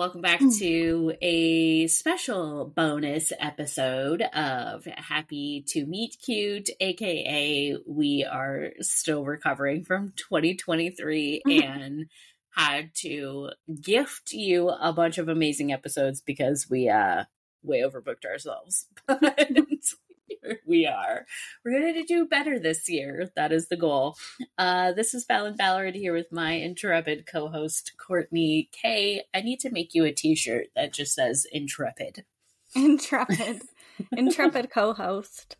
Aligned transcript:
Hello, 0.00 0.08
everyone, 0.08 0.24
and 0.24 0.32
welcome 0.32 0.40
back 0.40 0.40
Mm. 0.40 0.58
to 0.58 1.12
a 1.20 1.86
special 1.88 2.64
bonus 2.74 3.32
episode 3.38 4.22
of 4.22 4.86
Happy 4.86 5.62
to 5.68 5.84
Meet 5.84 6.16
Cute, 6.24 6.70
aka 6.80 7.76
we 7.86 8.24
are 8.24 8.72
still 8.80 9.24
recovering 9.24 9.84
from 9.84 10.14
2023 10.16 11.42
and 11.44 12.06
had 12.52 12.94
to 12.94 13.50
gift 13.82 14.32
you 14.32 14.70
a 14.70 14.90
bunch 14.90 15.18
of 15.18 15.28
amazing 15.28 15.70
episodes 15.70 16.22
because 16.22 16.70
we 16.70 16.88
uh 16.88 17.24
way 17.62 17.82
overbooked 17.82 18.24
ourselves. 18.24 18.86
But 19.06 19.50
we 20.66 20.86
are. 20.86 21.26
We're 21.64 21.80
going 21.80 21.94
to 21.94 22.02
do 22.04 22.26
better 22.26 22.58
this 22.58 22.88
year. 22.88 23.30
That 23.36 23.52
is 23.52 23.68
the 23.68 23.76
goal. 23.76 24.16
Uh, 24.58 24.92
this 24.92 25.14
is 25.14 25.24
Falon 25.24 25.56
Ballard 25.56 25.94
here 25.94 26.12
with 26.12 26.32
my 26.32 26.52
intrepid 26.52 27.26
co-host 27.26 27.92
Courtney 27.98 28.70
Kae. 28.84 29.20
I 29.34 29.40
need 29.42 29.60
to 29.60 29.70
make 29.70 29.94
you 29.94 30.04
a 30.04 30.12
T-shirt 30.12 30.66
that 30.76 30.92
just 30.92 31.14
says 31.14 31.46
intrepid. 31.50 32.24
Intrepid. 32.74 33.62
Intrepid 34.16 34.70
co 34.70 34.94
host. 34.94 35.56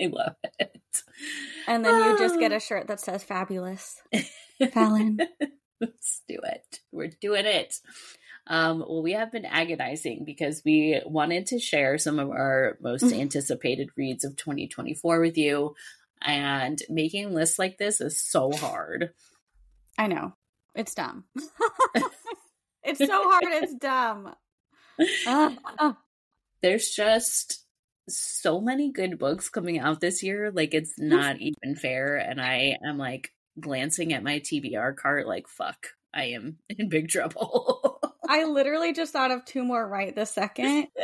I 0.00 0.06
love 0.12 0.34
it. 0.58 1.02
And 1.68 1.84
then 1.84 2.10
you 2.10 2.18
just 2.18 2.34
Ah. 2.34 2.38
get 2.38 2.52
a 2.52 2.60
shirt 2.60 2.88
that 2.88 3.00
says 3.00 3.22
fabulous. 3.22 4.00
Falon. 4.72 5.18
Let's 5.80 6.22
do 6.28 6.38
it. 6.44 6.80
We're 6.92 7.10
doing 7.20 7.46
it. 7.46 7.76
Um, 8.46 8.80
well, 8.80 9.02
we 9.02 9.12
have 9.12 9.30
been 9.30 9.44
agonizing 9.44 10.24
because 10.24 10.62
we 10.64 11.00
wanted 11.06 11.46
to 11.46 11.58
share 11.58 11.96
some 11.98 12.18
of 12.18 12.30
our 12.30 12.76
most 12.80 13.04
Mhm. 13.04 13.20
anticipated 13.20 13.90
reads 13.96 14.24
of 14.24 14.36
2024 14.36 15.20
with 15.20 15.36
you. 15.38 15.74
And 16.20 16.80
making 16.88 17.34
lists 17.34 17.58
like 17.58 17.78
this 17.78 18.00
is 18.00 18.16
so 18.22 18.52
hard. 18.52 19.12
I 19.98 20.06
know. 20.06 20.34
It's 20.74 20.94
dumb. 20.94 21.24
it's 22.84 22.98
so 22.98 23.22
hard, 23.30 23.44
it's 23.44 23.74
dumb. 23.74 24.34
Ugh. 25.26 25.58
Ugh. 25.78 25.96
There's 26.62 26.88
just 26.90 27.66
so 28.08 28.60
many 28.60 28.90
good 28.92 29.18
books 29.18 29.48
coming 29.48 29.78
out 29.78 30.00
this 30.00 30.22
year. 30.22 30.50
Like, 30.52 30.74
it's 30.74 30.94
not 30.98 31.38
even 31.40 31.74
fair. 31.76 32.16
And 32.16 32.40
I 32.40 32.78
am 32.84 32.98
like 32.98 33.30
glancing 33.60 34.12
at 34.12 34.22
my 34.22 34.38
TBR 34.38 34.96
cart, 34.96 35.26
like, 35.26 35.48
fuck, 35.48 35.88
I 36.14 36.26
am 36.26 36.58
in 36.68 36.88
big 36.88 37.08
trouble. 37.08 37.91
I 38.32 38.44
literally 38.44 38.94
just 38.94 39.12
thought 39.12 39.30
of 39.30 39.44
two 39.44 39.62
more 39.62 39.86
right 39.86 40.16
this 40.16 40.30
second. 40.30 40.88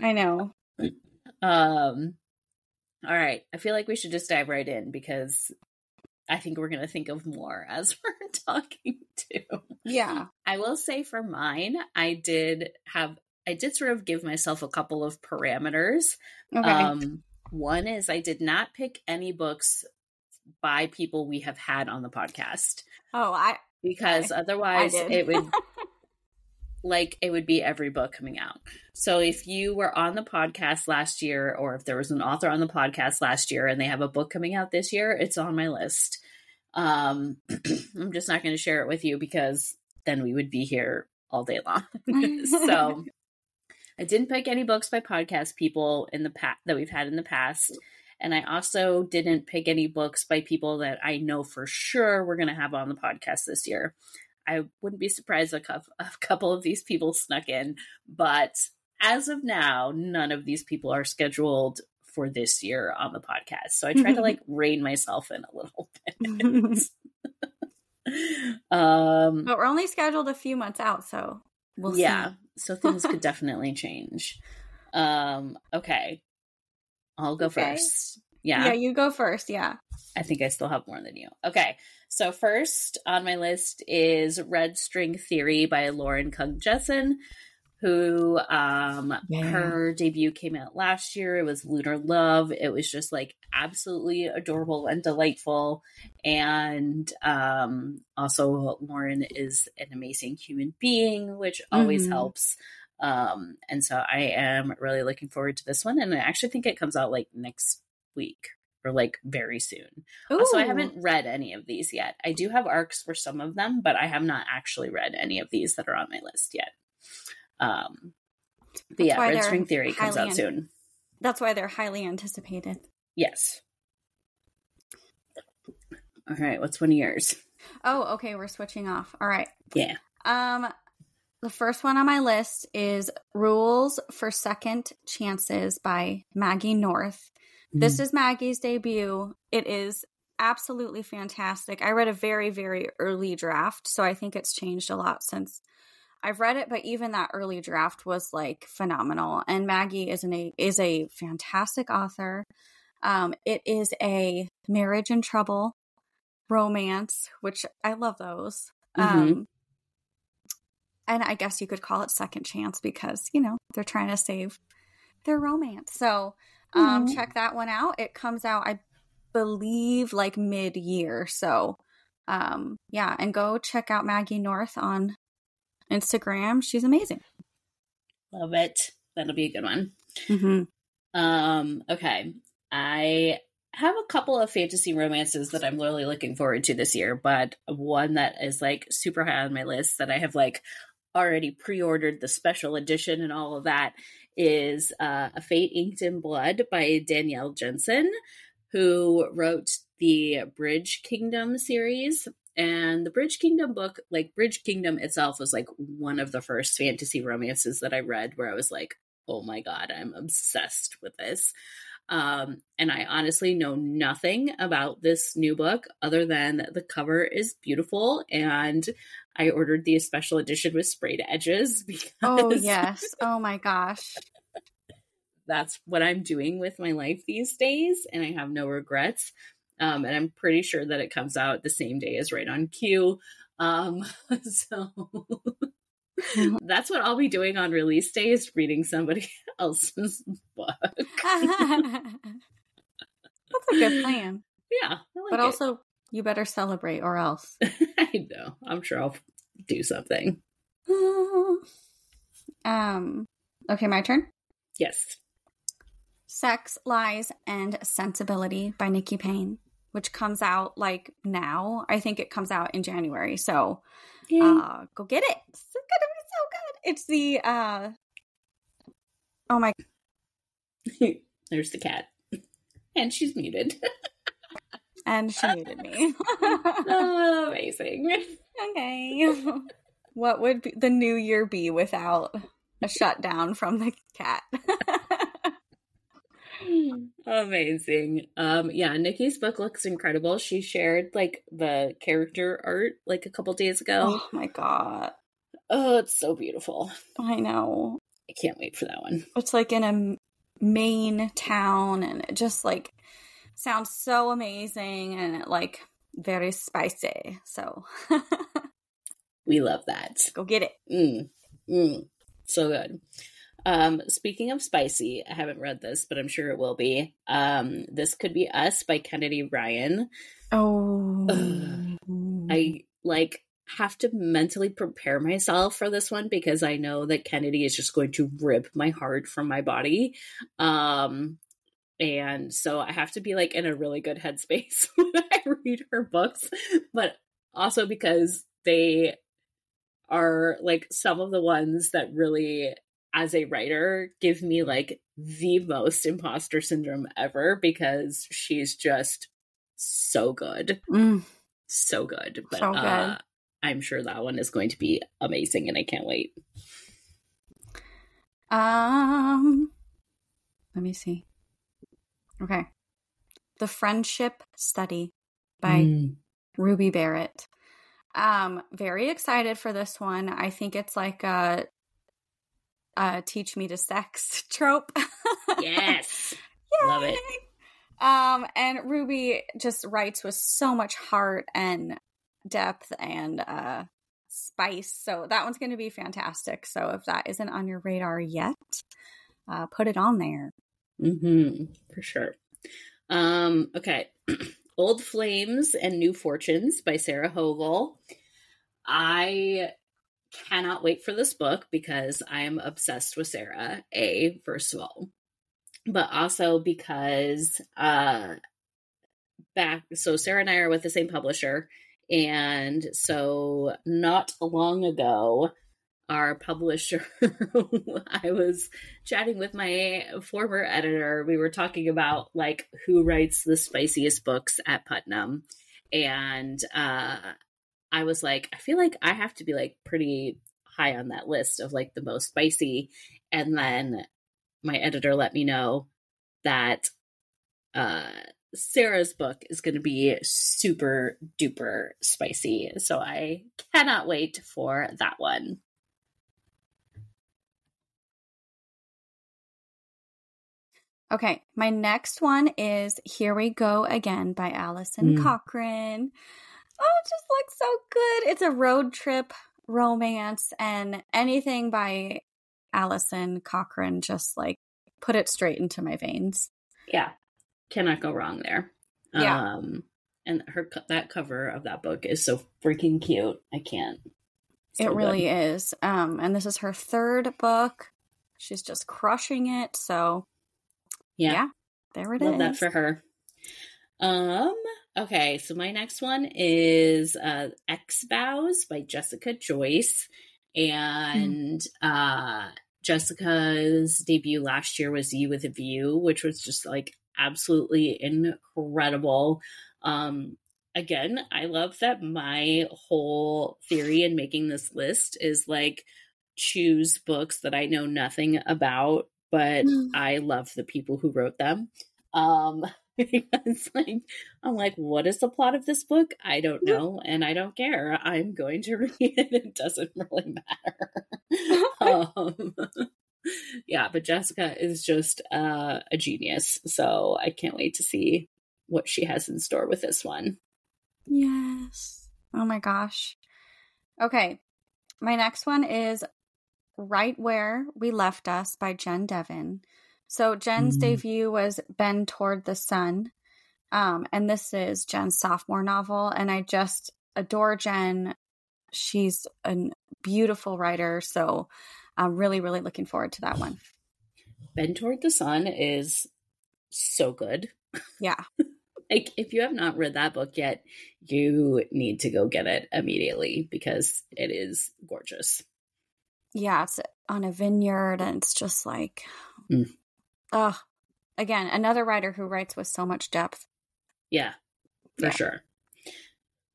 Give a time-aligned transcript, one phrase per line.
[0.00, 0.54] I know.
[1.42, 2.14] um,
[3.04, 3.42] all right.
[3.52, 5.50] I feel like we should just dive right in because
[6.28, 9.58] I think we're going to think of more as we're talking too.
[9.84, 10.26] Yeah.
[10.46, 14.68] I will say for mine, I did have, I did sort of give myself a
[14.68, 16.16] couple of parameters.
[16.54, 16.70] Okay.
[16.70, 19.84] Um, one is I did not pick any books
[20.62, 22.84] by people we have had on the podcast
[23.14, 25.48] oh, I because otherwise it would
[26.84, 28.60] like it would be every book coming out.
[28.94, 32.48] So if you were on the podcast last year or if there was an author
[32.48, 35.38] on the podcast last year and they have a book coming out this year, it's
[35.38, 36.18] on my list.
[36.74, 37.36] Um
[37.98, 41.06] I'm just not going to share it with you because then we would be here
[41.30, 41.84] all day long.
[42.46, 43.04] so
[44.00, 47.16] I didn't pick any books by podcast people in the past that we've had in
[47.16, 47.76] the past.
[48.20, 52.36] And I also didn't pick any books by people that I know for sure we're
[52.36, 53.94] going to have on the podcast this year.
[54.46, 55.68] I wouldn't be surprised if
[55.98, 57.76] a couple of these people snuck in,
[58.08, 58.56] but
[59.00, 61.80] as of now, none of these people are scheduled
[62.18, 63.72] for this year on the podcast.
[63.72, 66.88] So I tried to like rein myself in a little bit.
[68.70, 71.40] um, but we're only scheduled a few months out, so
[71.76, 72.34] we'll yeah, see.
[72.56, 74.40] so things could definitely change.
[74.92, 76.22] Um, okay.
[77.18, 77.72] I'll go Okay.
[77.72, 78.20] first.
[78.42, 78.66] Yeah.
[78.66, 79.50] Yeah, you go first.
[79.50, 79.74] Yeah.
[80.16, 81.28] I think I still have more than you.
[81.44, 81.76] Okay.
[82.08, 87.16] So first on my list is Red String Theory by Lauren Kung Jessen,
[87.80, 89.50] who um Yeah.
[89.50, 91.36] her debut came out last year.
[91.36, 92.50] It was Lunar Love.
[92.52, 95.82] It was just like absolutely adorable and delightful.
[96.24, 102.12] And um also Lauren is an amazing human being, which always Mhm.
[102.12, 102.56] helps.
[103.00, 106.66] Um and so I am really looking forward to this one and I actually think
[106.66, 107.82] it comes out like next
[108.16, 108.48] week
[108.84, 110.04] or like very soon.
[110.30, 112.16] Also, I haven't read any of these yet.
[112.24, 115.40] I do have arcs for some of them, but I have not actually read any
[115.40, 116.70] of these that are on my list yet.
[117.60, 118.12] Um,
[118.88, 120.68] but That's yeah, Red String Theory comes out an- soon.
[121.20, 122.78] That's why they're highly anticipated.
[123.16, 123.60] Yes.
[126.30, 127.34] All right, what's one of yours?
[127.82, 129.16] Oh, okay, we're switching off.
[129.20, 129.48] All right.
[129.74, 129.96] Yeah.
[130.24, 130.68] Um
[131.42, 137.30] the first one on my list is Rules for Second Chances by Maggie North.
[137.68, 137.80] Mm-hmm.
[137.80, 139.34] This is Maggie's debut.
[139.52, 140.04] It is
[140.38, 141.82] absolutely fantastic.
[141.82, 145.60] I read a very very early draft, so I think it's changed a lot since
[146.22, 149.42] I've read it, but even that early draft was like phenomenal.
[149.46, 152.44] And Maggie is an a is a fantastic author.
[153.02, 155.72] Um, it is a marriage in trouble
[156.50, 158.72] romance, which I love those.
[158.96, 159.04] Mhm.
[159.04, 159.48] Um,
[161.08, 164.16] and I guess you could call it second chance because you know they're trying to
[164.16, 164.58] save
[165.24, 165.92] their romance.
[165.94, 166.34] So
[166.74, 167.14] um, Aw.
[167.14, 167.96] check that one out.
[167.98, 168.78] It comes out, I
[169.32, 171.26] believe, like mid year.
[171.26, 171.76] So
[172.28, 175.16] um, yeah, and go check out Maggie North on
[175.90, 176.62] Instagram.
[176.62, 177.22] She's amazing.
[178.32, 178.78] Love it.
[179.16, 179.92] That'll be a good one.
[180.28, 181.18] Mm-hmm.
[181.18, 182.34] Um, okay.
[182.70, 183.38] I
[183.74, 187.54] have a couple of fantasy romances that I'm really looking forward to this year, but
[187.66, 190.62] one that is like super high on my list that I have like
[191.14, 193.94] already pre-ordered the special edition and all of that
[194.36, 198.10] is uh, A Fate Inked in Blood by Danielle Jensen,
[198.72, 202.28] who wrote the Bridge Kingdom series.
[202.56, 206.76] And the Bridge Kingdom book, like Bridge Kingdom itself, was like one of the first
[206.76, 208.94] fantasy romances that I read where I was like,
[209.28, 211.52] oh my God, I'm obsessed with this.
[212.08, 217.54] Um, and I honestly know nothing about this new book other than the cover is
[217.62, 218.88] beautiful and
[219.38, 223.04] I ordered the special edition with sprayed edges because Oh, yes.
[223.20, 224.14] Oh my gosh.
[225.46, 229.32] that's what I'm doing with my life these days, and I have no regrets.
[229.80, 232.66] Um, and I'm pretty sure that it comes out the same day as Right on
[232.66, 233.20] Cue.
[233.60, 234.04] Um,
[234.42, 234.90] so
[236.66, 240.24] that's what I'll be doing on release day is reading somebody else's
[240.56, 240.74] book.
[240.82, 240.98] That's
[243.70, 244.42] a good plan.
[244.82, 245.44] Yeah, like But it.
[245.44, 247.56] also, you better celebrate or else.
[247.62, 248.56] I know.
[248.66, 249.16] I'm sure I'll
[249.66, 250.40] do something.
[252.64, 253.26] um,
[253.70, 254.26] okay, my turn.
[254.78, 255.16] Yes.
[256.26, 259.58] Sex, Lies, and Sensibility by Nikki Payne,
[259.92, 261.84] which comes out like now.
[261.88, 263.36] I think it comes out in January.
[263.36, 263.82] So
[264.40, 265.36] uh, go get it.
[265.48, 266.90] It's gonna be so good.
[266.90, 267.90] It's the uh
[269.50, 269.72] oh my
[271.50, 272.06] There's the cat.
[272.94, 273.76] And she's muted.
[275.08, 276.14] and she muted me.
[276.42, 278.24] oh, amazing.
[278.70, 279.30] okay.
[280.14, 282.34] what would the new year be without
[282.82, 284.42] a shutdown from the cat?
[287.26, 288.26] Amazing.
[288.36, 290.38] Um yeah, Nikki's book looks incredible.
[290.38, 294.20] She shared like the character art like a couple days ago.
[294.20, 295.12] oh my god.
[295.70, 296.90] Oh, it's so beautiful.
[297.18, 297.98] I know.
[298.28, 299.24] I can't wait for that one.
[299.36, 300.16] It's like in a
[300.60, 302.92] Maine town and it just like
[303.58, 305.80] sounds so amazing and like
[306.14, 307.40] very spicy.
[307.44, 307.84] So
[309.48, 310.18] We love that.
[310.34, 310.72] go get it.
[310.92, 311.30] Mm,
[311.68, 312.06] mm,
[312.44, 313.00] so good.
[313.66, 317.14] Um, speaking of spicy, I haven't read this, but I'm sure it will be.
[317.26, 320.10] Um, this could be us by Kennedy Ryan.
[320.52, 321.26] Oh.
[322.50, 323.42] I like
[323.76, 327.94] have to mentally prepare myself for this one because I know that Kennedy is just
[327.94, 330.14] going to rip my heart from my body.
[330.58, 331.38] Um,
[332.00, 335.84] and so I have to be like in a really good headspace when I read
[335.92, 336.48] her books,
[336.94, 337.16] but
[337.54, 339.16] also because they
[340.08, 342.74] are like some of the ones that really
[343.14, 349.28] as a writer give me like the most imposter syndrome ever because she's just
[349.76, 351.22] so good Mm.
[351.66, 352.84] so good but So good.
[352.84, 353.18] uh
[353.62, 356.32] i'm sure that one is going to be amazing and i can't wait
[358.50, 359.72] Um,
[360.74, 361.26] let me see.
[362.42, 362.66] Okay.
[363.58, 365.12] The Friendship Study
[365.60, 366.16] by Mm.
[366.56, 367.46] Ruby Barrett.
[368.14, 370.28] Um, very excited for this one.
[370.28, 371.66] I think it's like a,
[372.96, 374.92] a teach me to sex trope.
[375.60, 376.34] yes
[376.86, 377.18] Love it.
[378.00, 381.98] Um, and Ruby just writes with so much heart and
[382.46, 383.84] depth and uh
[384.28, 384.92] spice.
[384.92, 386.66] So that one's going to be fantastic.
[386.66, 388.54] So if that isn't on your radar yet,
[389.50, 390.52] uh, put it on there.
[391.00, 391.64] Hmm
[391.94, 392.36] for sure.
[393.10, 394.08] Um okay.
[394.76, 397.98] Old flames and new fortunes by sarah hogle
[398.86, 399.70] i
[400.48, 405.08] cannot wait for this book because i am obsessed with sarah a first of all
[405.86, 408.34] but also because uh
[409.54, 411.68] back so sarah and i are with the same publisher
[412.10, 415.50] and so not long ago
[416.08, 418.70] our publisher i was
[419.04, 424.58] chatting with my former editor we were talking about like who writes the spiciest books
[424.66, 425.42] at putnam
[425.92, 427.16] and uh
[427.92, 430.38] i was like i feel like i have to be like pretty
[430.78, 432.88] high on that list of like the most spicy
[433.30, 434.02] and then
[434.64, 435.86] my editor let me know
[436.44, 436.88] that
[437.74, 438.10] uh
[438.54, 442.72] Sarah's book is going to be super duper spicy.
[442.78, 443.42] So I
[443.74, 445.58] cannot wait for that one.
[451.10, 455.22] Okay, my next one is Here We Go Again by Allison Mm.
[455.22, 456.12] Cochran.
[456.80, 458.30] Oh, it just looks so good.
[458.30, 459.32] It's a road trip
[459.66, 462.20] romance, and anything by
[462.72, 464.56] Alison Cochrun just like
[465.00, 466.50] put it straight into my veins.
[466.86, 467.10] Yeah.
[467.70, 468.70] Cannot go wrong there.
[469.14, 469.54] Yeah.
[469.54, 469.84] Um
[470.26, 473.40] and her that cover of that book is so freaking cute.
[473.52, 473.98] I can't.
[474.74, 475.54] So it really good.
[475.54, 475.74] is.
[475.82, 477.86] Um, and this is her third book.
[478.36, 479.74] She's just crushing it.
[479.74, 480.24] So
[481.18, 481.32] Yeah.
[481.32, 481.48] yeah,
[481.94, 482.28] there it is.
[482.28, 483.02] Love that for her.
[484.00, 484.54] Um
[484.96, 490.08] okay, so my next one is uh Ex Vows by Jessica Joyce
[490.54, 492.48] and uh
[492.82, 499.42] Jessica's debut last year was You with a View, which was just like absolutely incredible.
[499.82, 500.36] Um
[500.74, 505.84] again, I love that my whole theory in making this list is like
[506.36, 509.90] choose books that I know nothing about, but Mm.
[509.94, 511.68] I love the people who wrote them.
[512.14, 512.64] Um,
[512.96, 514.02] because like
[514.42, 516.14] I'm like, what is the plot of this book?
[516.24, 517.98] I don't know, and I don't care.
[518.02, 519.28] I'm going to read it.
[519.32, 520.34] It doesn't really
[521.80, 522.12] matter.
[522.16, 522.54] um,
[523.66, 526.58] yeah, but Jessica is just uh, a genius.
[526.66, 528.28] So I can't wait to see
[528.66, 530.38] what she has in store with this one.
[531.06, 532.08] Yes.
[532.34, 533.16] Oh my gosh.
[534.02, 534.40] Okay.
[535.00, 536.02] My next one is
[536.78, 539.60] Right Where We Left Us by Jen Devon.
[540.06, 540.80] So Jen's mm.
[540.80, 543.10] debut was Bend Toward the Sun.
[543.72, 546.08] Um, and this is Jen's sophomore novel.
[546.08, 548.14] And I just adore Jen.
[548.72, 549.56] She's a
[550.02, 551.00] beautiful writer.
[551.00, 551.48] So
[551.96, 553.58] I'm really, really looking forward to that one.
[554.54, 556.06] Bend Toward the Sun is
[556.70, 557.48] so good.
[558.00, 558.22] Yeah.
[558.90, 560.62] like if you have not read that book yet,
[561.04, 565.42] you need to go get it immediately because it is gorgeous.
[566.34, 569.04] Yeah, it's on a vineyard and it's just like
[569.50, 569.70] mm.
[570.32, 570.58] oh
[571.18, 573.46] again, another writer who writes with so much depth.
[574.10, 574.32] Yeah,
[574.98, 575.10] for yeah.
[575.10, 575.42] sure.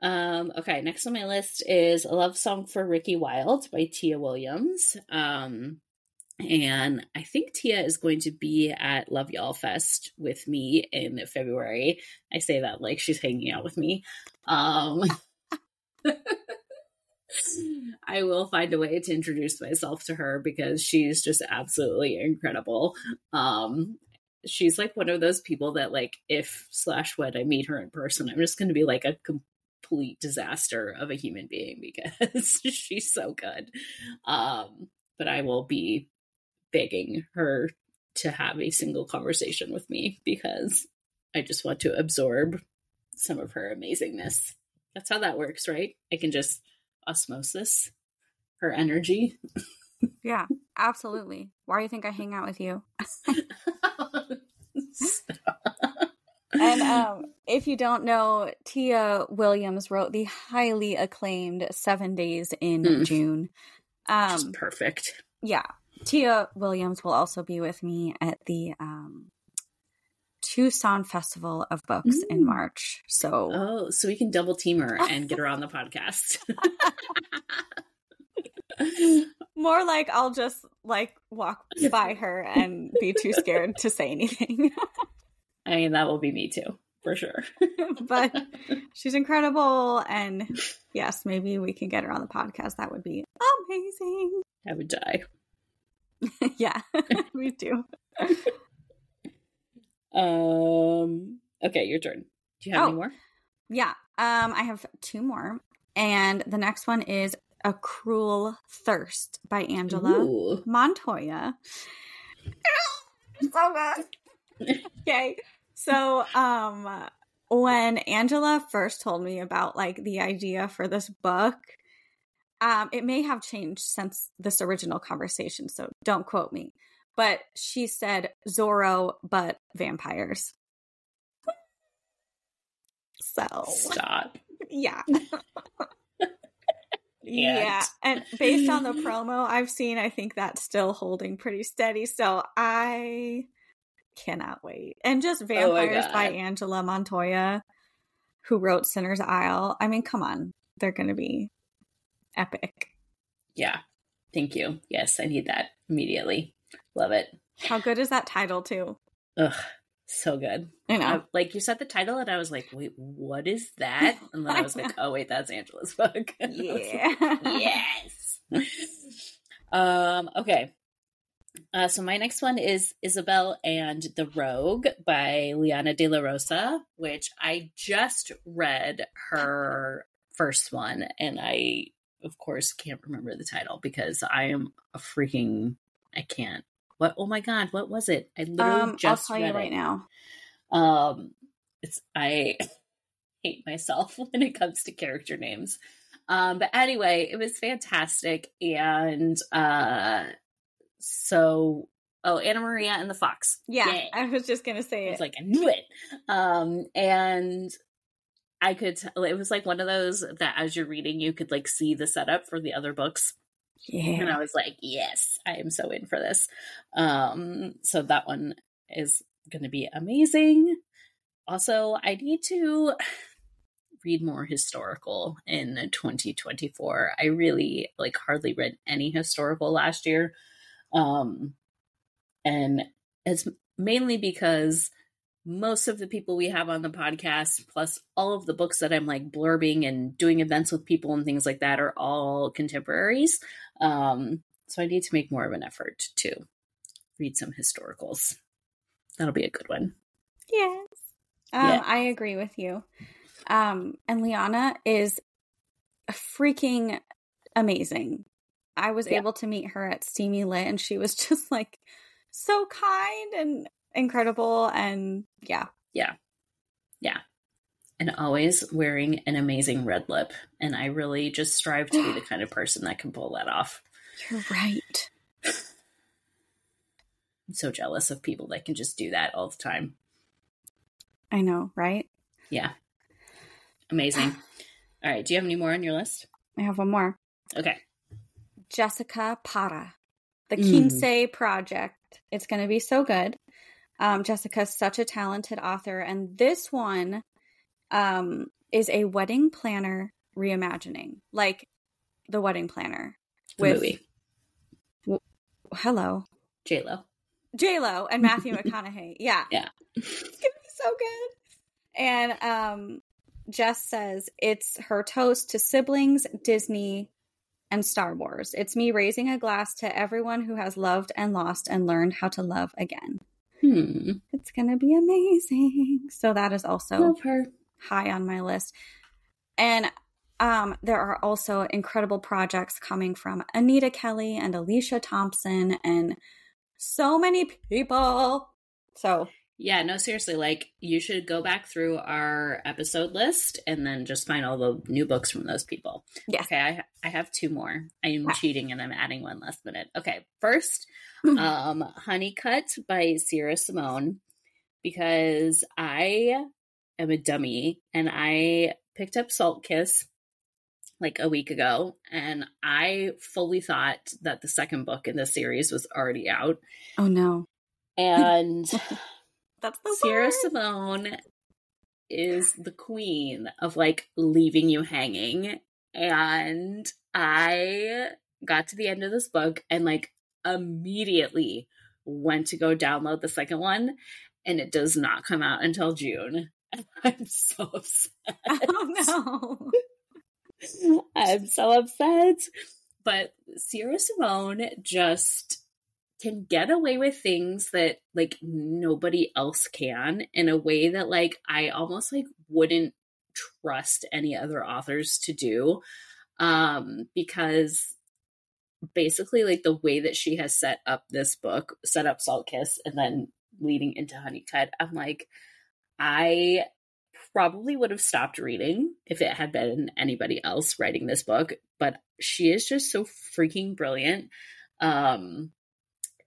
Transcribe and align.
Um, 0.01 0.51
okay, 0.57 0.81
next 0.81 1.05
on 1.05 1.13
my 1.13 1.25
list 1.25 1.63
is 1.65 2.05
A 2.05 2.13
Love 2.13 2.37
Song 2.37 2.65
for 2.65 2.85
Ricky 2.85 3.15
Wilde 3.15 3.69
by 3.71 3.89
Tia 3.91 4.19
Williams. 4.19 4.97
Um, 5.09 5.77
and 6.39 7.05
I 7.15 7.21
think 7.21 7.53
Tia 7.53 7.81
is 7.81 7.97
going 7.97 8.19
to 8.21 8.31
be 8.31 8.71
at 8.71 9.11
Love 9.11 9.29
Y'all 9.31 9.53
Fest 9.53 10.11
with 10.17 10.47
me 10.47 10.87
in 10.91 11.25
February. 11.27 11.99
I 12.33 12.39
say 12.39 12.61
that 12.61 12.81
like 12.81 12.99
she's 12.99 13.21
hanging 13.21 13.51
out 13.51 13.63
with 13.63 13.77
me. 13.77 14.03
Um, 14.45 15.03
I 18.07 18.23
will 18.23 18.47
find 18.47 18.73
a 18.73 18.79
way 18.79 18.99
to 18.99 19.13
introduce 19.13 19.61
myself 19.61 20.03
to 20.05 20.15
her 20.15 20.39
because 20.43 20.81
she's 20.81 21.23
just 21.23 21.41
absolutely 21.47 22.19
incredible. 22.19 22.95
Um, 23.31 23.97
she's 24.45 24.77
like 24.77 24.95
one 24.95 25.09
of 25.09 25.21
those 25.21 25.41
people 25.41 25.73
that 25.73 25.91
like 25.91 26.17
if 26.27 26.67
slash 26.71 27.17
when 27.17 27.35
I 27.37 27.43
meet 27.43 27.67
her 27.67 27.79
in 27.79 27.89
person, 27.89 28.29
I'm 28.29 28.37
just 28.37 28.57
going 28.57 28.67
to 28.67 28.73
be 28.73 28.83
like 28.83 29.05
a 29.05 29.17
complete 29.25 30.19
disaster 30.19 30.93
of 30.99 31.11
a 31.11 31.15
human 31.15 31.47
being 31.49 31.81
because 31.81 32.59
she's 32.71 33.11
so 33.13 33.33
good. 33.33 33.71
Um, 34.25 34.89
but 35.17 35.27
I 35.27 35.41
will 35.41 35.63
be 35.63 36.09
begging 36.71 37.25
her 37.35 37.69
to 38.15 38.31
have 38.31 38.59
a 38.59 38.69
single 38.69 39.05
conversation 39.05 39.71
with 39.71 39.89
me 39.89 40.19
because 40.25 40.87
I 41.35 41.41
just 41.41 41.65
want 41.65 41.79
to 41.81 41.97
absorb 41.97 42.59
some 43.15 43.39
of 43.39 43.53
her 43.53 43.75
amazingness. 43.75 44.53
That's 44.93 45.09
how 45.09 45.19
that 45.19 45.37
works, 45.37 45.67
right? 45.67 45.95
I 46.11 46.17
can 46.17 46.31
just 46.31 46.61
osmosis 47.07 47.91
her 48.63 48.71
energy. 48.71 49.37
yeah, 50.23 50.47
absolutely. 50.77 51.51
Why 51.65 51.77
do 51.77 51.83
you 51.83 51.89
think 51.89 52.05
I 52.05 52.11
hang 52.11 52.33
out 52.33 52.47
with 52.47 52.59
you? 52.59 52.81
and 56.53 56.81
um, 56.81 57.25
if 57.45 57.67
you 57.67 57.75
don't 57.75 58.05
know, 58.05 58.51
Tia 58.63 59.25
Williams 59.29 59.91
wrote 59.91 60.13
the 60.13 60.23
highly 60.23 60.95
acclaimed 60.95 61.67
Seven 61.71 62.15
Days 62.15 62.53
in 62.61 62.83
mm. 62.83 63.05
June. 63.05 63.49
Um, 64.07 64.29
Just 64.29 64.53
perfect. 64.53 65.23
Yeah, 65.41 65.65
Tia 66.05 66.47
Williams 66.55 67.03
will 67.03 67.13
also 67.13 67.43
be 67.43 67.59
with 67.59 67.83
me 67.83 68.15
at 68.21 68.39
the 68.45 68.73
um, 68.79 69.25
Tucson 70.43 71.03
Festival 71.03 71.65
of 71.71 71.81
Books 71.87 72.17
mm. 72.17 72.29
in 72.29 72.45
March. 72.45 73.01
So, 73.07 73.49
oh, 73.51 73.89
so 73.89 74.07
we 74.07 74.15
can 74.15 74.29
double 74.29 74.55
team 74.55 74.79
her 74.79 74.97
and 75.09 75.27
get 75.27 75.39
her 75.39 75.47
on 75.47 75.61
the 75.61 75.67
podcast. 75.67 76.37
More 79.55 79.85
like 79.85 80.09
I'll 80.09 80.31
just 80.31 80.65
like 80.83 81.15
walk 81.31 81.65
by 81.89 82.13
her 82.19 82.41
and 82.41 82.91
be 82.99 83.15
too 83.19 83.33
scared 83.33 83.77
to 83.77 83.89
say 83.89 84.11
anything. 84.11 84.71
I 85.65 85.75
mean, 85.77 85.93
that 85.93 86.07
will 86.07 86.19
be 86.19 86.31
me 86.31 86.49
too, 86.49 86.77
for 87.03 87.15
sure. 87.15 87.43
but 88.07 88.35
she's 88.93 89.13
incredible. 89.13 90.03
And 90.09 90.59
yes, 90.93 91.25
maybe 91.25 91.57
we 91.57 91.73
can 91.73 91.87
get 91.87 92.03
her 92.03 92.11
on 92.11 92.21
the 92.21 92.27
podcast. 92.27 92.75
That 92.75 92.91
would 92.91 93.03
be 93.03 93.23
amazing. 93.69 94.41
I 94.67 94.73
would 94.73 94.89
die. 94.89 95.23
yeah, 96.57 96.81
me 97.33 97.51
too. 97.51 97.85
Um. 100.13 101.39
Okay, 101.63 101.85
your 101.85 101.99
turn. 101.99 102.25
Do 102.61 102.69
you 102.69 102.75
have 102.75 102.83
oh, 102.83 102.87
any 102.87 102.95
more? 102.95 103.11
Yeah. 103.69 103.93
Um. 104.17 104.53
I 104.53 104.63
have 104.63 104.85
two 105.01 105.21
more, 105.21 105.59
and 105.95 106.43
the 106.45 106.57
next 106.57 106.87
one 106.87 107.01
is 107.01 107.35
"A 107.63 107.73
Cruel 107.73 108.57
Thirst" 108.69 109.39
by 109.47 109.63
Angela 109.63 110.23
Ooh. 110.23 110.63
Montoya. 110.65 111.55
so 113.41 113.73
good. 114.59 114.79
okay. 115.01 115.37
So, 115.73 116.25
um, 116.33 117.09
when 117.49 117.97
Angela 117.99 118.65
first 118.71 119.01
told 119.01 119.23
me 119.23 119.39
about 119.39 119.75
like 119.75 120.03
the 120.03 120.21
idea 120.21 120.67
for 120.67 120.87
this 120.87 121.09
book, 121.09 121.55
um, 122.61 122.89
it 122.91 123.03
may 123.03 123.23
have 123.23 123.41
changed 123.41 123.81
since 123.81 124.29
this 124.39 124.61
original 124.61 124.99
conversation, 124.99 125.67
so 125.67 125.91
don't 126.03 126.25
quote 126.25 126.53
me. 126.53 126.71
But 127.15 127.39
she 127.55 127.87
said 127.87 128.31
Zorro, 128.49 129.13
but 129.23 129.57
vampires. 129.75 130.53
so 133.19 133.45
stop. 133.67 134.37
Yeah. 134.69 135.03
yeah. 137.23 137.83
And 138.01 138.23
based 138.39 138.71
on 138.71 138.83
the 138.83 138.91
promo 138.93 139.45
I've 139.47 139.69
seen, 139.69 139.99
I 139.99 140.09
think 140.09 140.33
that's 140.33 140.63
still 140.63 140.93
holding 140.93 141.37
pretty 141.37 141.63
steady. 141.63 142.07
So 142.07 142.41
I 142.57 143.43
cannot 144.15 144.63
wait. 144.63 144.97
And 145.03 145.21
just 145.21 145.43
oh 145.43 145.45
Vampires 145.45 146.05
oh 146.07 146.13
by 146.13 146.29
Angela 146.29 146.81
Montoya, 146.81 147.61
who 148.45 148.57
wrote 148.57 148.87
Sinner's 148.87 149.19
Isle. 149.19 149.77
I 149.79 149.87
mean, 149.87 150.01
come 150.01 150.23
on. 150.23 150.51
They're 150.79 150.91
going 150.91 151.09
to 151.09 151.13
be 151.13 151.49
epic. 152.35 152.87
Yeah. 153.55 153.79
Thank 154.33 154.55
you. 154.55 154.79
Yes, 154.89 155.19
I 155.19 155.25
need 155.25 155.47
that 155.47 155.65
immediately. 155.87 156.52
Love 156.95 157.11
it. 157.11 157.27
How 157.61 157.79
good 157.79 157.99
is 157.99 158.09
that 158.09 158.27
title 158.27 158.61
too? 158.61 158.97
Ugh, 159.37 159.53
so 160.05 160.37
good. 160.37 160.69
I 160.89 160.97
know. 160.97 161.05
I, 161.05 161.21
like 161.33 161.53
you 161.53 161.59
said 161.59 161.79
the 161.79 161.85
title, 161.85 162.17
and 162.17 162.29
I 162.29 162.37
was 162.37 162.51
like, 162.51 162.67
"Wait, 162.73 162.93
what 162.95 163.47
is 163.47 163.71
that?" 163.77 164.17
And 164.33 164.45
then 164.45 164.55
I 164.55 164.61
was 164.61 164.75
like, 164.75 164.93
"Oh 164.97 165.11
wait, 165.11 165.29
that's 165.29 165.51
Angela's 165.51 165.93
book." 165.93 166.35
Yeah. 166.39 167.15
like, 167.19 167.39
yes. 167.45 168.39
um. 169.71 170.29
Okay. 170.35 170.71
Uh, 171.71 171.87
so 171.87 172.01
my 172.01 172.17
next 172.17 172.41
one 172.41 172.57
is 172.57 172.95
Isabel 173.03 173.59
and 173.63 174.03
the 174.15 174.25
Rogue 174.25 174.87
by 175.05 175.53
Liana 175.55 175.93
de 175.93 176.07
la 176.07 176.19
Rosa, 176.19 176.81
which 176.95 177.29
I 177.39 177.69
just 177.75 178.31
read 178.43 179.05
her 179.29 180.05
first 180.33 180.73
one, 180.73 181.07
and 181.19 181.39
I 181.39 181.87
of 182.23 182.37
course, 182.37 182.73
can't 182.73 183.01
remember 183.05 183.35
the 183.35 183.43
title 183.43 183.79
because 183.81 184.23
I 184.23 184.45
am 184.45 184.73
a 184.93 184.99
freaking. 184.99 185.75
I 186.15 186.21
can't. 186.21 186.63
What? 186.97 187.15
Oh 187.17 187.25
my 187.25 187.39
god! 187.39 187.69
What 187.71 187.89
was 187.89 188.09
it? 188.09 188.29
I 188.37 188.43
literally 188.43 188.81
um, 188.81 188.97
just 188.97 189.29
I'll 189.29 189.37
tell 189.37 189.47
you 189.47 189.53
right 189.53 189.71
it. 189.71 189.75
now. 189.75 190.07
Um, 190.71 191.31
it's 191.81 192.01
I 192.15 192.57
hate 193.43 193.63
myself 193.65 194.17
when 194.31 194.41
it 194.41 194.57
comes 194.57 194.83
to 194.83 194.91
character 194.91 195.37
names. 195.37 195.79
Um, 196.29 196.59
but 196.59 196.69
anyway, 196.73 197.29
it 197.31 197.37
was 197.37 197.59
fantastic, 197.59 198.49
and 198.61 199.37
uh, 199.51 200.25
so 200.99 201.89
oh, 202.23 202.37
Anna 202.37 202.61
Maria 202.61 202.91
and 202.91 203.09
the 203.09 203.15
Fox. 203.15 203.59
Yeah, 203.67 203.87
Yay. 203.87 204.09
I 204.13 204.25
was 204.27 204.43
just 204.43 204.63
gonna 204.63 204.83
say 204.83 205.07
it. 205.07 205.11
It's 205.11 205.19
like 205.21 205.35
I 205.37 205.43
knew 205.43 205.67
it. 205.67 205.83
Um, 206.29 206.85
and 206.95 207.71
I 208.61 208.73
could 208.73 208.95
tell 208.95 209.23
it 209.25 209.37
was 209.37 209.51
like 209.51 209.65
one 209.65 209.81
of 209.81 209.87
those 209.87 210.23
that 210.39 210.55
as 210.57 210.75
you're 210.75 210.85
reading, 210.85 211.19
you 211.19 211.33
could 211.33 211.51
like 211.51 211.67
see 211.67 211.95
the 211.95 212.07
setup 212.07 212.47
for 212.47 212.61
the 212.61 212.73
other 212.73 212.93
books. 212.93 213.33
Yeah. 213.87 214.21
And 214.21 214.29
I 214.29 214.37
was 214.37 214.51
like, 214.55 214.77
yes, 214.81 215.37
I 215.45 215.55
am 215.55 215.69
so 215.69 215.89
in 215.89 216.05
for 216.05 216.19
this. 216.19 216.47
Um, 216.95 217.75
so 217.83 218.01
that 218.03 218.27
one 218.27 218.55
is 218.89 219.21
going 219.51 219.63
to 219.63 219.69
be 219.69 219.89
amazing. 219.93 220.77
Also, 221.47 221.97
I 222.01 222.15
need 222.15 222.41
to 222.43 222.93
read 224.05 224.23
more 224.23 224.45
historical 224.45 225.37
in 225.45 225.89
2024. 225.91 227.13
I 227.19 227.25
really 227.25 227.89
like 227.97 228.15
hardly 228.17 228.53
read 228.53 228.77
any 228.87 229.11
historical 229.11 229.71
last 229.71 230.05
year. 230.05 230.33
Um, 230.93 231.53
and 232.45 232.83
it's 233.25 233.47
mainly 233.77 234.17
because 234.17 234.89
most 235.45 235.87
of 235.87 235.99
the 235.99 236.07
people 236.07 236.37
we 236.37 236.49
have 236.49 236.69
on 236.69 236.81
the 236.81 236.89
podcast, 236.89 237.67
plus 237.71 237.99
all 238.15 238.33
of 238.33 238.45
the 238.45 238.53
books 238.53 238.79
that 238.79 238.93
I'm 238.93 239.05
like 239.05 239.31
blurbing 239.31 239.87
and 239.87 240.17
doing 240.17 240.39
events 240.39 240.71
with 240.71 240.85
people 240.85 241.13
and 241.13 241.25
things 241.25 241.45
like 241.45 241.59
that, 241.59 241.79
are 241.79 241.93
all 241.97 242.49
contemporaries. 242.49 243.39
Um, 243.83 244.43
so 244.67 244.81
I 244.81 244.87
need 244.87 245.03
to 245.03 245.13
make 245.13 245.31
more 245.31 245.45
of 245.45 245.51
an 245.51 245.63
effort 245.63 246.03
to 246.17 246.33
read 247.19 247.37
some 247.37 247.51
historicals. 247.51 248.37
That'll 249.17 249.33
be 249.33 249.43
a 249.43 249.51
good 249.51 249.69
one. 249.69 249.93
Yes. 250.51 250.87
Um, 251.51 251.67
yeah. 251.69 251.83
I 251.85 251.97
agree 251.97 252.35
with 252.35 252.57
you. 252.57 252.83
Um, 253.47 253.95
and 254.07 254.21
Liana 254.21 254.75
is 254.85 255.19
freaking 256.11 256.99
amazing. 257.55 258.25
I 258.75 258.91
was 258.91 259.07
yeah. 259.07 259.17
able 259.17 259.33
to 259.33 259.47
meet 259.47 259.71
her 259.71 259.87
at 259.87 260.03
Steamy 260.03 260.45
Lit, 260.45 260.65
and 260.65 260.79
she 260.79 260.97
was 260.97 261.13
just 261.27 261.51
like 261.51 261.77
so 262.31 262.65
kind 262.65 263.33
and 263.33 263.69
incredible. 263.93 264.67
And 264.67 265.25
yeah. 265.41 265.67
Yeah. 265.93 266.13
Yeah. 267.01 267.19
And 267.99 268.13
always 268.17 268.63
wearing 268.71 269.19
an 269.25 269.35
amazing 269.35 269.85
red 269.85 270.05
lip. 270.09 270.33
And 270.59 270.75
I 270.75 270.85
really 270.85 271.31
just 271.31 271.55
strive 271.55 271.89
to 271.91 272.03
be 272.03 272.19
the 272.19 272.25
kind 272.29 272.41
of 272.41 272.49
person 272.49 272.85
that 272.85 272.99
can 272.99 273.11
pull 273.11 273.33
that 273.35 273.47
off. 273.47 273.81
You're 274.29 274.43
right. 274.49 275.09
I'm 277.47 277.53
so 277.53 277.71
jealous 277.71 278.11
of 278.11 278.21
people 278.21 278.47
that 278.47 278.65
can 278.65 278.75
just 278.75 278.97
do 278.97 279.11
that 279.11 279.35
all 279.35 279.49
the 279.49 279.57
time. 279.57 279.95
I 281.31 281.41
know, 281.41 281.71
right? 281.75 282.09
Yeah. 282.49 282.71
Amazing. 283.89 284.35
all 285.03 285.11
right. 285.11 285.25
Do 285.25 285.33
you 285.33 285.37
have 285.37 285.45
any 285.45 285.55
more 285.55 285.73
on 285.73 285.83
your 285.83 285.93
list? 285.93 286.27
I 286.57 286.61
have 286.61 286.77
one 286.77 286.89
more. 286.89 287.17
Okay. 287.55 287.77
Jessica 288.69 289.37
Parra, 289.43 289.93
the 290.49 290.57
mm. 290.57 291.31
Project. 291.31 291.95
It's 292.31 292.47
going 292.47 292.61
to 292.61 292.67
be 292.67 292.79
so 292.79 293.03
good. 293.03 293.37
Um, 293.99 294.23
Jessica's 294.23 294.75
such 294.75 294.97
a 294.99 295.05
talented 295.05 295.59
author, 295.59 295.99
and 295.99 296.37
this 296.37 296.71
one 296.71 297.23
um, 297.93 298.47
is 298.73 298.89
a 298.89 299.05
wedding 299.05 299.51
planner 299.51 300.11
reimagining, 300.35 301.17
like 301.31 301.69
the 302.27 302.41
wedding 302.41 302.67
planner 302.67 303.15
with 303.59 303.75
movie. 303.75 303.99
W- 305.05 305.19
hello, 305.73 306.25
J 306.65 306.81
Lo, 306.83 307.05
J 307.55 307.79
Lo, 307.79 308.07
and 308.07 308.21
Matthew 308.21 308.53
McConaughey. 308.57 309.15
Yeah, 309.19 309.45
yeah, 309.51 309.69
it's 309.95 310.19
gonna 310.19 310.59
be 310.61 310.69
so 310.75 310.89
good. 310.99 311.29
And 311.95 312.41
um, 312.41 313.01
Jess 313.49 313.85
says 313.85 314.29
it's 314.39 314.77
her 314.81 315.03
toast 315.03 315.51
to 315.51 315.59
siblings, 315.59 316.25
Disney, 316.43 317.11
and 317.69 317.85
Star 317.85 318.15
Wars. 318.15 318.55
It's 318.57 318.75
me 318.75 318.91
raising 318.91 319.29
a 319.29 319.37
glass 319.37 319.75
to 319.75 319.97
everyone 319.97 320.43
who 320.43 320.55
has 320.55 320.75
loved 320.75 321.11
and 321.15 321.33
lost 321.33 321.67
and 321.69 321.85
learned 321.85 322.13
how 322.13 322.29
to 322.29 322.41
love 322.41 322.73
again. 322.75 323.19
Hmm. 323.61 324.13
It's 324.33 324.51
gonna 324.51 324.77
be 324.77 324.95
amazing. 324.95 326.07
So 326.09 326.33
that 326.33 326.53
is 326.53 326.65
also 326.65 327.15
high 327.89 328.11
on 328.11 328.25
my 328.25 328.41
list. 328.41 328.73
And 329.57 329.91
um, 330.39 330.75
there 330.83 330.99
are 330.99 331.23
also 331.23 331.61
incredible 331.61 332.19
projects 332.19 332.79
coming 332.79 333.15
from 333.15 333.43
Anita 333.53 333.89
Kelly 333.89 334.37
and 334.37 334.55
Alicia 334.55 334.99
Thompson 334.99 335.77
and 335.83 336.17
so 336.77 337.17
many 337.17 337.45
people. 337.69 338.49
So 338.97 339.27
yeah, 339.57 339.83
no, 339.83 339.97
seriously, 339.97 340.35
like 340.35 340.71
you 340.79 340.99
should 340.99 341.27
go 341.27 341.41
back 341.41 341.67
through 341.67 341.97
our 341.97 342.61
episode 342.65 343.11
list 343.11 343.59
and 343.67 343.85
then 343.85 344.05
just 344.05 344.27
find 344.27 344.45
all 344.45 344.57
the 344.57 344.81
new 344.87 345.05
books 345.05 345.29
from 345.29 345.45
those 345.45 345.63
people. 345.63 346.03
Yeah. 346.27 346.41
Okay, 346.41 346.59
I 346.59 346.83
I 347.03 347.09
have 347.09 347.31
two 347.31 347.49
more. 347.49 347.87
I 348.03 348.09
am 348.09 348.27
cheating 348.31 348.71
and 348.71 348.81
I'm 348.81 348.91
adding 348.91 349.21
one 349.21 349.39
last 349.39 349.63
minute. 349.63 349.87
Okay, 349.95 350.25
first, 350.41 350.87
um, 351.27 351.85
Honeycut 352.05 352.77
by 352.87 353.15
Sierra 353.15 353.55
Simone 353.55 354.19
because 354.83 355.63
I 355.77 356.43
am 356.99 357.11
a 357.11 357.17
dummy 357.17 357.79
and 357.93 358.09
I 358.11 358.75
picked 358.95 359.17
up 359.17 359.31
Salt 359.31 359.63
Kiss 359.63 360.05
like 360.99 361.19
a 361.19 361.29
week 361.29 361.49
ago 361.49 361.95
and 362.11 362.45
I 362.63 363.11
fully 363.19 363.61
thought 363.61 364.13
that 364.21 364.41
the 364.41 364.47
second 364.47 364.85
book 364.85 365.07
in 365.07 365.15
the 365.15 365.25
series 365.25 365.71
was 365.71 365.87
already 365.95 366.29
out. 366.29 366.59
Oh 366.97 367.07
no. 367.07 367.45
And 367.97 368.65
That's 369.61 369.79
the 369.83 369.97
Sierra 370.01 370.25
word. 370.25 370.33
Simone 370.33 371.17
is 372.09 372.53
the 372.53 372.71
queen 372.71 373.49
of 373.59 373.77
like 373.77 374.09
leaving 374.17 374.69
you 374.69 374.83
hanging. 374.83 375.59
And 375.93 376.85
I 377.13 378.09
got 378.45 378.67
to 378.67 378.75
the 378.75 378.87
end 378.87 379.03
of 379.03 379.11
this 379.11 379.29
book 379.29 379.63
and 379.69 379.85
like 379.85 380.11
immediately 380.45 381.67
went 382.05 382.47
to 382.47 382.57
go 382.57 382.75
download 382.75 383.21
the 383.21 383.29
second 383.29 383.59
one, 383.59 383.95
and 384.45 384.59
it 384.59 384.71
does 384.71 384.97
not 384.97 385.23
come 385.23 385.41
out 385.41 385.63
until 385.63 385.93
June. 385.93 386.49
I'm 387.03 387.25
so 387.25 387.69
upset. 387.73 388.11
Oh 388.49 389.69
no. 390.61 391.03
I'm 391.15 391.47
so 391.47 391.79
upset. 391.79 392.37
But 393.03 393.33
Sierra 393.57 393.99
Simone 393.99 394.69
just 394.81 395.61
can 396.21 396.45
get 396.49 396.69
away 396.69 396.97
with 396.97 397.17
things 397.17 397.71
that 397.73 397.99
like 398.15 398.37
nobody 398.41 399.31
else 399.35 399.67
can 399.67 400.23
in 400.33 400.47
a 400.47 400.57
way 400.57 400.89
that 400.89 401.09
like 401.09 401.37
I 401.49 401.67
almost 401.69 402.13
like 402.13 402.25
wouldn't 402.47 402.93
trust 403.61 404.05
any 404.11 404.35
other 404.35 404.65
authors 404.65 405.17
to 405.17 405.33
do 405.33 405.81
um 406.39 407.07
because 407.15 407.95
basically 408.93 409.43
like 409.43 409.63
the 409.63 409.77
way 409.77 409.99
that 409.99 410.15
she 410.15 410.35
has 410.37 410.57
set 410.57 410.79
up 410.85 411.03
this 411.09 411.35
book 411.35 411.77
set 411.85 412.05
up 412.05 412.19
salt 412.19 412.47
kiss 412.47 412.79
and 412.85 412.97
then 412.97 413.27
leading 413.61 413.93
into 413.95 414.15
honeycut 414.15 414.69
i'm 414.79 414.93
like 414.93 415.27
i 415.99 416.63
probably 417.33 417.75
would 417.75 417.91
have 417.91 418.01
stopped 418.01 418.37
reading 418.37 418.93
if 419.07 419.21
it 419.21 419.33
had 419.33 419.51
been 419.51 419.89
anybody 419.97 420.39
else 420.43 420.79
writing 420.79 421.07
this 421.07 421.23
book 421.23 421.53
but 421.79 421.95
she 422.19 422.51
is 422.51 422.67
just 422.67 422.91
so 422.91 423.05
freaking 423.35 423.75
brilliant 423.75 424.29
um 424.79 425.51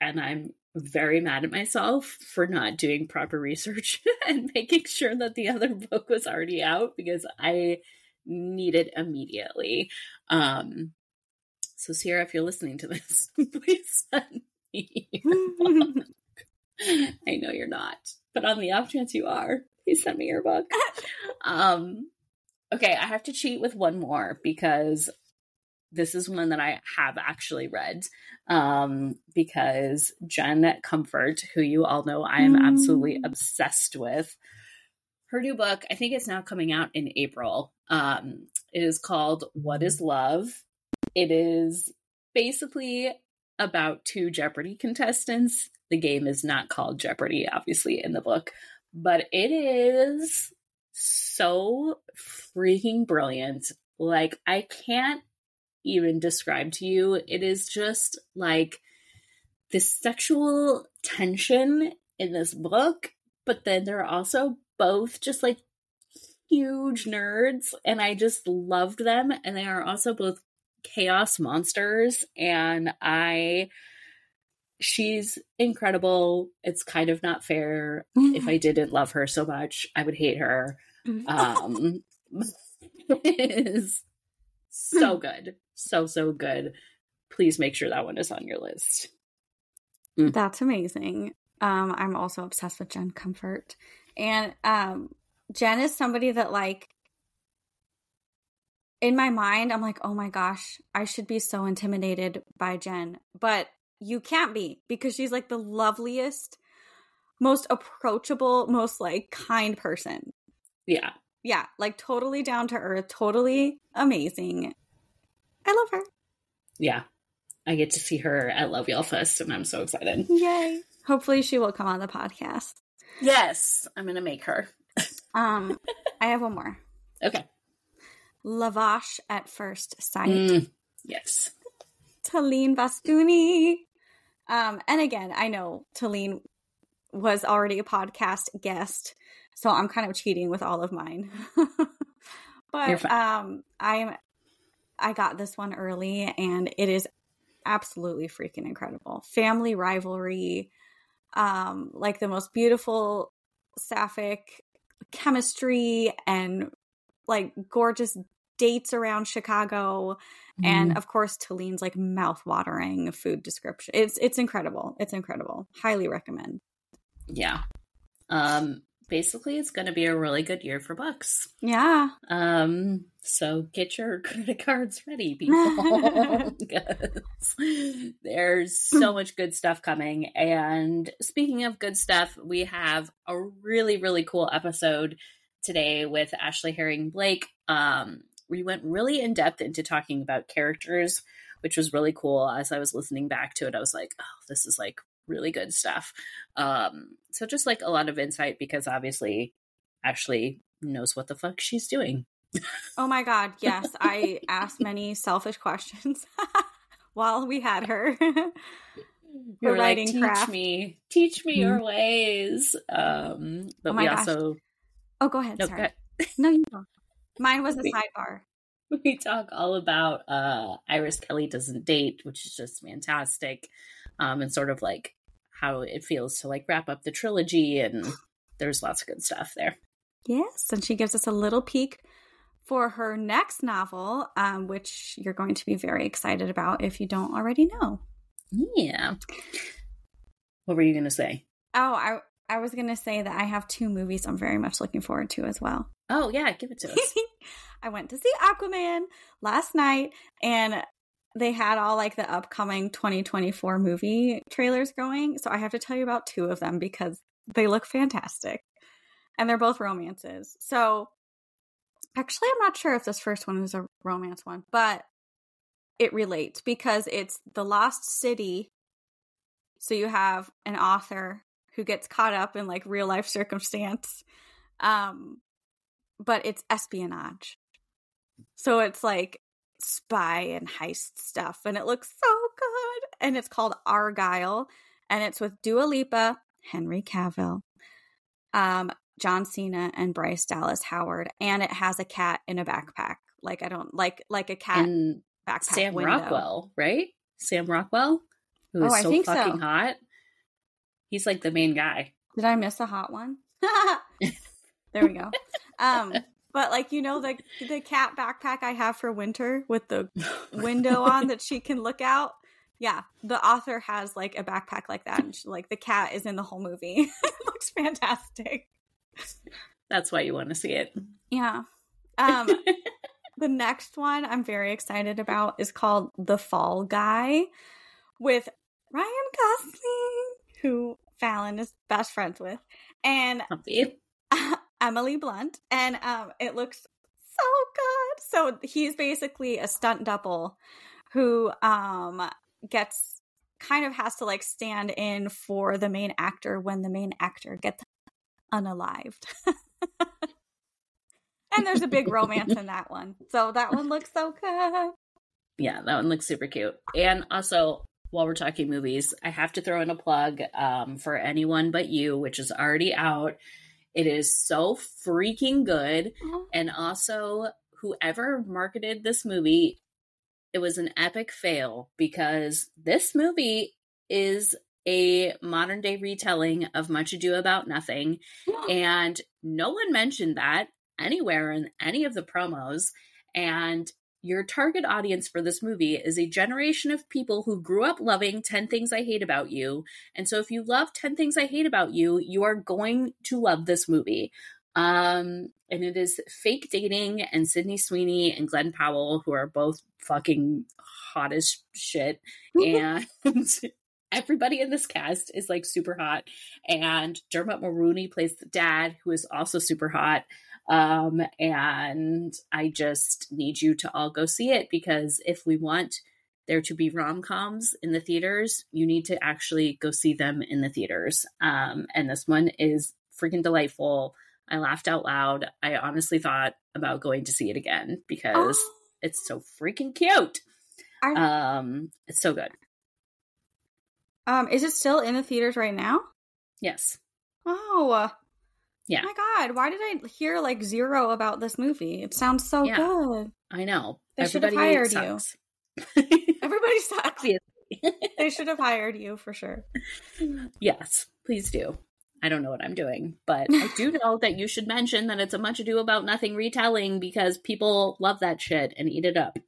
and 0.00 0.20
I'm 0.20 0.52
very 0.74 1.20
mad 1.20 1.44
at 1.44 1.50
myself 1.50 2.04
for 2.04 2.46
not 2.46 2.76
doing 2.76 3.08
proper 3.08 3.40
research 3.40 4.02
and 4.28 4.50
making 4.54 4.84
sure 4.86 5.14
that 5.16 5.34
the 5.34 5.48
other 5.48 5.68
book 5.90 6.08
was 6.08 6.26
already 6.26 6.62
out 6.62 6.96
because 6.96 7.26
I 7.38 7.78
need 8.26 8.74
it 8.74 8.92
immediately. 8.96 9.90
Um, 10.28 10.92
so, 11.76 11.92
Sierra, 11.92 12.22
if 12.22 12.34
you're 12.34 12.42
listening 12.42 12.78
to 12.78 12.88
this, 12.88 13.30
please 13.52 14.06
send 14.12 14.42
me. 14.72 15.10
I 17.26 17.36
know 17.36 17.50
you're 17.52 17.68
not, 17.68 17.96
but 18.36 18.44
on 18.44 18.60
the 18.60 18.72
off 18.72 18.90
chance 18.90 19.14
you 19.14 19.26
are, 19.26 19.60
please 19.84 20.02
send 20.02 20.18
me 20.18 20.26
your 20.26 20.42
book. 20.42 20.66
Um, 21.44 22.10
okay, 22.74 22.92
I 23.00 23.06
have 23.06 23.22
to 23.24 23.32
cheat 23.32 23.60
with 23.60 23.76
one 23.76 24.00
more 24.00 24.40
because 24.42 25.08
this 25.92 26.16
is 26.16 26.28
one 26.28 26.48
that 26.48 26.58
I 26.58 26.80
have 26.96 27.16
actually 27.18 27.68
read 27.68 28.02
um, 28.48 29.14
because 29.32 30.12
Jen 30.26 30.80
Comfort, 30.82 31.42
who 31.54 31.60
you 31.60 31.84
all 31.84 32.04
know 32.04 32.24
I 32.24 32.40
am 32.40 32.56
mm. 32.56 32.66
absolutely 32.66 33.20
obsessed 33.24 33.94
with, 33.94 34.34
her 35.30 35.40
new 35.40 35.54
book, 35.54 35.84
I 35.90 35.94
think 35.94 36.14
it's 36.14 36.28
now 36.28 36.42
coming 36.42 36.72
out 36.72 36.90
in 36.94 37.12
April. 37.16 37.72
Um, 37.90 38.46
it 38.72 38.82
is 38.82 38.98
called 38.98 39.44
What 39.52 39.82
is 39.82 40.00
Love? 40.00 40.48
It 41.14 41.30
is 41.30 41.92
basically 42.34 43.12
about 43.58 44.04
two 44.04 44.30
Jeopardy 44.30 44.76
contestants. 44.76 45.70
The 45.90 45.98
game 45.98 46.26
is 46.26 46.42
not 46.42 46.68
called 46.68 46.98
Jeopardy, 46.98 47.48
obviously, 47.48 48.02
in 48.02 48.12
the 48.12 48.20
book, 48.20 48.50
but 48.92 49.26
it 49.32 49.52
is 49.52 50.52
so 50.92 52.00
freaking 52.56 53.06
brilliant. 53.06 53.70
Like, 53.98 54.38
I 54.46 54.66
can't 54.86 55.22
even 55.84 56.18
describe 56.18 56.72
to 56.72 56.86
you. 56.86 57.14
It 57.14 57.42
is 57.44 57.68
just 57.68 58.18
like 58.34 58.80
this 59.70 59.94
sexual 59.94 60.86
tension 61.04 61.92
in 62.18 62.32
this 62.32 62.52
book, 62.52 63.12
but 63.44 63.64
then 63.64 63.84
they're 63.84 64.04
also 64.04 64.56
both 64.78 65.20
just 65.20 65.42
like 65.42 65.58
huge 66.50 67.04
nerds, 67.04 67.74
and 67.84 68.00
I 68.00 68.14
just 68.14 68.48
loved 68.48 69.04
them. 69.04 69.32
And 69.44 69.56
they 69.56 69.66
are 69.66 69.84
also 69.84 70.14
both 70.14 70.40
chaos 70.82 71.38
monsters, 71.38 72.24
and 72.36 72.92
I. 73.00 73.68
She's 74.80 75.38
incredible. 75.58 76.48
It's 76.62 76.82
kind 76.82 77.08
of 77.10 77.22
not 77.22 77.44
fair. 77.44 78.04
if 78.14 78.46
I 78.46 78.58
didn't 78.58 78.92
love 78.92 79.12
her 79.12 79.26
so 79.26 79.46
much, 79.46 79.86
I 79.96 80.02
would 80.02 80.14
hate 80.16 80.38
her. 80.38 80.76
Um, 81.26 82.02
is 83.24 84.02
so 84.70 85.16
good. 85.18 85.56
So 85.74 86.06
so 86.06 86.32
good. 86.32 86.72
Please 87.30 87.58
make 87.58 87.74
sure 87.74 87.90
that 87.90 88.04
one 88.04 88.18
is 88.18 88.30
on 88.30 88.46
your 88.46 88.58
list. 88.58 89.08
Mm. 90.18 90.32
that's 90.32 90.62
amazing. 90.62 91.34
Um 91.60 91.94
i'm 91.96 92.16
also 92.16 92.44
obsessed 92.44 92.78
with 92.78 92.88
jen 92.88 93.10
comfort. 93.10 93.76
And 94.16 94.54
um 94.64 95.14
jen 95.52 95.80
is 95.80 95.94
somebody 95.94 96.32
that 96.32 96.52
like 96.52 96.88
in 99.02 99.14
my 99.14 99.28
mind 99.28 99.72
i'm 99.72 99.82
like 99.82 99.98
oh 100.02 100.14
my 100.14 100.30
gosh 100.30 100.80
i 100.94 101.04
should 101.04 101.26
be 101.26 101.38
so 101.38 101.66
intimidated 101.66 102.42
by 102.58 102.76
jen. 102.76 103.18
But 103.38 103.68
you 104.00 104.20
can't 104.20 104.54
be 104.54 104.80
because 104.88 105.14
she's 105.14 105.32
like 105.32 105.48
the 105.48 105.58
loveliest 105.58 106.58
most 107.40 107.66
approachable, 107.70 108.66
most 108.66 109.00
like 109.00 109.30
kind 109.30 109.76
person. 109.76 110.32
Yeah. 110.86 111.10
Yeah, 111.42 111.66
like 111.78 111.96
totally 111.96 112.42
down 112.42 112.68
to 112.68 112.76
earth, 112.76 113.08
totally 113.08 113.78
amazing. 113.94 114.74
I 115.64 115.72
love 115.72 115.88
her. 115.92 116.06
Yeah. 116.78 117.02
I 117.66 117.74
get 117.74 117.90
to 117.90 118.00
see 118.00 118.18
her 118.18 118.48
at 118.48 118.70
Love 118.70 118.88
Y'all 118.88 119.02
Fest 119.02 119.40
and 119.40 119.52
I'm 119.52 119.64
so 119.64 119.82
excited. 119.82 120.26
Yay. 120.28 120.80
Hopefully 121.06 121.42
she 121.42 121.58
will 121.58 121.72
come 121.72 121.86
on 121.86 122.00
the 122.00 122.08
podcast. 122.08 122.74
Yes, 123.20 123.86
I'm 123.96 124.04
going 124.04 124.16
to 124.16 124.20
make 124.20 124.44
her. 124.44 124.68
Um, 125.34 125.78
I 126.20 126.28
have 126.28 126.42
one 126.42 126.54
more. 126.54 126.78
Okay. 127.22 127.44
Lavash 128.44 129.20
at 129.28 129.48
first 129.48 130.00
sight. 130.00 130.28
Mm, 130.28 130.70
yes. 131.04 131.50
Taleen 132.36 132.76
Voskuni. 132.76 133.76
Um, 134.48 134.80
and 134.86 135.00
again, 135.00 135.32
I 135.34 135.48
know 135.48 135.86
Taleen 135.94 136.42
was 137.12 137.44
already 137.44 137.78
a 137.78 137.84
podcast 137.84 138.48
guest, 138.60 139.14
so 139.54 139.70
I'm 139.70 139.88
kind 139.88 140.08
of 140.08 140.14
cheating 140.14 140.50
with 140.50 140.62
all 140.62 140.82
of 140.82 140.92
mine. 140.92 141.30
but 142.72 143.10
um, 143.10 143.64
I'm 143.80 144.14
I 144.98 145.12
got 145.12 145.38
this 145.38 145.56
one 145.56 145.74
early, 145.74 146.32
and 146.36 146.72
it 146.76 146.88
is 146.88 147.08
absolutely 147.64 148.28
freaking 148.28 148.66
incredible. 148.66 149.24
Family 149.26 149.74
rivalry, 149.74 150.70
um, 151.34 151.90
like 151.94 152.20
the 152.20 152.28
most 152.28 152.52
beautiful 152.52 153.32
sapphic 153.78 154.62
chemistry 155.10 156.12
and 156.26 156.70
like 157.26 157.52
gorgeous 157.68 158.16
dates 158.58 158.92
around 158.92 159.26
Chicago. 159.26 160.18
Mm. 160.60 160.66
And 160.66 160.96
of 160.96 161.06
course, 161.06 161.36
Taleen's 161.36 161.82
like 161.82 161.96
mouth-watering 161.96 163.12
food 163.12 163.42
description. 163.42 163.92
It's 163.94 164.18
it's 164.18 164.38
incredible. 164.38 164.96
It's 164.98 165.12
incredible. 165.12 165.68
Highly 165.82 166.08
recommend. 166.08 166.60
Yeah. 167.28 167.60
Um 168.30 168.82
basically 169.08 169.56
it's 169.56 169.70
going 169.70 169.86
to 169.86 169.92
be 169.92 170.06
a 170.06 170.18
really 170.18 170.42
good 170.42 170.64
year 170.64 170.80
for 170.80 170.94
books. 170.94 171.48
Yeah. 171.60 172.08
Um 172.28 173.04
so 173.22 173.66
get 173.72 173.98
your 173.98 174.20
credit 174.24 174.64
cards 174.64 175.02
ready 175.06 175.34
people. 175.38 176.52
there's 178.22 178.78
so 178.80 179.12
much 179.12 179.36
good 179.36 179.54
stuff 179.54 179.82
coming 179.82 180.32
and 180.34 181.10
speaking 181.20 181.64
of 181.64 181.78
good 181.78 181.96
stuff, 181.96 182.36
we 182.42 182.64
have 182.64 183.10
a 183.28 183.38
really 183.62 183.98
really 183.98 184.24
cool 184.24 184.48
episode 184.52 185.16
today 185.62 186.06
with 186.06 186.32
Ashley 186.40 186.72
Herring 186.72 187.10
Blake. 187.10 187.48
Um 187.68 188.22
we 188.48 188.62
went 188.62 188.84
really 188.84 189.20
in 189.20 189.34
depth 189.34 189.60
into 189.60 189.82
talking 189.82 190.22
about 190.22 190.48
characters, 190.48 191.22
which 191.60 191.76
was 191.76 191.92
really 191.92 192.12
cool. 192.12 192.48
As 192.48 192.72
I 192.72 192.78
was 192.78 192.94
listening 192.94 193.28
back 193.28 193.54
to 193.54 193.66
it, 193.66 193.74
I 193.74 193.80
was 193.80 193.94
like, 193.94 194.14
oh, 194.20 194.42
this 194.48 194.66
is 194.66 194.78
like 194.78 195.00
really 195.26 195.50
good 195.50 195.72
stuff. 195.72 196.12
Um, 196.56 197.16
so 197.32 197.46
just 197.46 197.66
like 197.66 197.82
a 197.82 197.90
lot 197.90 198.08
of 198.08 198.18
insight 198.18 198.58
because 198.58 198.86
obviously 198.86 199.52
Ashley 200.04 200.60
knows 200.82 201.16
what 201.16 201.26
the 201.26 201.34
fuck 201.34 201.60
she's 201.60 201.88
doing. 201.88 202.26
oh 202.96 203.06
my 203.06 203.22
god, 203.22 203.52
yes. 203.60 203.88
I 204.00 204.40
asked 204.48 204.80
many 204.80 205.14
selfish 205.14 205.56
questions 205.56 206.24
while 207.14 207.46
we 207.46 207.60
had 207.60 207.86
her. 207.86 208.16
You're 209.60 209.74
writing 209.74 210.06
like, 210.06 210.14
teach 210.14 210.22
craft. 210.22 210.50
me, 210.50 210.98
teach 211.10 211.44
me 211.44 211.54
mm-hmm. 211.54 211.60
your 211.60 211.82
ways. 211.82 212.74
Um, 212.88 213.68
but 213.82 213.90
oh 213.90 213.96
we 213.96 214.04
gosh. 214.04 214.18
also. 214.20 214.56
Oh, 215.20 215.28
go 215.28 215.40
ahead. 215.40 215.58
No, 215.58 215.66
sorry. 215.66 215.88
Go 216.18 216.24
no, 216.38 216.50
you 216.50 216.64
don't. 216.70 216.86
Mine 217.38 217.62
was 217.62 217.76
a 217.76 217.82
sidebar. 217.82 218.40
We 219.04 219.18
talk 219.18 219.48
all 219.50 219.74
about 219.74 220.20
uh, 220.28 220.76
Iris 220.88 221.18
Kelly 221.18 221.48
doesn't 221.48 221.84
date, 221.84 222.20
which 222.22 222.46
is 222.46 222.54
just 222.54 222.82
fantastic, 222.82 223.68
um, 224.20 224.40
and 224.40 224.52
sort 224.52 224.70
of 224.70 224.80
like 224.80 225.12
how 225.60 225.80
it 225.80 226.04
feels 226.04 226.38
to 226.38 226.48
like 226.48 226.66
wrap 226.68 226.88
up 226.88 227.02
the 227.02 227.10
trilogy, 227.10 227.80
and 227.80 228.06
there's 228.58 228.84
lots 228.84 229.02
of 229.02 229.08
good 229.08 229.24
stuff 229.24 229.54
there. 229.56 229.76
Yes, 230.28 230.66
and 230.70 230.84
she 230.84 230.94
gives 230.94 231.16
us 231.16 231.26
a 231.26 231.32
little 231.32 231.62
peek 231.62 231.98
for 232.64 232.90
her 232.90 233.16
next 233.16 233.62
novel, 233.62 234.28
um, 234.36 234.66
which 234.66 235.14
you're 235.18 235.34
going 235.34 235.54
to 235.54 235.66
be 235.66 235.76
very 235.76 236.04
excited 236.04 236.50
about 236.50 236.84
if 236.84 237.00
you 237.00 237.06
don't 237.06 237.34
already 237.34 237.66
know. 237.66 238.00
Yeah. 238.52 239.14
What 240.64 240.76
were 240.76 240.82
you 240.82 240.92
going 240.92 241.04
to 241.04 241.10
say? 241.10 241.44
Oh, 241.74 241.94
I 241.94 242.18
I 242.48 242.58
was 242.58 242.72
going 242.72 242.88
to 242.88 242.96
say 242.96 243.22
that 243.22 243.40
I 243.40 243.44
have 243.44 243.66
two 243.66 243.88
movies 243.88 244.26
I'm 244.26 244.38
very 244.38 244.58
much 244.58 244.80
looking 244.80 245.00
forward 245.00 245.30
to 245.30 245.44
as 245.44 245.60
well. 245.60 245.88
Oh, 246.08 246.30
yeah, 246.30 246.52
give 246.52 246.70
it 246.70 246.78
to 246.80 246.92
us. 246.92 247.14
I 247.82 247.88
went 247.88 248.10
to 248.10 248.16
see 248.16 248.30
Aquaman 248.40 249.02
last 249.42 249.74
night 249.74 250.12
and 250.42 250.82
they 251.36 251.52
had 251.52 251.78
all 251.78 251.96
like 251.96 252.16
the 252.16 252.30
upcoming 252.30 252.90
2024 252.90 253.78
movie 253.78 254.42
trailers 254.50 254.92
going. 254.92 255.38
So 255.38 255.50
I 255.50 255.58
have 255.58 255.72
to 255.72 255.78
tell 255.78 255.96
you 255.96 256.02
about 256.02 256.26
two 256.26 256.46
of 256.46 256.60
them 256.60 256.78
because 256.78 257.20
they 257.54 257.66
look 257.66 257.84
fantastic. 257.84 258.62
And 259.38 259.48
they're 259.48 259.58
both 259.58 259.80
romances. 259.80 260.56
So 260.60 261.08
actually, 262.16 262.48
I'm 262.54 262.64
not 262.64 262.76
sure 262.76 262.94
if 262.94 263.04
this 263.04 263.20
first 263.20 263.46
one 263.46 263.62
is 263.62 263.74
a 263.74 263.86
romance 264.02 264.46
one, 264.46 264.62
but 264.72 265.02
it 265.98 266.14
relates 266.14 266.62
because 266.62 267.06
it's 267.10 267.38
The 267.54 267.64
Lost 267.64 268.04
City. 268.18 268.70
So 269.78 269.94
you 269.94 270.08
have 270.08 270.50
an 270.64 270.76
author 270.76 271.42
who 271.74 271.84
gets 271.84 272.08
caught 272.08 272.32
up 272.32 272.56
in 272.56 272.66
like 272.66 272.86
real 272.86 273.06
life 273.06 273.26
circumstance. 273.26 274.24
Um, 274.80 275.38
but 276.18 276.44
it's 276.44 276.64
espionage. 276.70 277.58
So 278.54 278.80
it's 278.80 279.02
like 279.02 279.40
spy 279.80 280.40
and 280.40 280.68
heist 280.68 281.18
stuff, 281.18 281.60
and 281.64 281.76
it 281.76 281.86
looks 281.86 282.08
so 282.22 282.32
good. 282.58 283.08
And 283.20 283.36
it's 283.36 283.48
called 283.48 283.74
Argylle, 283.86 284.66
and 285.08 285.22
it's 285.22 285.40
with 285.40 285.60
Dua 285.62 285.84
Lipa, 285.84 286.38
Henry 286.70 287.02
Cavill, 287.02 287.60
um, 288.52 288.90
John 289.20 289.44
Cena, 289.44 289.90
and 289.94 290.14
Bryce 290.14 290.44
Dallas 290.44 290.82
Howard, 290.82 291.30
and 291.40 291.62
it 291.62 291.72
has 291.72 291.98
a 291.98 292.04
cat 292.04 292.40
in 292.46 292.58
a 292.58 292.64
backpack. 292.64 293.16
Like 293.42 293.62
I 293.62 293.68
don't 293.68 293.94
like 293.94 294.24
like 294.28 294.50
a 294.50 294.56
cat 294.56 294.84
and 294.84 295.22
backpack. 295.48 295.64
Sam 295.64 295.94
window. 295.94 296.10
Rockwell, 296.12 296.70
right? 296.76 297.08
Sam 297.38 297.66
Rockwell, 297.66 298.20
who 298.72 298.84
is 298.84 298.92
oh, 298.92 299.02
so 299.02 299.22
fucking 299.22 299.60
so. 299.60 299.66
hot. 299.66 299.96
He's 301.10 301.26
like 301.26 301.42
the 301.42 301.50
main 301.50 301.74
guy. 301.74 302.12
Did 302.34 302.44
I 302.44 302.56
miss 302.56 302.80
a 302.80 302.86
hot 302.86 303.12
one? 303.12 303.38
there 304.96 305.06
we 305.06 305.12
go. 305.12 305.30
Um, 305.78 306.14
but 306.52 306.70
like 306.70 306.90
you 306.90 307.02
know 307.02 307.20
the 307.20 307.36
the 307.68 307.82
cat 307.82 308.16
backpack 308.16 308.62
I 308.62 308.70
have 308.70 308.96
for 308.96 309.12
winter 309.12 309.64
with 309.68 309.88
the 309.88 310.08
window 310.54 311.02
on 311.02 311.26
that 311.26 311.42
she 311.42 311.60
can 311.60 311.82
look 311.82 312.00
out. 312.00 312.32
Yeah, 312.78 313.02
the 313.22 313.44
author 313.46 313.80
has 313.80 314.16
like 314.16 314.38
a 314.38 314.42
backpack 314.42 314.84
like 314.88 315.04
that, 315.04 315.22
and 315.22 315.34
she, 315.34 315.46
like 315.46 315.68
the 315.68 315.76
cat 315.76 316.14
is 316.14 316.24
in 316.24 316.36
the 316.36 316.42
whole 316.42 316.60
movie. 316.60 316.94
it 317.24 317.34
looks 317.44 317.68
fantastic. 317.68 318.68
That's 319.90 320.10
why 320.10 320.22
you 320.22 320.32
want 320.32 320.48
to 320.48 320.54
see 320.54 320.72
it. 320.72 320.94
Yeah. 321.30 321.64
Um, 322.16 322.48
the 323.36 323.48
next 323.48 323.98
one 323.98 324.24
I'm 324.24 324.42
very 324.42 324.72
excited 324.72 325.18
about 325.18 325.56
is 325.58 325.72
called 325.72 326.10
The 326.16 326.38
Fall 326.38 326.84
Guy 326.84 327.44
with 328.18 328.48
Ryan 328.94 329.08
Gosling, 329.36 330.62
who 330.62 330.98
Falon 331.20 331.58
is 331.58 331.74
best 331.90 332.12
friends 332.12 332.40
with, 332.40 332.60
and 333.04 333.42
Emily 334.80 335.16
Blunt, 335.16 335.58
and 335.70 335.96
um, 336.02 336.32
it 336.40 336.54
looks 336.54 336.86
so 337.38 337.44
good. 337.74 338.24
So 338.28 338.58
he's 338.62 338.96
basically 338.96 339.58
a 339.58 339.68
stunt 339.68 340.04
double 340.04 340.56
who 341.12 341.52
um 341.62 342.28
gets 342.68 343.22
kind 343.58 343.86
of 343.86 343.94
has 343.94 344.16
to 344.16 344.24
like 344.24 344.42
stand 344.42 344.92
in 344.96 345.28
for 345.28 345.78
the 345.78 345.88
main 345.88 346.14
actor 346.18 346.60
when 346.60 346.82
the 346.82 346.90
main 346.90 347.12
actor 347.20 347.56
gets 347.60 347.82
unalived. 348.52 349.24
and 351.56 351.66
there's 351.66 351.82
a 351.82 351.88
big 351.88 352.08
romance 352.08 352.52
in 352.52 352.66
that 352.66 352.90
one. 352.90 353.14
So 353.30 353.52
that 353.52 353.72
one 353.72 353.88
looks 353.88 354.10
so 354.12 354.32
good. 354.32 354.92
Yeah, 355.58 355.80
that 355.82 355.96
one 355.96 356.08
looks 356.08 356.26
super 356.26 356.46
cute. 356.46 356.74
And 356.94 357.24
also, 357.30 357.82
while 358.10 358.26
we're 358.26 358.34
talking 358.34 358.68
movies, 358.68 359.14
I 359.22 359.30
have 359.30 359.52
to 359.52 359.62
throw 359.62 359.80
in 359.80 359.90
a 359.90 359.96
plug 359.96 360.40
um, 360.54 360.98
for 360.98 361.16
anyone 361.16 361.70
but 361.70 361.88
you, 361.88 362.18
which 362.18 362.38
is 362.38 362.52
already 362.52 362.94
out. 362.94 363.36
It 363.96 364.06
is 364.06 364.36
so 364.36 364.78
freaking 365.04 365.64
good. 365.64 366.12
Mm-hmm. 366.22 366.36
And 366.52 366.70
also, 366.70 367.48
whoever 367.80 368.44
marketed 368.46 369.02
this 369.02 369.24
movie, 369.24 369.80
it 370.52 370.58
was 370.58 370.76
an 370.78 370.90
epic 370.96 371.32
fail 371.32 371.90
because 371.96 372.70
this 372.76 373.14
movie 373.14 373.74
is 374.08 374.54
a 374.86 375.34
modern 375.42 375.80
day 375.80 375.96
retelling 375.96 376.66
of 376.74 376.90
Much 376.90 377.12
Ado 377.12 377.34
About 377.34 377.66
Nothing. 377.66 378.18
And 378.70 379.20
no 379.42 379.70
one 379.70 379.90
mentioned 379.90 380.36
that 380.36 380.68
anywhere 381.00 381.50
in 381.50 381.70
any 381.80 382.04
of 382.04 382.14
the 382.14 382.22
promos. 382.22 382.90
And 383.34 383.90
your 384.26 384.42
target 384.42 384.84
audience 384.84 385.28
for 385.28 385.40
this 385.40 385.62
movie 385.62 385.94
is 385.94 386.18
a 386.18 386.26
generation 386.26 386.90
of 386.90 387.08
people 387.08 387.44
who 387.44 387.60
grew 387.60 387.84
up 387.84 388.00
loving 388.00 388.42
10 388.42 388.68
Things 388.68 388.92
I 388.92 389.02
Hate 389.02 389.22
About 389.22 389.50
You. 389.50 389.84
And 390.14 390.28
so 390.28 390.38
if 390.38 390.50
you 390.50 390.64
love 390.64 390.92
10 390.92 391.16
Things 391.16 391.36
I 391.36 391.46
Hate 391.46 391.66
About 391.66 391.92
You, 391.92 392.18
you 392.18 392.42
are 392.44 392.54
going 392.54 393.14
to 393.24 393.40
love 393.40 393.66
this 393.66 393.88
movie. 393.88 394.32
Um, 394.74 395.52
and 395.70 395.82
it 395.82 395.96
is 395.96 396.20
fake 396.28 396.68
dating 396.70 397.22
and 397.22 397.48
Sydney 397.48 397.76
Sweeney 397.76 398.36
and 398.36 398.48
Glen 398.48 398.72
Powell, 398.72 399.22
who 399.24 399.32
are 399.32 399.46
both 399.46 399.80
fucking 399.98 400.64
hot 401.14 401.32
as 401.32 401.58
shit. 401.72 402.20
and 402.54 403.06
everybody 404.12 404.60
in 404.60 404.70
this 404.70 404.86
cast 404.86 405.30
is 405.34 405.48
like 405.48 405.64
super 405.64 405.96
hot. 405.98 406.24
And 406.68 407.20
Dermot 407.30 407.62
Mulroney 407.62 408.10
plays 408.10 408.36
the 408.36 408.46
dad, 408.46 408.96
who 409.04 409.12
is 409.12 409.26
also 409.30 409.58
super 409.58 409.88
hot. 409.88 410.24
Um, 410.68 411.22
and 411.38 412.34
I 412.52 412.68
just 412.68 413.28
need 413.30 413.60
you 413.60 413.74
to 413.76 413.94
all 413.94 414.10
go 414.10 414.26
see 414.26 414.50
it 414.50 414.68
because 414.70 415.20
if 415.24 415.46
we 415.46 415.56
want 415.56 416.00
there 416.48 416.62
to 416.62 416.74
be 416.74 416.90
rom 416.90 417.22
coms 417.22 417.74
in 417.82 417.92
the 417.92 418.00
theaters, 418.00 418.64
you 418.72 418.86
need 418.86 419.04
to 419.06 419.22
actually 419.22 419.78
go 419.80 419.90
see 419.90 420.14
them 420.14 420.42
in 420.42 420.60
the 420.60 420.68
theaters. 420.68 421.24
Um, 421.40 421.86
and 421.94 422.08
this 422.08 422.26
one 422.26 422.48
is 422.58 422.94
freaking 423.20 423.42
delightful. 423.42 424.14
I 424.48 424.58
laughed 424.58 424.88
out 424.88 425.04
loud. 425.04 425.46
I 425.62 425.76
honestly 425.76 426.18
thought 426.18 426.54
about 426.74 427.00
going 427.00 427.24
to 427.24 427.32
see 427.32 427.50
it 427.50 427.56
again 427.56 428.02
because 428.06 428.58
oh. 428.58 428.72
it's 429.02 429.26
so 429.26 429.42
freaking 429.60 429.94
cute. 429.94 430.40
Are, 431.02 431.16
um, 431.16 431.90
it's 432.06 432.22
so 432.22 432.32
good. 432.32 432.50
Um, 434.26 434.48
is 434.48 434.62
it 434.62 434.72
still 434.72 435.00
in 435.00 435.14
the 435.14 435.22
theaters 435.22 435.56
right 435.56 435.74
now? 435.74 436.00
Yes. 436.60 436.98
Oh. 437.44 438.10
Yeah. 438.88 439.00
Oh 439.02 439.06
my 439.06 439.14
god, 439.46 439.56
why 439.56 439.70
did 439.70 439.80
I 439.82 440.06
hear 440.06 440.40
like 440.40 440.62
zero 440.62 441.10
about 441.10 441.40
this 441.40 441.58
movie? 441.58 442.02
It 442.02 442.14
sounds 442.14 442.48
so 442.48 442.64
yeah. 442.64 442.76
good. 442.76 443.32
I 443.50 443.64
know. 443.64 443.98
They 444.16 444.26
should 444.26 444.44
have 444.44 444.54
hired 444.54 444.90
sucks. 444.90 445.36
you. 445.96 446.04
Everybody 446.42 446.80
sucks. 446.80 447.22
they 448.18 448.30
should 448.30 448.48
have 448.48 448.58
hired 448.58 448.96
you 448.96 449.16
for 449.16 449.32
sure. 449.32 449.64
Yes, 450.60 451.06
please 451.26 451.50
do. 451.50 451.78
I 452.22 452.28
don't 452.28 452.42
know 452.42 452.50
what 452.50 452.64
I'm 452.64 452.74
doing, 452.74 453.14
but 453.26 453.46
I 453.52 453.68
do 453.76 453.92
know 454.02 454.18
that 454.18 454.38
you 454.38 454.48
should 454.48 454.66
mention 454.66 455.08
that 455.08 455.20
it's 455.20 455.34
a 455.34 455.38
much 455.38 455.60
ado 455.60 455.78
about 455.78 456.04
nothing 456.04 456.34
retelling 456.34 456.98
because 456.98 457.38
people 457.38 457.96
love 458.00 458.20
that 458.20 458.40
shit 458.40 458.72
and 458.76 458.88
eat 458.88 459.04
it 459.04 459.16
up. 459.16 459.38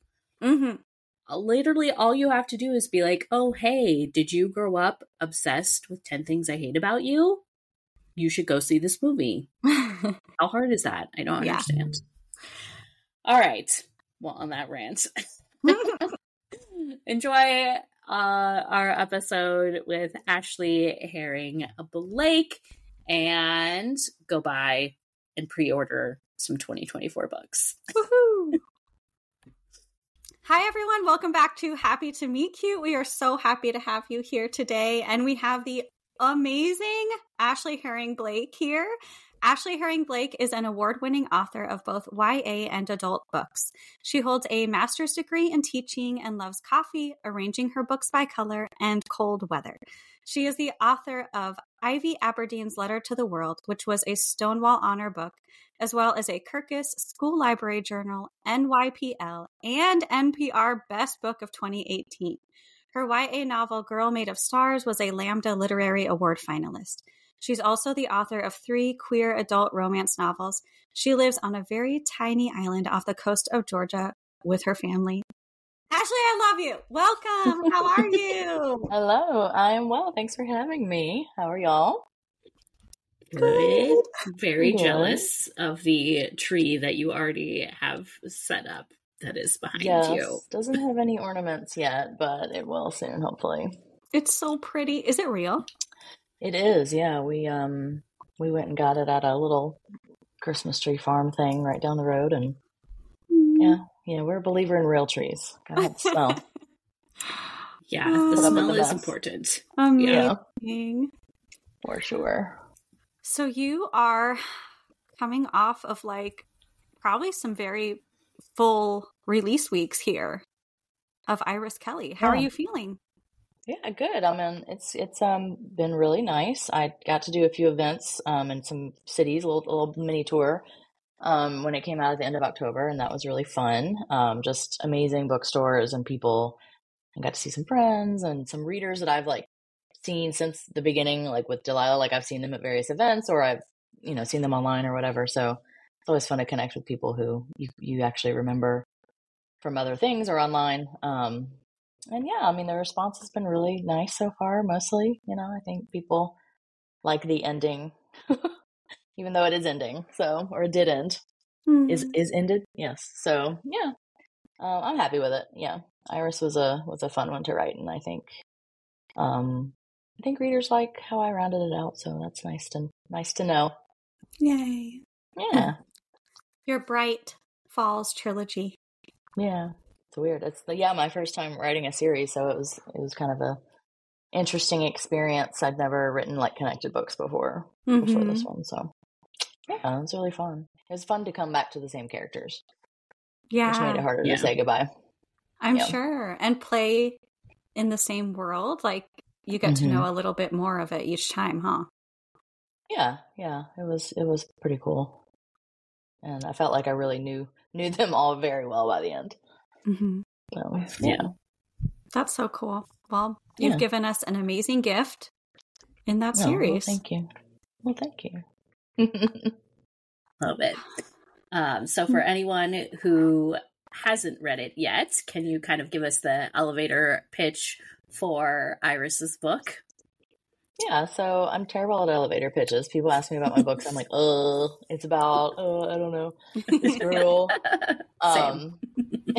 Mm-hmm. 0.43 0.77
Uh, 1.31 1.37
literally, 1.37 1.91
all 1.91 2.15
you 2.15 2.31
have 2.31 2.47
to 2.49 2.57
do 2.57 2.73
is 2.73 2.89
be 2.89 3.03
like, 3.03 3.27
oh, 3.31 3.53
hey, 3.53 4.07
did 4.07 4.33
you 4.33 4.49
grow 4.49 4.77
up 4.77 5.05
obsessed 5.21 5.89
with 5.91 6.05
10 6.05 6.25
things 6.25 6.49
I 6.49 6.57
hate 6.57 6.77
about 6.77 7.03
you? 7.03 7.43
You 8.19 8.31
should 8.31 8.47
go 8.47 8.59
see 8.59 8.79
this 8.79 9.01
movie. 9.03 9.49
How 9.65 10.49
hard 10.49 10.73
is 10.73 10.83
that? 10.83 11.09
I 11.17 11.23
don't 11.23 11.45
yeah. 11.45 11.53
understand. 11.53 12.01
All 13.25 13.39
right. 13.39 13.71
Well, 14.21 14.35
on 14.35 14.49
that 14.49 14.69
rant, 14.69 15.07
enjoy 17.07 17.77
uh, 18.09 18.11
our 18.11 18.91
episode 18.91 19.83
with 19.87 20.13
Ashley 20.27 21.09
Herring 21.13 21.67
Blake 21.93 22.61
and 23.09 23.97
go 24.27 24.41
buy 24.41 24.95
and 25.37 25.49
pre 25.49 25.71
order 25.71 26.19
some 26.39 26.57
2024 26.57 27.29
books. 27.29 27.77
Woohoo! 27.97 28.59
Hi, 30.43 30.67
everyone. 30.67 31.05
Welcome 31.05 31.31
back 31.31 31.57
to 31.57 31.75
Happy 31.77 32.11
to 32.13 32.27
Meet 32.27 32.57
Cute. 32.59 32.81
We 32.81 32.97
are 32.97 33.05
so 33.05 33.37
happy 33.37 33.71
to 33.71 33.79
have 33.79 34.05
you 34.09 34.23
here 34.23 34.49
today. 34.49 35.03
And 35.03 35.25
we 35.25 35.35
have 35.37 35.65
the 35.65 35.85
amazing 36.21 37.09
Ashley 37.39 37.77
Herring 37.77 38.15
Blake 38.15 38.55
here. 38.59 38.89
Ashley 39.41 39.79
Herring 39.79 40.03
Blake 40.03 40.35
is 40.41 40.53
an 40.53 40.65
award 40.65 40.97
winning 41.01 41.27
author 41.29 41.63
of 41.63 41.85
both 41.85 42.09
YA 42.13 42.67
and 42.71 42.91
adult 42.91 43.23
books. 43.33 43.71
She 44.03 44.21
holds 44.21 44.47
a 44.51 44.67
master's 44.67 45.13
degree 45.13 45.51
in 45.53 45.63
teaching 45.63 46.21
and 46.21 46.37
loves 46.37 46.61
coffee, 46.61 47.15
arranging 47.25 47.71
her 47.71 47.85
books 47.85 48.11
by 48.11 48.25
color, 48.25 48.69
and 48.81 49.09
cold 49.09 49.49
weather. 49.49 49.79
She 50.25 50.47
is 50.47 50.57
the 50.57 50.73
author 50.81 51.29
of 51.33 51.57
Ivy 51.81 52.17
Aberdeen's 52.21 52.77
Letter 52.77 52.99
to 53.01 53.15
the 53.15 53.27
World, 53.27 53.61
which 53.67 53.87
was 53.87 54.03
a 54.07 54.17
Stonewall 54.17 54.81
Honor 54.83 55.11
book, 55.11 55.35
as 55.79 55.95
well 55.95 56.15
as 56.15 56.29
a 56.29 56.41
Kirkus 56.41 56.99
School 56.99 57.39
Library 57.39 57.81
Journal, 57.81 58.33
NYPL, 58.47 59.47
and 59.63 60.03
NPR 60.11 60.81
Best 60.89 61.23
Book 61.23 61.43
of 61.43 61.53
2018. 61.53 62.39
Her 62.95 63.07
YA 63.07 63.45
novel 63.45 63.83
Girl 63.83 64.11
Made 64.11 64.29
of 64.29 64.39
Stars 64.39 64.87
was 64.87 65.01
a 65.01 65.11
Lambda 65.11 65.55
Literary 65.55 66.07
Award 66.07 66.39
finalist. 66.39 67.03
She's 67.39 67.61
also 67.61 67.93
the 67.93 68.09
author 68.09 68.41
of 68.41 68.55
three 68.55 68.95
queer 68.95 69.37
adult 69.37 69.73
romance 69.75 70.19
novels. 70.19 70.63
She 70.95 71.15
lives 71.15 71.39
on 71.43 71.55
a 71.55 71.67
very 71.69 72.01
tiny 72.19 72.51
island 72.57 72.89
off 72.89 73.05
the 73.07 73.15
coast 73.15 73.49
of 73.53 73.67
Georgia 73.67 74.15
with 74.43 74.65
her 74.65 74.75
family. 74.75 75.23
Ashley, 75.91 76.17
I 76.17 76.51
love 76.51 76.61
you. 76.61 76.77
Welcome. 76.89 77.71
How 77.71 77.87
are 77.97 78.07
you? 78.11 78.89
Hello. 78.91 79.43
I 79.43 79.73
am 79.73 79.89
well. 79.89 80.13
Thanks 80.13 80.35
for 80.35 80.45
having 80.45 80.89
me. 80.89 81.29
How 81.37 81.51
are 81.51 81.59
y'all? 81.59 82.05
Good. 83.35 84.03
Very 84.39 84.73
Good. 84.73 84.83
jealous 84.83 85.49
of 85.59 85.83
the 85.83 86.31
tree 86.39 86.79
that 86.79 86.97
you 86.97 87.13
already 87.13 87.69
have 87.81 88.09
set 88.27 88.67
up 88.67 88.87
that 89.21 89.37
is 89.37 89.57
behind 89.57 89.83
yes, 89.83 90.09
you. 90.09 90.41
Doesn't 90.51 90.81
have 90.81 90.99
any 90.99 91.19
ornaments 91.19 91.77
yet, 91.77 92.19
but 92.19 92.55
it 92.55 92.67
will 92.67 92.91
soon, 92.91 93.21
hopefully. 93.21 93.79
It's 94.13 94.35
so 94.35 94.57
pretty. 94.57 94.99
Is 94.99 95.19
it 95.19 95.29
real? 95.29 95.67
It 96.41 96.55
is, 96.55 96.93
yeah. 96.93 97.21
We 97.21 97.47
um 97.47 98.03
we 98.39 98.51
went 98.51 98.69
and 98.69 98.77
got 98.77 98.97
it 98.97 99.09
at 99.09 99.25
a 99.25 99.37
little 99.37 99.81
Christmas 100.41 100.79
tree 100.79 100.97
farm 100.97 101.33
thing 101.33 101.63
right 101.63 101.83
down 101.83 101.97
the 101.97 102.05
road 102.05 102.33
and 102.33 102.55
mm. 103.31 103.55
yeah, 103.59 103.77
yeah, 104.07 104.23
we're 104.23 104.37
a 104.37 104.43
believer 104.43 104.77
in 104.77 104.87
real 104.87 105.07
trees. 105.07 105.59
Gotta 105.69 105.89
the 105.89 105.95
smell. 105.99 106.39
yeah, 107.89 108.09
the 108.09 108.37
smell 108.37 108.71
is 108.71 108.93
important. 108.93 109.63
Amazing. 109.77 110.11
Yeah. 110.61 111.07
For 111.85 112.01
sure. 112.01 112.59
So 113.23 113.45
you 113.45 113.89
are 113.93 114.39
coming 115.19 115.47
off 115.53 115.85
of 115.85 116.05
like 116.05 116.47
probably 117.01 117.33
some 117.33 117.55
very 117.55 118.01
full 118.59 119.07
release 119.25 119.71
weeks 119.71 120.01
here 120.01 120.43
of 121.29 121.41
Iris 121.47 121.79
Kelly. 121.79 122.17
How 122.19 122.27
yeah. 122.27 122.33
are 122.33 122.43
you 122.43 122.51
feeling? 122.51 122.99
Yeah, 123.69 123.91
good. 123.97 124.25
I 124.25 124.37
mean, 124.37 124.65
it's 124.67 124.97
it's 124.97 125.23
um 125.23 125.57
been 125.77 125.95
really 125.95 126.23
nice. 126.23 126.69
I 126.69 126.95
got 127.07 127.23
to 127.23 127.31
do 127.31 127.45
a 127.45 127.51
few 127.51 127.69
events 127.69 128.21
um 128.27 128.51
in 128.51 128.65
some 128.65 128.95
cities, 129.05 129.45
a 129.45 129.47
little, 129.47 129.63
a 129.63 129.71
little 129.71 129.95
mini 129.97 130.25
tour 130.25 130.65
um 131.21 131.63
when 131.63 131.77
it 131.77 131.85
came 131.85 132.01
out 132.01 132.15
at 132.15 132.19
the 132.19 132.25
end 132.25 132.35
of 132.35 132.43
October, 132.43 132.89
and 132.89 132.99
that 132.99 133.13
was 133.13 133.25
really 133.25 133.45
fun. 133.45 133.95
Um, 134.11 134.43
just 134.43 134.81
amazing 134.83 135.29
bookstores 135.29 135.93
and 135.93 136.05
people. 136.05 136.59
I 137.17 137.21
got 137.21 137.35
to 137.35 137.41
see 137.41 137.51
some 137.51 137.65
friends 137.65 138.25
and 138.25 138.49
some 138.49 138.65
readers 138.65 139.01
that 139.01 139.09
I've 139.09 139.27
like 139.27 139.47
seen 140.05 140.33
since 140.33 140.65
the 140.75 140.83
beginning, 140.83 141.27
like 141.27 141.49
with 141.49 141.63
Delilah, 141.63 141.99
like 141.99 142.13
I've 142.13 142.25
seen 142.25 142.43
them 142.43 142.55
at 142.55 142.63
various 142.63 142.91
events 142.91 143.31
or 143.31 143.41
I've, 143.41 143.63
you 144.01 144.17
know, 144.17 144.25
seen 144.25 144.43
them 144.43 144.53
online 144.53 144.85
or 144.85 144.95
whatever. 144.95 145.29
So 145.29 145.59
it's 146.09 146.11
always 146.11 146.27
fun 146.27 146.39
to 146.39 146.47
connect 146.47 146.75
with 146.75 146.87
people 146.87 147.13
who 147.13 147.47
you, 147.59 147.69
you 147.77 148.01
actually 148.01 148.33
remember 148.33 148.83
from 149.61 149.77
other 149.77 149.95
things 149.95 150.31
or 150.31 150.39
online. 150.39 150.89
Um, 151.03 151.49
and 152.11 152.27
yeah, 152.27 152.49
I 152.49 152.53
mean, 152.53 152.67
the 152.67 152.77
response 152.77 153.19
has 153.19 153.29
been 153.29 153.45
really 153.45 153.83
nice 153.85 154.17
so 154.17 154.33
far, 154.39 154.63
mostly, 154.63 155.21
you 155.27 155.37
know, 155.37 155.43
I 155.43 155.61
think 155.67 155.91
people 155.91 156.39
like 157.05 157.21
the 157.21 157.45
ending, 157.45 157.93
even 159.19 159.35
though 159.35 159.45
it 159.45 159.53
is 159.53 159.67
ending. 159.67 160.07
So, 160.15 160.49
or 160.51 160.63
it 160.63 160.73
did 160.73 160.89
end. 160.89 161.19
Mm. 161.69 161.93
Is, 161.93 162.07
is 162.15 162.33
ended. 162.33 162.65
Yes. 162.75 163.13
So 163.17 163.59
yeah, 163.65 163.93
uh, 164.59 164.81
I'm 164.81 164.97
happy 164.97 165.19
with 165.19 165.33
it. 165.33 165.45
Yeah. 165.55 165.81
Iris 166.09 166.41
was 166.41 166.57
a, 166.57 166.83
was 166.87 167.03
a 167.03 167.11
fun 167.11 167.31
one 167.31 167.45
to 167.45 167.53
write. 167.53 167.77
And 167.77 167.91
I 167.91 167.99
think, 167.99 168.25
um, 169.15 169.75
I 170.19 170.25
think 170.25 170.41
readers 170.41 170.71
like 170.71 170.99
how 171.07 171.21
I 171.21 171.33
rounded 171.33 171.61
it 171.61 171.75
out, 171.77 171.99
so 171.99 172.19
that's 172.23 172.47
nice 172.47 172.71
to 172.71 172.89
nice 173.11 173.35
to 173.35 173.45
know. 173.45 173.73
Yay! 174.41 175.03
Yeah, 175.37 175.75
your 176.69 176.79
Bright 176.79 177.35
Falls 177.71 178.13
trilogy. 178.13 178.77
Yeah, 179.37 179.71
it's 180.11 180.17
weird. 180.17 180.43
It's 180.43 180.63
the, 180.63 180.77
yeah 180.77 180.93
my 180.93 181.09
first 181.09 181.35
time 181.35 181.59
writing 181.59 181.87
a 181.87 181.93
series, 181.93 182.33
so 182.33 182.49
it 182.49 182.57
was 182.57 182.79
it 182.95 183.01
was 183.01 183.15
kind 183.15 183.33
of 183.33 183.41
a 183.41 183.59
interesting 184.33 184.83
experience. 184.83 185.63
I'd 185.63 185.79
never 185.79 186.13
written 186.13 186.37
like 186.37 186.57
connected 186.57 186.93
books 186.93 187.17
before 187.17 187.67
mm-hmm. 187.89 188.05
before 188.05 188.25
this 188.25 188.45
one, 188.45 188.63
so 188.65 188.93
yeah, 189.69 189.99
it 189.99 190.01
was 190.01 190.15
really 190.15 190.31
fun. 190.31 190.67
It 190.91 190.93
was 190.93 191.05
fun 191.05 191.25
to 191.25 191.33
come 191.33 191.53
back 191.53 191.73
to 191.73 191.81
the 191.81 191.89
same 191.89 192.09
characters. 192.09 192.63
Yeah, 193.51 193.71
which 193.71 193.81
made 193.81 193.97
it 193.97 194.03
harder 194.03 194.25
yeah. 194.25 194.37
to 194.37 194.41
say 194.41 194.57
goodbye. 194.57 194.89
I'm 195.61 195.77
yeah. 195.77 195.87
sure, 195.87 196.37
and 196.39 196.61
play 196.61 197.19
in 197.75 197.89
the 197.89 197.99
same 197.99 198.35
world. 198.35 198.85
Like 198.85 199.07
you 199.47 199.59
get 199.59 199.75
mm-hmm. 199.75 199.87
to 199.87 199.93
know 199.93 200.11
a 200.11 200.13
little 200.13 200.35
bit 200.35 200.53
more 200.53 200.79
of 200.79 200.93
it 200.93 201.03
each 201.03 201.33
time, 201.33 201.61
huh? 201.61 201.85
Yeah, 202.91 203.19
yeah. 203.39 203.65
It 203.79 203.87
was 203.87 204.13
it 204.17 204.27
was 204.27 204.47
pretty 204.61 204.79
cool. 204.83 205.18
And 206.23 206.45
I 206.45 206.53
felt 206.53 206.73
like 206.73 206.87
I 206.87 206.93
really 206.93 207.19
knew 207.19 207.49
knew 207.75 207.91
them 207.91 208.15
all 208.15 208.37
very 208.37 208.67
well 208.67 208.87
by 208.89 209.01
the 209.01 209.13
end. 209.13 209.37
Mm-hmm. 209.87 210.21
So, 210.55 210.83
yeah. 211.01 211.17
That's 212.15 212.35
so 212.35 212.49
cool. 212.49 212.89
Well, 213.11 213.39
you've 213.59 213.73
yeah. 213.73 213.79
given 213.79 214.05
us 214.05 214.23
an 214.23 214.37
amazing 214.37 214.81
gift 214.81 215.31
in 216.07 216.21
that 216.21 216.37
series. 216.37 216.87
well, 216.87 216.97
thank 216.97 217.11
you. 217.11 217.29
Well, 217.83 217.95
thank 217.95 218.25
you. 218.25 218.43
Love 220.43 220.61
it. 220.61 220.77
Um, 221.53 221.87
so, 221.87 222.07
for 222.07 222.21
anyone 222.21 222.87
who 223.03 223.57
hasn't 223.93 224.41
read 224.41 224.59
it 224.59 224.73
yet, 224.77 225.13
can 225.27 225.47
you 225.47 225.61
kind 225.61 225.81
of 225.81 225.91
give 225.91 226.03
us 226.03 226.19
the 226.19 226.51
elevator 226.55 227.25
pitch 227.33 227.79
for 228.11 228.79
Iris's 228.83 229.37
book? 229.37 229.83
Yeah, 230.81 231.07
so 231.07 231.49
I'm 231.51 231.67
terrible 231.67 232.03
at 232.05 232.09
elevator 232.09 232.51
pitches. 232.51 232.87
People 232.89 233.11
ask 233.11 233.31
me 233.33 233.37
about 233.37 233.57
my 233.57 233.63
books. 233.63 233.87
I'm 233.87 233.95
like, 233.95 234.07
oh, 234.13 234.79
it's 234.89 235.05
about, 235.05 235.55
oh, 235.59 235.89
I 235.89 235.99
don't 235.99 236.13
know, 236.13 236.35
this 236.81 236.99
girl. 236.99 237.49
um, 238.21 238.79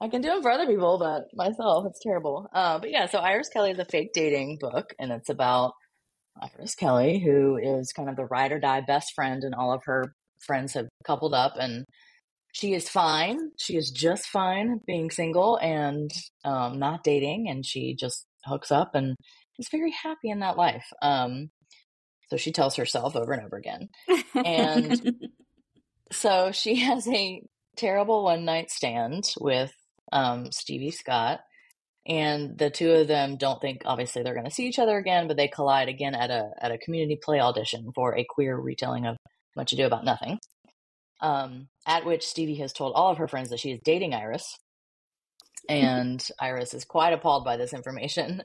I 0.00 0.08
can 0.08 0.20
do 0.20 0.28
them 0.28 0.42
for 0.42 0.50
other 0.50 0.66
people, 0.66 0.98
but 0.98 1.28
myself, 1.34 1.86
it's 1.86 2.00
terrible. 2.00 2.48
Uh, 2.52 2.78
but 2.78 2.90
yeah, 2.90 3.06
so 3.06 3.18
Iris 3.18 3.48
Kelly 3.48 3.72
is 3.72 3.78
a 3.78 3.84
fake 3.84 4.12
dating 4.12 4.58
book, 4.60 4.94
and 5.00 5.10
it's 5.10 5.30
about 5.30 5.72
Iris 6.40 6.76
Kelly, 6.76 7.18
who 7.18 7.56
is 7.56 7.92
kind 7.92 8.08
of 8.08 8.14
the 8.14 8.26
ride 8.26 8.52
or 8.52 8.60
die 8.60 8.82
best 8.82 9.14
friend, 9.14 9.42
and 9.42 9.54
all 9.54 9.72
of 9.72 9.82
her 9.86 10.14
friends 10.38 10.74
have 10.74 10.86
coupled 11.04 11.34
up, 11.34 11.54
and 11.58 11.84
she 12.52 12.72
is 12.72 12.88
fine. 12.88 13.50
She 13.58 13.76
is 13.76 13.90
just 13.90 14.26
fine 14.26 14.80
being 14.86 15.10
single 15.10 15.56
and 15.56 16.10
um, 16.44 16.78
not 16.78 17.02
dating, 17.02 17.48
and 17.48 17.66
she 17.66 17.96
just 17.98 18.26
hooks 18.44 18.70
up 18.70 18.94
and 18.94 19.16
is 19.58 19.68
very 19.70 19.92
happy 19.92 20.30
in 20.30 20.40
that 20.40 20.56
life. 20.56 20.86
Um, 21.02 21.50
so 22.28 22.36
she 22.36 22.52
tells 22.52 22.76
herself 22.76 23.16
over 23.16 23.32
and 23.32 23.44
over 23.44 23.56
again. 23.56 23.88
And 24.34 25.28
so 26.12 26.52
she 26.52 26.76
has 26.80 27.06
a 27.08 27.42
terrible 27.76 28.24
one 28.24 28.44
night 28.44 28.70
stand 28.70 29.24
with 29.40 29.72
um, 30.12 30.50
Stevie 30.52 30.90
Scott. 30.90 31.40
And 32.08 32.56
the 32.56 32.70
two 32.70 32.92
of 32.92 33.08
them 33.08 33.36
don't 33.36 33.60
think 33.60 33.82
obviously 33.84 34.22
they're 34.22 34.34
going 34.34 34.46
to 34.46 34.52
see 34.52 34.68
each 34.68 34.78
other 34.78 34.96
again, 34.96 35.26
but 35.26 35.36
they 35.36 35.48
collide 35.48 35.88
again 35.88 36.14
at 36.14 36.30
a 36.30 36.50
at 36.60 36.70
a 36.70 36.78
community 36.78 37.18
play 37.20 37.40
audition 37.40 37.90
for 37.96 38.16
a 38.16 38.24
queer 38.28 38.56
retelling 38.56 39.06
of 39.06 39.16
Much 39.56 39.72
Ado 39.72 39.86
About 39.86 40.04
Nothing. 40.04 40.38
Um, 41.20 41.66
at 41.84 42.04
which 42.04 42.24
Stevie 42.24 42.56
has 42.56 42.72
told 42.72 42.92
all 42.94 43.10
of 43.10 43.18
her 43.18 43.26
friends 43.26 43.50
that 43.50 43.58
she 43.58 43.72
is 43.72 43.80
dating 43.82 44.14
Iris, 44.14 44.56
and 45.68 46.24
Iris 46.38 46.74
is 46.74 46.84
quite 46.84 47.12
appalled 47.12 47.44
by 47.44 47.56
this 47.56 47.72
information, 47.72 48.44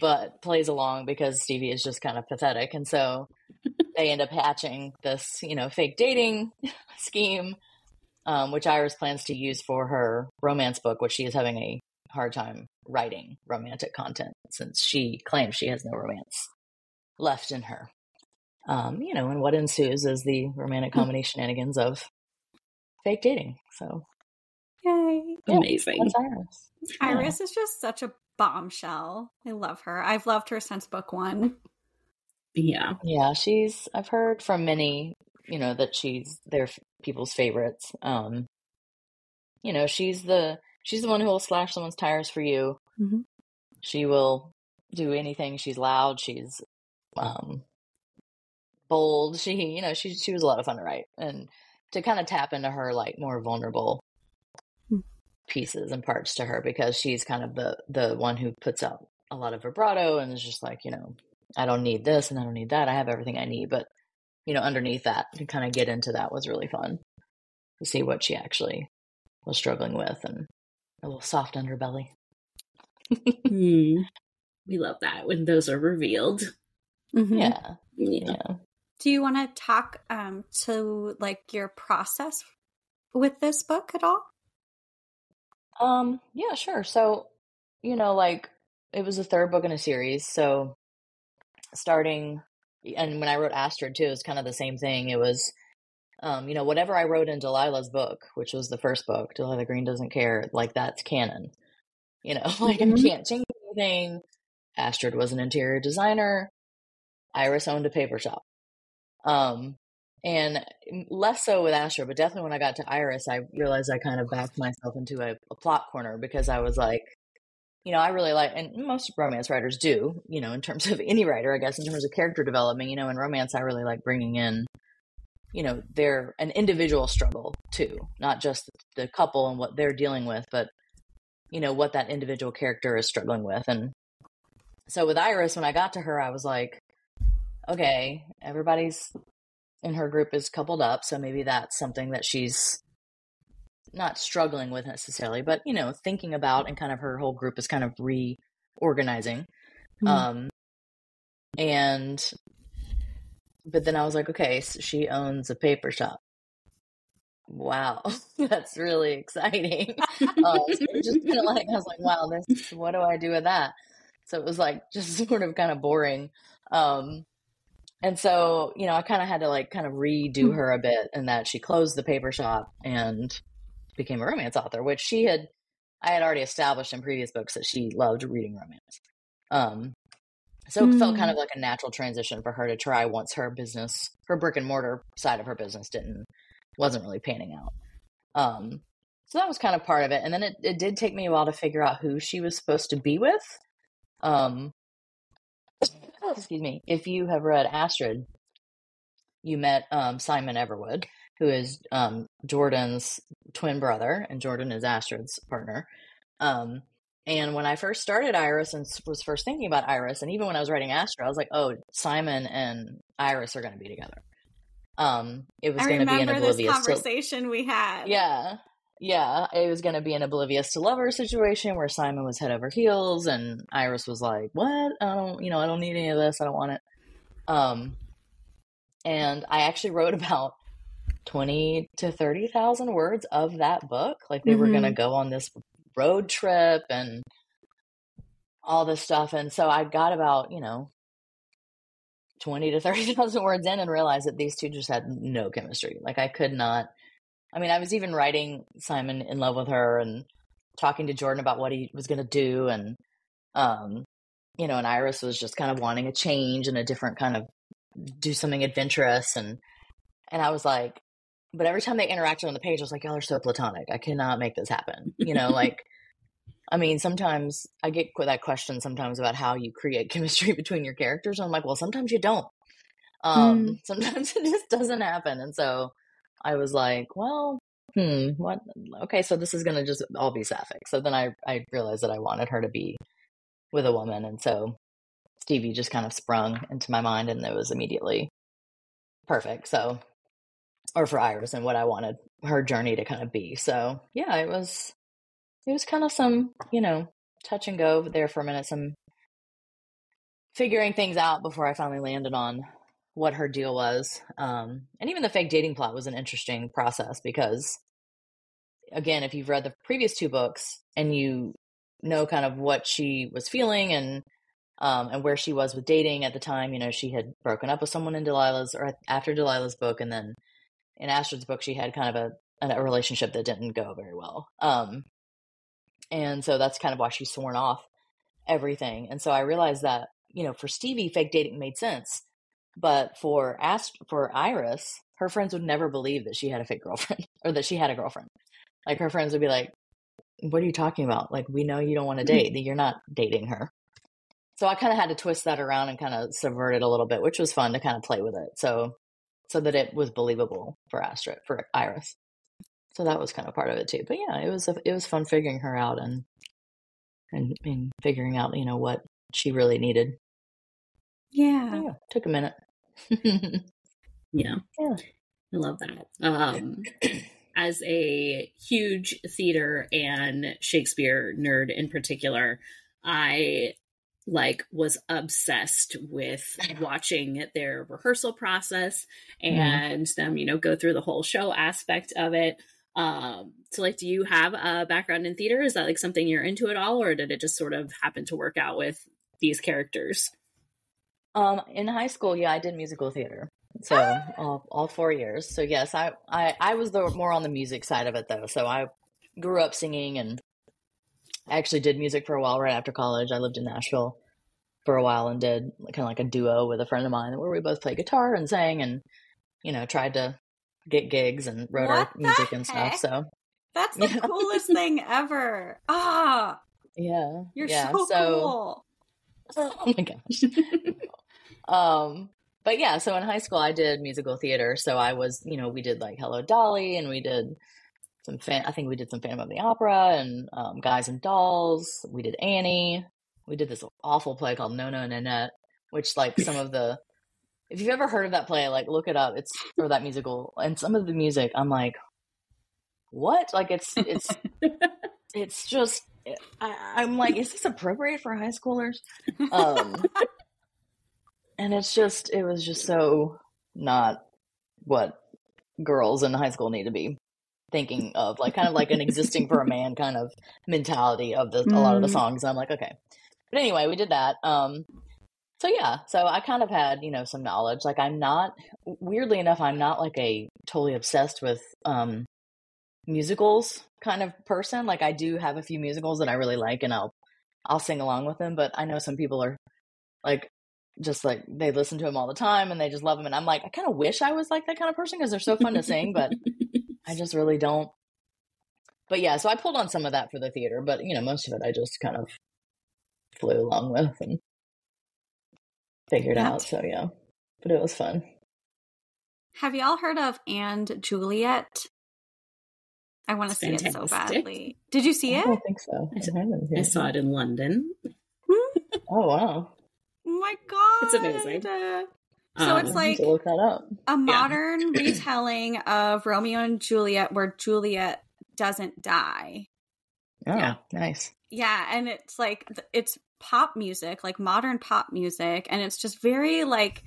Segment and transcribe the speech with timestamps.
[0.00, 3.28] but plays along because Stevie is just kind of pathetic, and so
[3.96, 6.50] they end up hatching this, you know, fake dating
[6.98, 7.56] scheme
[8.26, 11.80] um, which Iris plans to use for her romance book, which she is having a
[12.10, 16.48] hard time writing romantic content since she claims she has no romance
[17.18, 17.88] left in her.
[18.68, 21.00] Um, you know, and what ensues is the romantic hmm.
[21.00, 22.04] comedy shenanigans of
[23.02, 23.56] fake dating.
[23.72, 24.04] So,
[24.84, 25.36] yay!
[25.48, 25.98] Yeah, Amazing.
[26.00, 26.70] Iris.
[26.82, 27.08] Yeah.
[27.08, 29.30] Iris is just such a bombshell.
[29.46, 30.02] I love her.
[30.02, 31.54] I've loved her since book one.
[32.54, 32.94] Yeah.
[33.04, 36.68] Yeah, she's I've heard from many you know that she's their
[37.02, 37.92] people's favorites.
[38.02, 38.46] Um,
[39.62, 42.78] you know, she's the she's the one who will slash someone's tires for you.
[43.00, 43.20] Mm-hmm.
[43.80, 44.52] She will
[44.92, 45.56] do anything.
[45.56, 46.18] She's loud.
[46.18, 46.60] She's
[47.16, 47.62] um,
[48.88, 49.38] bold.
[49.38, 51.48] She, you know, she she was a lot of fun to write and
[51.92, 54.02] to kind of tap into her like more vulnerable.
[55.52, 59.06] Pieces and parts to her because she's kind of the the one who puts out
[59.30, 61.14] a lot of vibrato and is just like you know
[61.56, 62.88] I don't need this and I don't need that.
[62.88, 63.86] I have everything I need, but
[64.46, 66.98] you know, underneath that to kind of get into that was really fun
[67.78, 68.88] to see what she actually
[69.44, 70.46] was struggling with and
[71.02, 72.08] a little soft underbelly.
[73.12, 74.04] mm.
[74.64, 76.42] We love that when those are revealed.
[77.16, 77.36] Mm-hmm.
[77.36, 77.74] Yeah.
[77.96, 78.54] yeah.
[79.00, 82.44] Do you want to talk um, to like your process
[83.12, 84.22] with this book at all?
[85.80, 86.84] Um, yeah, sure.
[86.84, 87.26] So,
[87.82, 88.48] you know, like
[88.92, 90.26] it was the third book in a series.
[90.26, 90.76] So
[91.74, 92.42] starting
[92.96, 95.08] and when I wrote Astrid too, it was kind of the same thing.
[95.08, 95.52] It was,
[96.22, 99.64] um, you know, whatever I wrote in Delilah's book, which was the first book, Delilah
[99.64, 101.50] Green doesn't care, like that's canon.
[102.22, 102.94] You know, like mm-hmm.
[102.98, 103.44] I can't change
[103.76, 104.20] anything.
[104.76, 106.50] Astrid was an interior designer.
[107.34, 108.42] Iris owned a paper shop.
[109.24, 109.76] Um,
[110.24, 113.90] and mm, less so with Astrid, but definitely when I got to Iris, I realized
[113.92, 117.02] I kind of backed myself into a, a plot corner because I was like,
[117.84, 121.00] you know, I really like, and most romance writers do, you know, in terms of
[121.04, 123.84] any writer, I guess, in terms of character development, you know, in romance, I really
[123.84, 124.66] like bringing in,
[125.52, 130.24] you know, their an individual struggle too, not just the couple and what they're dealing
[130.24, 130.68] with, but
[131.52, 133.62] you know what that individual character is struggling with.
[133.68, 133.92] And
[134.88, 136.78] so with Iris, when I got to her, I was like,
[137.68, 139.12] okay, everybody's
[139.82, 142.82] in her group is coupled up, so maybe that's something that she's
[143.92, 147.58] not struggling with necessarily, but you know, thinking about and kind of her whole group
[147.58, 149.46] is kind of reorganizing.
[150.02, 150.08] Mm-hmm.
[150.08, 150.50] Um,
[151.58, 152.32] and
[153.64, 156.20] but then I was like, okay, so she owns a paper shop.
[157.48, 158.02] Wow,
[158.38, 159.94] that's really exciting.
[160.20, 162.72] um, so just kind of like I was like, wow, this.
[162.72, 163.72] What do I do with that?
[164.24, 166.30] So it was like just sort of kind of boring.
[166.70, 167.24] Um,
[168.02, 170.52] and so you know, I kind of had to like kind of redo hmm.
[170.52, 173.32] her a bit, and that she closed the paper shop and
[173.96, 175.48] became a romance author, which she had
[176.02, 179.00] I had already established in previous books that she loved reading romance.
[179.50, 179.94] Um,
[180.68, 180.94] so mm.
[180.94, 181.40] it felt kind of hmm.
[181.40, 185.02] like a natural transition for her to try once her business, her brick and mortar
[185.16, 186.24] side of her business didn't
[186.78, 187.72] wasn't really panning out.
[188.34, 188.80] Um,
[189.26, 191.26] so that was kind of part of it, and then it, it did take me
[191.26, 193.42] a while to figure out who she was supposed to be with.
[194.22, 194.72] Um,
[196.30, 196.82] excuse me.
[196.86, 198.26] If you have read Astrid,
[199.42, 201.04] you met um, Simon Everwood,
[201.38, 203.20] who is um, Jordan's
[203.52, 205.88] twin brother, and Jordan is Astrid's partner.
[206.40, 206.82] Um,
[207.26, 210.56] and when I first started Iris and was first thinking about Iris, and even when
[210.56, 213.88] I was writing Astrid, I was like, "Oh, Simon and Iris are going to be
[213.88, 214.22] together."
[214.98, 218.06] Um, it was going to be an oblivious this conversation we had.
[218.06, 218.56] Yeah,
[219.02, 222.52] yeah, it was going to be an oblivious to lover situation where Simon was head
[222.52, 224.92] over heels, and Iris was like, "What?
[225.00, 226.40] I don't, you know, I don't need any of this.
[226.40, 226.80] I don't want it."
[227.48, 227.96] Um,
[229.04, 230.54] and I actually wrote about
[231.24, 234.18] 20 to 30,000 words of that book.
[234.30, 234.60] Like they mm-hmm.
[234.60, 235.50] were going to go on this
[235.96, 237.24] road trip and
[238.62, 239.32] all this stuff.
[239.32, 240.92] And so I got about, you know,
[242.42, 245.98] 20 to 30,000 words in and realized that these two just had no chemistry.
[246.00, 246.86] Like I could not,
[247.52, 250.24] I mean, I was even writing Simon in love with her and
[250.80, 252.96] talking to Jordan about what he was going to do, and
[253.54, 254.04] um,
[254.58, 257.36] you know, and Iris was just kind of wanting a change and a different kind
[257.36, 257.44] of
[258.18, 259.58] do something adventurous, and
[260.30, 260.98] and I was like,
[261.52, 263.88] but every time they interacted on the page, I was like, y'all are so platonic.
[263.90, 265.14] I cannot make this happen.
[265.18, 265.78] You know, like.
[266.70, 270.94] I mean, sometimes I get that question sometimes about how you create chemistry between your
[270.94, 271.38] characters.
[271.38, 272.46] I'm like, well, sometimes you don't.
[273.22, 273.78] Um, mm.
[273.84, 275.40] Sometimes it just doesn't happen.
[275.40, 275.92] And so
[276.44, 277.58] I was like, well,
[277.94, 278.60] hmm, what?
[279.02, 280.88] Okay, so this is going to just all be sapphic.
[280.88, 282.96] So then I, I realized that I wanted her to be
[283.72, 284.24] with a woman.
[284.24, 284.76] And so
[285.42, 288.28] Stevie just kind of sprung into my mind and it was immediately
[289.26, 289.68] perfect.
[289.68, 289.98] So,
[290.94, 293.54] or for Iris and what I wanted her journey to kind of be.
[293.54, 294.92] So yeah, it was
[295.66, 297.08] it was kind of some, you know,
[297.44, 298.94] touch and go there for a minute, some
[300.54, 302.64] figuring things out before I finally landed on
[303.14, 304.20] what her deal was.
[304.38, 307.78] Um, and even the fake dating plot was an interesting process because,
[308.92, 311.54] again, if you've read the previous two books and you
[312.02, 314.22] know kind of what she was feeling and
[314.78, 317.70] um, and where she was with dating at the time, you know, she had broken
[317.70, 320.34] up with someone in Delilah's or after Delilah's book, and then
[320.96, 324.48] in Astrid's book, she had kind of a, a relationship that didn't go very well.
[324.60, 325.04] Um,
[326.10, 327.82] and so that's kind of why she's sworn off
[328.46, 329.08] everything.
[329.10, 332.22] And so I realized that, you know, for Stevie, fake dating made sense.
[332.76, 336.82] But for Ast- for Iris, her friends would never believe that she had a fake
[336.82, 338.28] girlfriend or that she had a girlfriend.
[338.86, 339.70] Like her friends would be like,
[340.40, 341.32] "What are you talking about?
[341.32, 342.36] Like we know you don't want to mm-hmm.
[342.36, 342.52] date.
[342.54, 343.70] That you're not dating her."
[344.56, 346.88] So I kind of had to twist that around and kind of subvert it a
[346.88, 348.50] little bit, which was fun to kind of play with it.
[348.56, 348.96] So
[349.50, 352.16] so that it was believable for Astrid for Iris
[352.94, 354.04] so that was kind of part of it too.
[354.06, 356.24] But yeah, it was a, it was fun figuring her out and,
[357.32, 359.02] and and figuring out you know what
[359.34, 360.16] she really needed.
[361.32, 362.54] Yeah, yeah took a minute.
[363.10, 366.06] yeah, yeah, I love that.
[366.20, 366.82] Um,
[367.56, 372.60] as a huge theater and Shakespeare nerd in particular,
[373.04, 373.74] I
[374.26, 379.06] like was obsessed with watching their rehearsal process
[379.42, 380.14] and mm.
[380.14, 382.56] them you know go through the whole show aspect of it
[382.94, 385.62] um, so like, do you have a background in theater?
[385.62, 388.24] Is that like something you're into at all, or did it just sort of happen
[388.26, 389.06] to work out with
[389.40, 390.30] these characters?
[391.34, 393.48] Um, in high school, yeah, I did musical theater.
[393.82, 393.96] So
[394.36, 395.48] all, all four years.
[395.48, 398.46] So yes, I, I, I was the more on the music side of it though.
[398.46, 398.86] So I
[399.40, 400.40] grew up singing and
[401.48, 403.32] I actually did music for a while right after college.
[403.32, 404.18] I lived in Nashville
[404.84, 407.38] for a while and did kind of like a duo with a friend of mine
[407.38, 409.00] where we both played guitar and sang and,
[409.62, 410.38] you know, tried to
[410.88, 412.96] get gigs and wrote what our music and stuff.
[412.96, 413.24] So
[413.74, 414.18] that's the yeah.
[414.24, 415.80] coolest thing ever.
[415.88, 416.60] Ah,
[416.96, 417.90] yeah, you're yeah.
[417.90, 418.84] so, so cool.
[419.56, 420.50] Oh my gosh.
[421.68, 422.30] um,
[422.64, 424.76] but yeah, so in high school I did musical theater.
[424.76, 427.56] So I was, you know, we did like Hello Dolly, and we did
[428.24, 428.64] some fan.
[428.66, 432.06] I think we did some Phantom of the Opera and um, Guys and Dolls.
[432.10, 433.04] We did Annie.
[433.46, 435.50] We did this awful play called No, No, Nanette,
[435.90, 436.98] which like some of the
[437.72, 439.34] if you've ever heard of that play, like look it up.
[439.36, 441.94] It's or that musical, and some of the music, I'm like,
[443.10, 443.52] what?
[443.52, 444.28] Like it's it's
[445.34, 446.02] it's just.
[446.60, 448.96] I, am like, is this appropriate for high schoolers?
[449.52, 450.04] Um,
[451.58, 453.38] and it's just, it was just so
[453.74, 454.24] not
[454.84, 455.18] what
[455.82, 457.18] girls in high school need to be
[457.70, 460.32] thinking of, like kind of like an existing for a man kind of
[460.66, 462.12] mentality of the, a lot of the mm.
[462.12, 462.42] songs.
[462.42, 462.94] And I'm like, okay.
[463.50, 464.36] But anyway, we did that.
[464.42, 464.84] Um,
[465.62, 468.52] so yeah so i kind of had you know some knowledge like i'm not
[468.84, 472.26] weirdly enough i'm not like a totally obsessed with um
[473.06, 476.82] musicals kind of person like i do have a few musicals that i really like
[476.82, 477.12] and i'll
[477.66, 479.56] i'll sing along with them but i know some people are
[480.24, 480.48] like
[481.00, 483.34] just like they listen to them all the time and they just love them and
[483.34, 485.40] i'm like i kind of wish i was like that kind of person because they're
[485.40, 486.32] so fun to sing but
[487.06, 487.88] i just really don't
[489.08, 491.22] but yeah so i pulled on some of that for the theater but you know
[491.22, 492.28] most of it i just kind of
[493.40, 494.38] flew along with and
[496.12, 496.46] figured that.
[496.46, 496.62] out.
[496.62, 497.06] So yeah,
[497.62, 498.22] but it was fun.
[499.56, 501.86] Have y'all heard of And Juliet?
[503.28, 504.76] I want to see it so badly.
[504.90, 505.44] Did you see it?
[505.44, 506.10] I don't think so.
[506.14, 507.94] I, I saw it in London.
[509.10, 509.72] oh wow!
[510.26, 511.62] Oh my god, it's amazing.
[512.58, 513.88] So um, it's like look that up.
[514.06, 518.22] a modern retelling of Romeo and Juliet, where Juliet
[518.56, 519.68] doesn't die.
[520.46, 521.30] Oh, yeah, nice.
[521.50, 526.64] Yeah, and it's like it's pop music, like modern pop music, and it's just very
[526.64, 527.02] like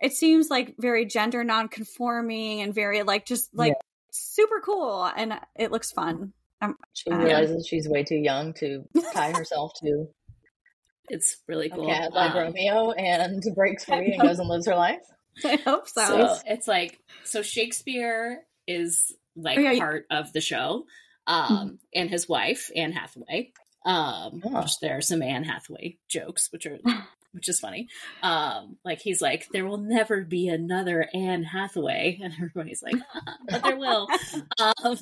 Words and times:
it 0.00 0.12
seems 0.12 0.50
like 0.50 0.74
very 0.78 1.06
gender 1.06 1.44
non-conforming 1.44 2.60
and 2.60 2.74
very 2.74 3.02
like 3.02 3.24
just 3.24 3.54
like 3.54 3.70
yeah. 3.70 3.85
Super 4.10 4.60
cool 4.64 5.10
and 5.16 5.34
it 5.56 5.70
looks 5.70 5.92
fun. 5.92 6.32
Um, 6.60 6.76
she 6.94 7.12
realizes 7.12 7.66
she's 7.66 7.88
way 7.88 8.02
too 8.02 8.16
young 8.16 8.54
to 8.54 8.84
tie 9.12 9.32
herself 9.32 9.72
to. 9.82 10.08
It's 11.08 11.36
really 11.46 11.68
cool. 11.68 11.86
Yeah, 11.86 12.08
like 12.12 12.32
um, 12.32 12.36
Romeo 12.36 12.90
and 12.90 13.40
breaks 13.54 13.84
free 13.84 14.14
and 14.14 14.20
goes 14.20 14.40
and 14.40 14.48
lives 14.48 14.66
her 14.66 14.74
life. 14.74 15.06
I 15.44 15.54
hope 15.54 15.86
so. 15.86 16.04
so. 16.04 16.38
It's 16.46 16.66
like 16.66 16.98
so 17.22 17.42
Shakespeare 17.42 18.42
is 18.66 19.14
like 19.36 19.56
oh, 19.56 19.60
yeah, 19.60 19.78
part 19.78 20.06
of 20.10 20.32
the 20.32 20.40
show. 20.40 20.86
um, 21.28 21.46
mm-hmm. 21.46 21.74
and 21.94 22.10
his 22.10 22.28
wife, 22.28 22.72
Anne 22.74 22.90
Hathaway. 22.90 23.52
Um, 23.84 24.42
oh. 24.44 24.62
which 24.62 24.80
there 24.80 24.96
are 24.96 25.00
some 25.00 25.22
Anne 25.22 25.44
Hathaway 25.44 25.98
jokes, 26.08 26.48
which 26.50 26.66
are 26.66 26.78
which 27.36 27.48
is 27.50 27.60
funny. 27.60 27.88
Um, 28.22 28.78
like 28.84 29.00
he's 29.00 29.20
like, 29.20 29.46
there 29.52 29.66
will 29.66 29.76
never 29.76 30.22
be 30.22 30.48
another 30.48 31.06
Anne 31.14 31.44
Hathaway, 31.44 32.18
and 32.22 32.32
everybody's 32.32 32.82
like, 32.82 32.96
ah, 33.14 33.36
but 33.48 33.62
there 33.62 33.76
will. 33.76 34.08
um, 34.58 34.96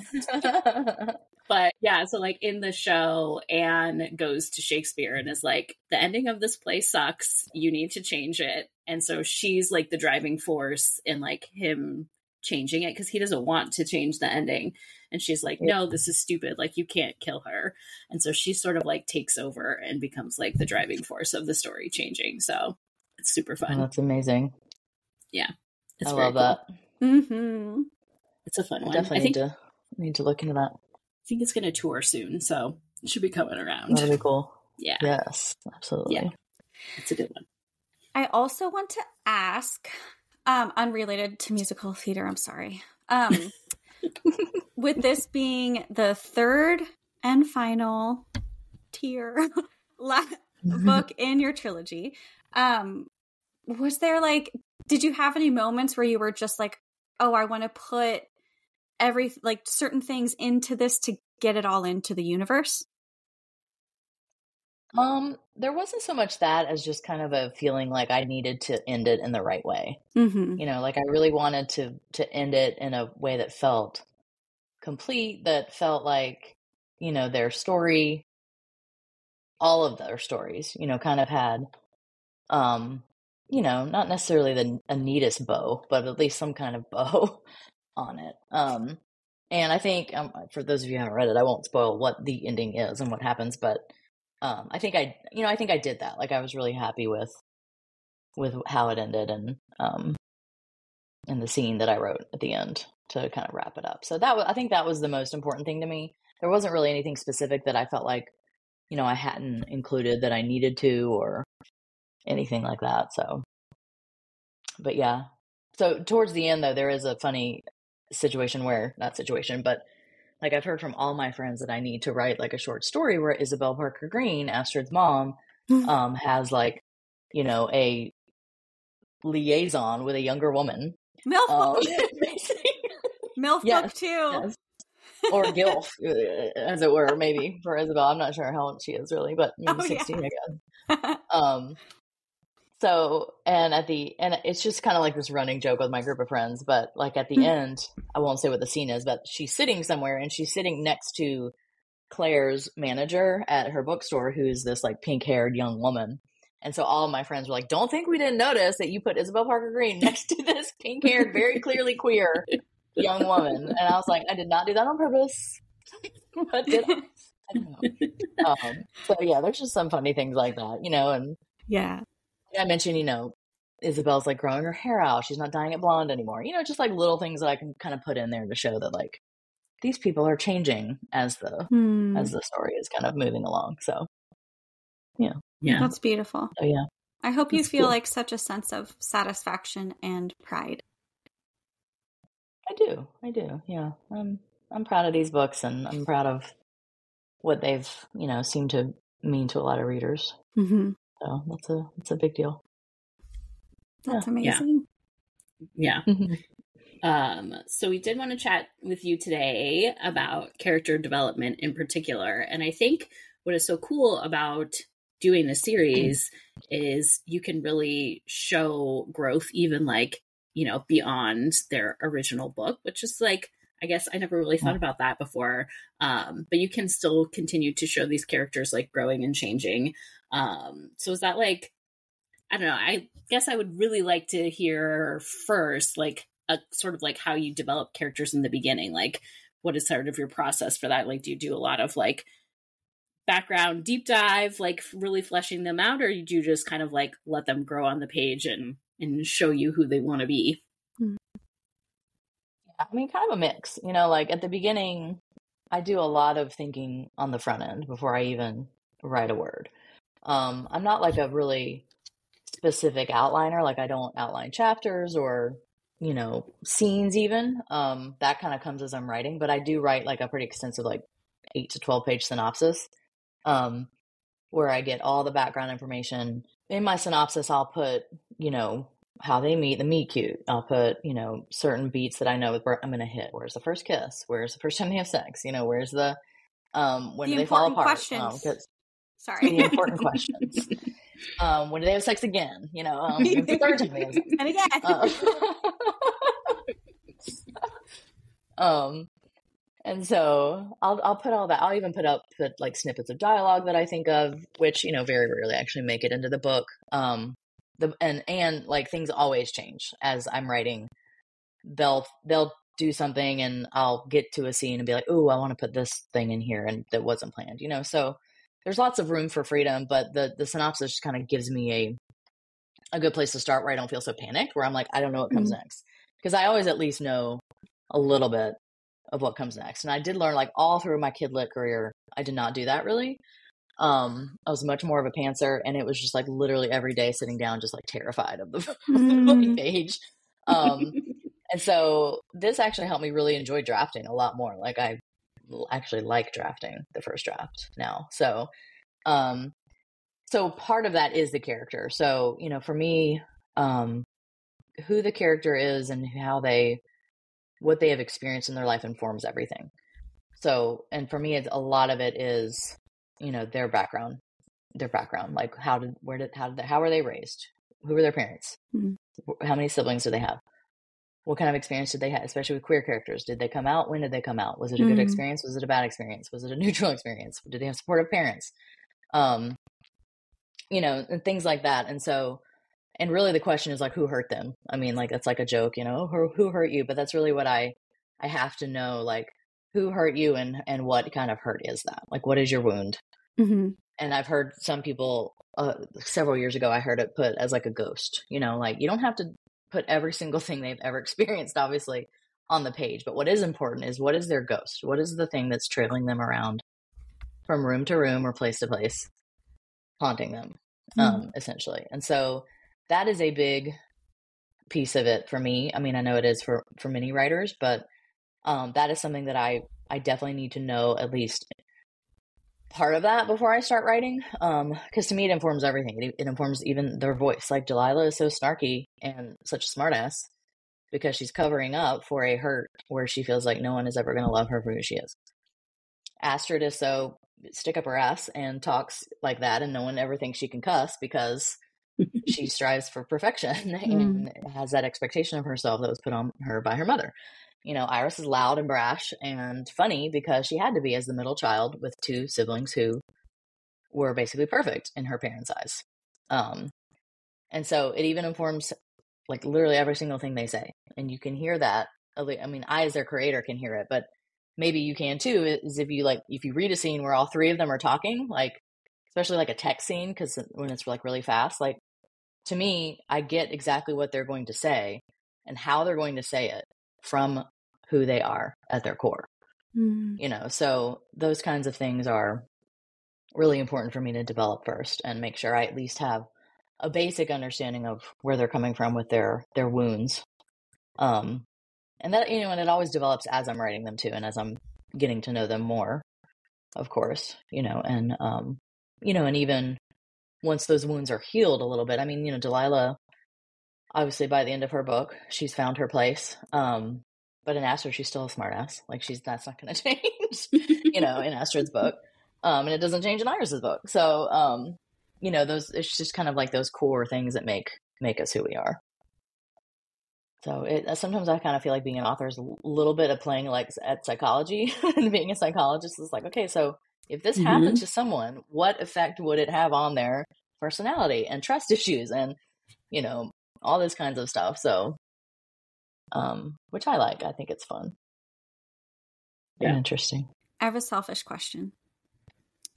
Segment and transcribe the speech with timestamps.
[1.48, 6.02] but yeah, so like in the show, Anne goes to Shakespeare and is like, the
[6.02, 7.48] ending of this play sucks.
[7.54, 8.68] You need to change it.
[8.86, 12.08] And so she's like the driving force in like him
[12.44, 14.74] changing it because he doesn't want to change the ending.
[15.10, 16.54] And she's like, no, this is stupid.
[16.58, 17.74] Like, you can't kill her.
[18.10, 21.46] And so she sort of like takes over and becomes like the driving force of
[21.46, 22.40] the story changing.
[22.40, 22.76] So
[23.18, 23.78] it's super fun.
[23.78, 24.52] Oh, that's amazing.
[25.32, 25.50] Yeah.
[26.00, 26.42] It's I love cool.
[26.42, 26.58] that.
[27.02, 27.82] Mm-hmm.
[28.46, 28.94] It's a fun I one.
[28.94, 29.56] Definitely I think, need to
[29.96, 30.72] need to look into that.
[30.74, 33.96] I think it's going to tour soon, so it should be coming around.
[33.96, 34.52] That'd be cool.
[34.78, 34.96] Yeah.
[35.00, 36.16] Yes, absolutely.
[36.16, 36.28] Yeah.
[36.96, 37.44] It's a good one.
[38.14, 39.88] I also want to ask,
[40.46, 42.82] um, unrelated to musical theater, I'm sorry.
[43.08, 43.52] Um,
[44.76, 46.82] with this being the third
[47.22, 48.26] and final
[48.92, 49.48] tier
[50.64, 52.16] book in your trilogy,
[52.52, 53.06] um,
[53.66, 54.50] was there like,
[54.88, 56.78] did you have any moments where you were just like,
[57.18, 58.22] oh, I want to put
[59.00, 62.84] every like certain things into this to get it all into the universe?
[64.96, 68.60] Um, there wasn't so much that as just kind of a feeling like I needed
[68.62, 69.98] to end it in the right way.
[70.16, 70.56] Mm-hmm.
[70.58, 74.02] You know, like I really wanted to to end it in a way that felt
[74.80, 76.56] complete, that felt like
[76.98, 78.24] you know their story,
[79.60, 81.66] all of their stories, you know, kind of had,
[82.50, 83.02] um,
[83.48, 87.42] you know, not necessarily the a neatest bow, but at least some kind of bow
[87.96, 88.34] on it.
[88.52, 88.98] Um,
[89.50, 91.98] and I think um, for those of you who haven't read it, I won't spoil
[91.98, 93.78] what the ending is and what happens, but
[94.44, 96.18] um, I think I, you know, I think I did that.
[96.18, 97.32] Like I was really happy with
[98.36, 100.16] with how it ended and um,
[101.26, 104.04] and the scene that I wrote at the end to kind of wrap it up.
[104.04, 106.14] So that was, I think that was the most important thing to me.
[106.42, 108.28] There wasn't really anything specific that I felt like,
[108.90, 111.44] you know, I hadn't included that I needed to or
[112.26, 113.14] anything like that.
[113.14, 113.42] So,
[114.78, 115.22] but yeah.
[115.78, 117.64] So towards the end, though, there is a funny
[118.12, 119.84] situation where not situation, but
[120.44, 122.84] like I've heard from all my friends that I need to write like a short
[122.84, 125.36] story where Isabel Parker Green, Astrid's mom,
[125.70, 125.88] mm.
[125.88, 126.84] um, has like,
[127.32, 128.12] you know, a
[129.24, 130.92] liaison with a younger woman.
[131.26, 131.76] MILF um,
[133.38, 134.06] MILF yes, book too.
[134.06, 134.56] Yes.
[135.32, 138.04] Or GILF, uh, as it were, maybe for Isabel.
[138.04, 140.28] I'm not sure how old she is really, but oh, 16, yeah.
[140.90, 141.16] I guess.
[141.32, 141.74] um,
[142.80, 146.02] so and at the and it's just kind of like this running joke with my
[146.02, 147.44] group of friends but like at the mm-hmm.
[147.44, 147.78] end
[148.14, 151.12] i won't say what the scene is but she's sitting somewhere and she's sitting next
[151.12, 151.50] to
[152.10, 156.20] claire's manager at her bookstore who's this like pink haired young woman
[156.62, 159.00] and so all of my friends were like don't think we didn't notice that you
[159.00, 162.44] put isabel parker green next to this pink haired very clearly queer
[162.96, 165.60] young woman and i was like i did not do that on purpose
[166.52, 166.94] but did I?
[167.50, 168.08] I don't know.
[168.44, 172.00] Um, so yeah, there's just some funny things like that, you know, and yeah,
[172.58, 173.34] I mentioned, you know,
[173.82, 175.24] Isabel's like growing her hair out.
[175.24, 176.42] She's not dyeing it blonde anymore.
[176.42, 178.54] You know, just like little things that I can kind of put in there to
[178.54, 179.20] show that like
[179.82, 182.16] these people are changing as the hmm.
[182.16, 183.76] as the story is kind of moving along.
[183.80, 184.06] So
[185.18, 185.34] yeah.
[185.60, 185.80] Yeah.
[185.80, 186.48] That's beautiful.
[186.60, 186.84] Oh yeah.
[187.22, 187.90] I hope you feel cool.
[187.90, 190.82] like such a sense of satisfaction and pride.
[192.68, 193.06] I do.
[193.22, 193.62] I do.
[193.66, 193.92] Yeah.
[194.10, 194.40] I'm
[194.70, 196.44] I'm proud of these books and I'm proud of
[197.40, 200.34] what they've, you know, seemed to mean to a lot of readers.
[200.56, 200.92] Mm-hmm.
[201.20, 202.62] So that's a that's a big deal.
[204.04, 204.30] That's yeah.
[204.30, 204.86] amazing.
[205.74, 206.00] Yeah.
[206.06, 206.36] yeah.
[207.02, 212.40] um, so we did want to chat with you today about character development in particular.
[212.40, 213.08] And I think
[213.44, 214.72] what is so cool about
[215.20, 216.30] doing the series
[216.70, 220.20] is you can really show growth even like,
[220.52, 223.50] you know, beyond their original book, which is like
[223.82, 225.68] I guess I never really thought about that before.
[226.00, 229.92] Um, but you can still continue to show these characters like growing and changing.
[230.34, 231.72] Um, so is that like,
[232.50, 236.94] I don't know, I guess I would really like to hear first, like a sort
[236.94, 238.92] of like how you develop characters in the beginning.
[238.92, 239.20] Like,
[239.62, 241.06] what is sort of your process for that?
[241.06, 242.24] Like, do you do a lot of like
[243.28, 247.14] background deep dive, like really fleshing them out, or do you just kind of like
[247.26, 250.62] let them grow on the page and and show you who they want to be?
[250.98, 251.14] Hmm.
[252.78, 253.78] I mean, kind of a mix.
[253.84, 255.20] You know, like at the beginning,
[255.70, 258.66] I do a lot of thinking on the front end before I even
[259.00, 259.68] write a word.
[260.24, 261.86] Um, I'm not like a really
[262.56, 263.62] specific outliner.
[263.62, 265.56] Like I don't outline chapters or
[266.00, 267.60] you know scenes even.
[267.70, 270.46] Um, that kind of comes as I'm writing, but I do write like a pretty
[270.46, 271.02] extensive like
[271.54, 272.88] eight to twelve page synopsis,
[273.44, 273.88] um,
[274.50, 276.44] where I get all the background information.
[276.70, 278.04] In my synopsis, I'll put
[278.38, 278.88] you know
[279.20, 280.42] how they meet the meet cute.
[280.48, 283.28] I'll put, you know, certain beats that I know I'm going to hit.
[283.30, 284.24] Where's the first kiss?
[284.26, 285.44] Where's the first time they have sex?
[285.44, 286.16] You know, where's the,
[286.74, 287.86] um, when The do they fall apart?
[287.86, 288.44] questions.
[288.44, 288.52] Um,
[289.24, 289.48] Sorry.
[289.48, 290.68] the important questions.
[291.40, 292.68] Um, when do they have sex again?
[292.72, 294.26] You know, um, the third time they have sex.
[294.38, 294.68] and again.
[294.82, 295.08] Uh,
[298.62, 299.08] um,
[299.84, 301.62] and so I'll I'll put all that.
[301.62, 304.92] I'll even put up put like snippets of dialogue that I think of, which you
[304.92, 306.66] know very rarely actually make it into the book.
[306.92, 307.34] Um,
[307.78, 310.88] the and and like things always change as I'm writing.
[311.64, 315.36] They'll they'll do something and I'll get to a scene and be like, "Oh, I
[315.36, 317.60] want to put this thing in here," and that wasn't planned.
[317.60, 318.16] You know, so
[318.64, 321.72] there's lots of room for freedom, but the the synopsis just kind of gives me
[321.72, 321.96] a
[322.92, 325.00] a good place to start where I don't feel so panicked, where I'm like, I
[325.00, 325.82] don't know what comes next.
[326.18, 327.40] Because I always at least know
[327.90, 328.54] a little bit
[329.12, 329.84] of what comes next.
[329.84, 332.64] And I did learn like all through my kid lit career, I did not do
[332.66, 333.18] that really.
[333.78, 336.94] Um, I was much more of a pantser and it was just like literally every
[336.94, 339.56] day sitting down just like terrified of the, Mm.
[339.56, 339.98] page.
[340.46, 340.92] Um
[341.52, 344.54] and so this actually helped me really enjoy drafting a lot more.
[344.58, 344.98] Like I
[345.70, 348.06] actually like drafting the first draft now.
[348.12, 348.46] So
[349.06, 349.52] um
[350.30, 351.88] so part of that is the character.
[351.90, 353.20] So, you know, for me,
[353.56, 354.04] um
[354.86, 356.80] who the character is and how they
[357.60, 359.70] what they have experienced in their life informs everything.
[360.42, 362.76] So, and for me, it's, a lot of it is,
[363.20, 364.16] you know, their background,
[364.74, 367.46] their background, like how did, where did, how did, they, how were they raised?
[367.82, 368.58] Who were their parents?
[368.74, 368.96] Mhm.
[369.40, 370.38] How many siblings do they have?
[371.24, 373.24] What kind of experience did they have, especially with queer characters?
[373.24, 373.88] Did they come out?
[373.90, 374.60] When did they come out?
[374.60, 375.02] Was it a good Mhm.
[375.02, 375.42] experience?
[375.42, 376.30] Was it a bad experience?
[376.32, 377.40] Was it a neutral experience?
[377.48, 378.52] Did they have supportive parents?
[379.14, 379.54] Um,
[380.70, 381.88] you know, and things like that.
[381.88, 382.40] And so,
[382.98, 384.54] and really the question is like, who hurt them?
[384.68, 386.84] I mean, like, that's like a joke, you know, who, who hurt you?
[386.84, 387.74] But that's really what I,
[388.20, 389.28] I have to know, like,
[389.72, 392.02] who hurt you and, and what kind of hurt is that?
[392.10, 392.98] Like, what is your wound?
[393.38, 396.70] hmm and I've heard some people uh, several years ago.
[396.70, 398.24] I heard it put as like a ghost.
[398.28, 399.26] You know, like you don't have to
[399.74, 402.08] put every single thing they've ever experienced, obviously,
[402.48, 403.04] on the page.
[403.04, 404.80] But what is important is what is their ghost?
[404.82, 406.62] What is the thing that's trailing them around
[407.46, 409.10] from room to room or place to place,
[410.00, 410.54] haunting them,
[410.98, 411.86] um, essentially.
[411.90, 412.44] And so
[412.88, 413.72] that is a big
[414.70, 415.70] piece of it for me.
[415.74, 417.84] I mean, I know it is for for many writers, but
[418.44, 421.46] um, that is something that I I definitely need to know at least
[422.70, 424.20] part of that before I start writing.
[424.40, 426.02] Um, because to me, it informs everything.
[426.02, 427.50] It, it informs even their voice.
[427.50, 430.14] Like Delilah is so snarky and such a smartass
[430.92, 434.14] because she's covering up for a hurt where she feels like no one is ever
[434.14, 435.16] going to love her for who she is.
[436.22, 437.18] Astrid is so
[437.52, 440.62] stick up her ass and talks like that, and no one ever thinks she can
[440.62, 441.56] cuss because
[442.28, 446.60] she strives for perfection and has that expectation of herself that was put on her
[446.60, 447.12] by her mother.
[447.64, 451.06] You know, Iris is loud and brash and funny because she had to be as
[451.06, 453.00] the middle child with two siblings who
[453.90, 455.82] were basically perfect in her parents' eyes.
[456.30, 456.70] Um,
[457.50, 458.72] and so it even informs
[459.28, 460.72] like literally every single thing they say.
[460.96, 461.88] And you can hear that.
[462.16, 464.04] I mean, I as their creator can hear it, but
[464.56, 467.26] maybe you can too, is if you like, if you read a scene where all
[467.26, 468.52] three of them are talking, like,
[469.08, 471.78] especially like a text scene, because when it's like really fast, like
[472.46, 475.00] to me, I get exactly what they're going to say
[475.46, 476.64] and how they're going to say it
[477.02, 477.44] from
[477.90, 479.28] who they are at their core.
[479.76, 480.16] Mm.
[480.18, 482.44] You know, so those kinds of things are
[483.34, 486.24] really important for me to develop first and make sure I at least have
[486.80, 490.24] a basic understanding of where they're coming from with their their wounds.
[490.98, 491.44] Um
[492.00, 494.36] and that you know, and it always develops as I'm writing them too and as
[494.36, 494.56] I'm
[494.96, 496.02] getting to know them more,
[496.76, 498.58] of course, you know, and um
[499.02, 499.76] you know, and even
[500.42, 501.98] once those wounds are healed a little bit.
[501.98, 502.96] I mean, you know, Delilah
[503.92, 506.36] obviously by the end of her book, she's found her place.
[506.52, 507.02] Um
[507.44, 508.80] but in Astrid, she's still a smartass.
[508.88, 510.48] Like she's that's not going to change,
[510.92, 511.94] you know, in Astrid's book,
[512.42, 513.80] um, and it doesn't change in Iris's book.
[513.88, 514.76] So, um,
[515.20, 517.70] you know, those it's just kind of like those core things that make
[518.00, 518.80] make us who we are.
[520.44, 522.94] So it uh, sometimes I kind of feel like being an author is a little
[522.94, 526.76] bit of playing like at psychology and being a psychologist is like, okay, so
[527.08, 527.44] if this Mhm.
[527.44, 530.24] happened to someone, what effect would it have on their
[530.60, 532.34] personality and trust issues and
[532.90, 533.30] you know
[533.62, 534.58] all this kinds of stuff.
[534.58, 534.96] So
[536.14, 537.22] um, which I like.
[537.22, 537.96] I think it's fun.
[539.60, 539.68] Yeah.
[539.68, 540.28] And interesting.
[540.60, 541.72] I have a selfish question.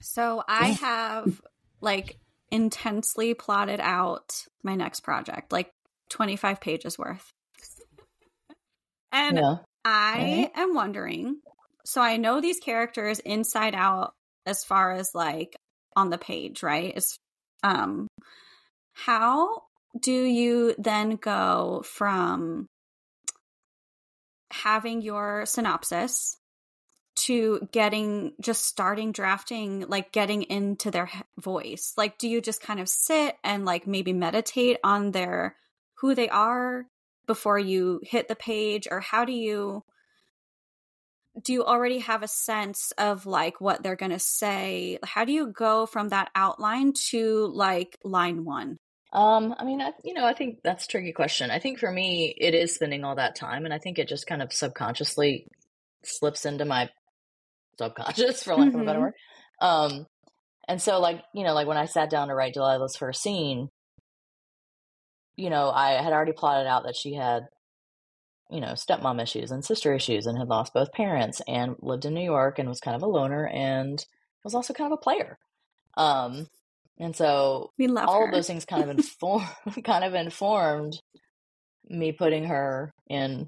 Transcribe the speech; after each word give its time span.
So 0.00 0.42
I 0.48 0.68
have 0.68 1.40
like 1.80 2.18
intensely 2.50 3.34
plotted 3.34 3.80
out 3.80 4.46
my 4.62 4.74
next 4.74 5.00
project, 5.00 5.52
like 5.52 5.70
25 6.10 6.60
pages 6.60 6.98
worth. 6.98 7.30
And 9.10 9.38
Yeah. 9.38 9.56
I 9.86 10.50
am 10.54 10.74
wondering 10.74 11.40
so 11.86 12.02
I 12.02 12.18
know 12.18 12.42
these 12.42 12.58
characters 12.58 13.18
inside 13.20 13.74
out 13.74 14.12
as 14.44 14.62
far 14.62 14.92
as 14.92 15.14
like 15.14 15.56
on 15.96 16.10
the 16.10 16.18
page, 16.18 16.62
right? 16.62 16.92
It's 16.94 17.16
um 17.62 18.08
how 18.92 19.62
do 19.98 20.12
you 20.12 20.74
then 20.76 21.16
go 21.16 21.82
from 21.86 22.66
having 24.50 25.02
your 25.02 25.46
synopsis 25.46 26.36
to 27.16 27.68
getting 27.72 28.32
just 28.40 28.64
starting 28.64 29.10
drafting 29.10 29.84
like 29.88 30.12
getting 30.12 30.42
into 30.42 30.90
their 30.90 31.10
voice. 31.38 31.92
Like 31.96 32.18
do 32.18 32.28
you 32.28 32.40
just 32.40 32.62
kind 32.62 32.80
of 32.80 32.88
sit 32.88 33.36
and 33.42 33.64
like 33.64 33.86
maybe 33.86 34.12
meditate 34.12 34.78
on 34.84 35.10
their 35.10 35.56
who 35.98 36.14
they 36.14 36.28
are 36.28 36.86
before 37.26 37.58
you 37.58 38.00
hit 38.04 38.28
the 38.28 38.36
page? 38.36 38.86
Or 38.90 39.00
how 39.00 39.24
do 39.24 39.32
you 39.32 39.82
do 41.42 41.52
you 41.52 41.64
already 41.64 41.98
have 42.00 42.22
a 42.22 42.28
sense 42.28 42.92
of 42.98 43.26
like 43.26 43.60
what 43.60 43.82
they're 43.82 43.96
going 43.96 44.12
to 44.12 44.18
say? 44.18 44.98
How 45.04 45.24
do 45.24 45.32
you 45.32 45.52
go 45.52 45.86
from 45.86 46.08
that 46.08 46.30
outline 46.34 46.92
to 47.10 47.46
like 47.54 47.98
line 48.04 48.44
1 48.44 48.78
um 49.12 49.54
i 49.58 49.64
mean 49.64 49.80
I, 49.80 49.92
you 50.04 50.14
know 50.14 50.24
i 50.24 50.34
think 50.34 50.58
that's 50.62 50.84
a 50.84 50.88
tricky 50.88 51.12
question 51.12 51.50
i 51.50 51.58
think 51.58 51.78
for 51.78 51.90
me 51.90 52.34
it 52.36 52.54
is 52.54 52.74
spending 52.74 53.04
all 53.04 53.16
that 53.16 53.36
time 53.36 53.64
and 53.64 53.72
i 53.72 53.78
think 53.78 53.98
it 53.98 54.08
just 54.08 54.26
kind 54.26 54.42
of 54.42 54.52
subconsciously 54.52 55.46
slips 56.04 56.44
into 56.44 56.64
my 56.64 56.90
subconscious 57.78 58.42
for 58.44 58.54
lack 58.54 58.68
mm-hmm. 58.68 58.76
of 58.76 58.82
a 58.82 58.84
better 58.84 58.98
mm-hmm. 58.98 59.04
word 59.04 59.14
um 59.60 60.06
and 60.66 60.82
so 60.82 61.00
like 61.00 61.22
you 61.34 61.44
know 61.44 61.54
like 61.54 61.66
when 61.66 61.78
i 61.78 61.86
sat 61.86 62.10
down 62.10 62.28
to 62.28 62.34
write 62.34 62.54
delilah's 62.54 62.96
first 62.96 63.22
scene 63.22 63.68
you 65.36 65.48
know 65.48 65.70
i 65.70 66.02
had 66.02 66.12
already 66.12 66.32
plotted 66.32 66.66
out 66.66 66.84
that 66.84 66.96
she 66.96 67.14
had 67.14 67.48
you 68.50 68.60
know, 68.60 68.68
stepmom 68.68 69.22
issues 69.22 69.50
and 69.50 69.64
sister 69.64 69.92
issues 69.92 70.26
and 70.26 70.38
had 70.38 70.48
lost 70.48 70.72
both 70.72 70.92
parents 70.92 71.42
and 71.46 71.76
lived 71.80 72.04
in 72.04 72.14
New 72.14 72.24
York 72.24 72.58
and 72.58 72.68
was 72.68 72.80
kind 72.80 72.96
of 72.96 73.02
a 73.02 73.06
loner 73.06 73.46
and 73.46 74.04
was 74.42 74.54
also 74.54 74.72
kind 74.72 74.90
of 74.90 74.98
a 74.98 75.02
player. 75.02 75.38
Um, 75.96 76.46
and 76.98 77.14
so 77.14 77.70
all 77.96 78.20
her. 78.20 78.26
of 78.26 78.32
those 78.32 78.46
things 78.46 78.64
kind 78.64 78.82
of 78.82 78.90
inform 78.98 79.44
kind 79.84 80.04
of 80.04 80.14
informed 80.14 80.94
me 81.88 82.12
putting 82.12 82.44
her 82.44 82.92
in, 83.08 83.46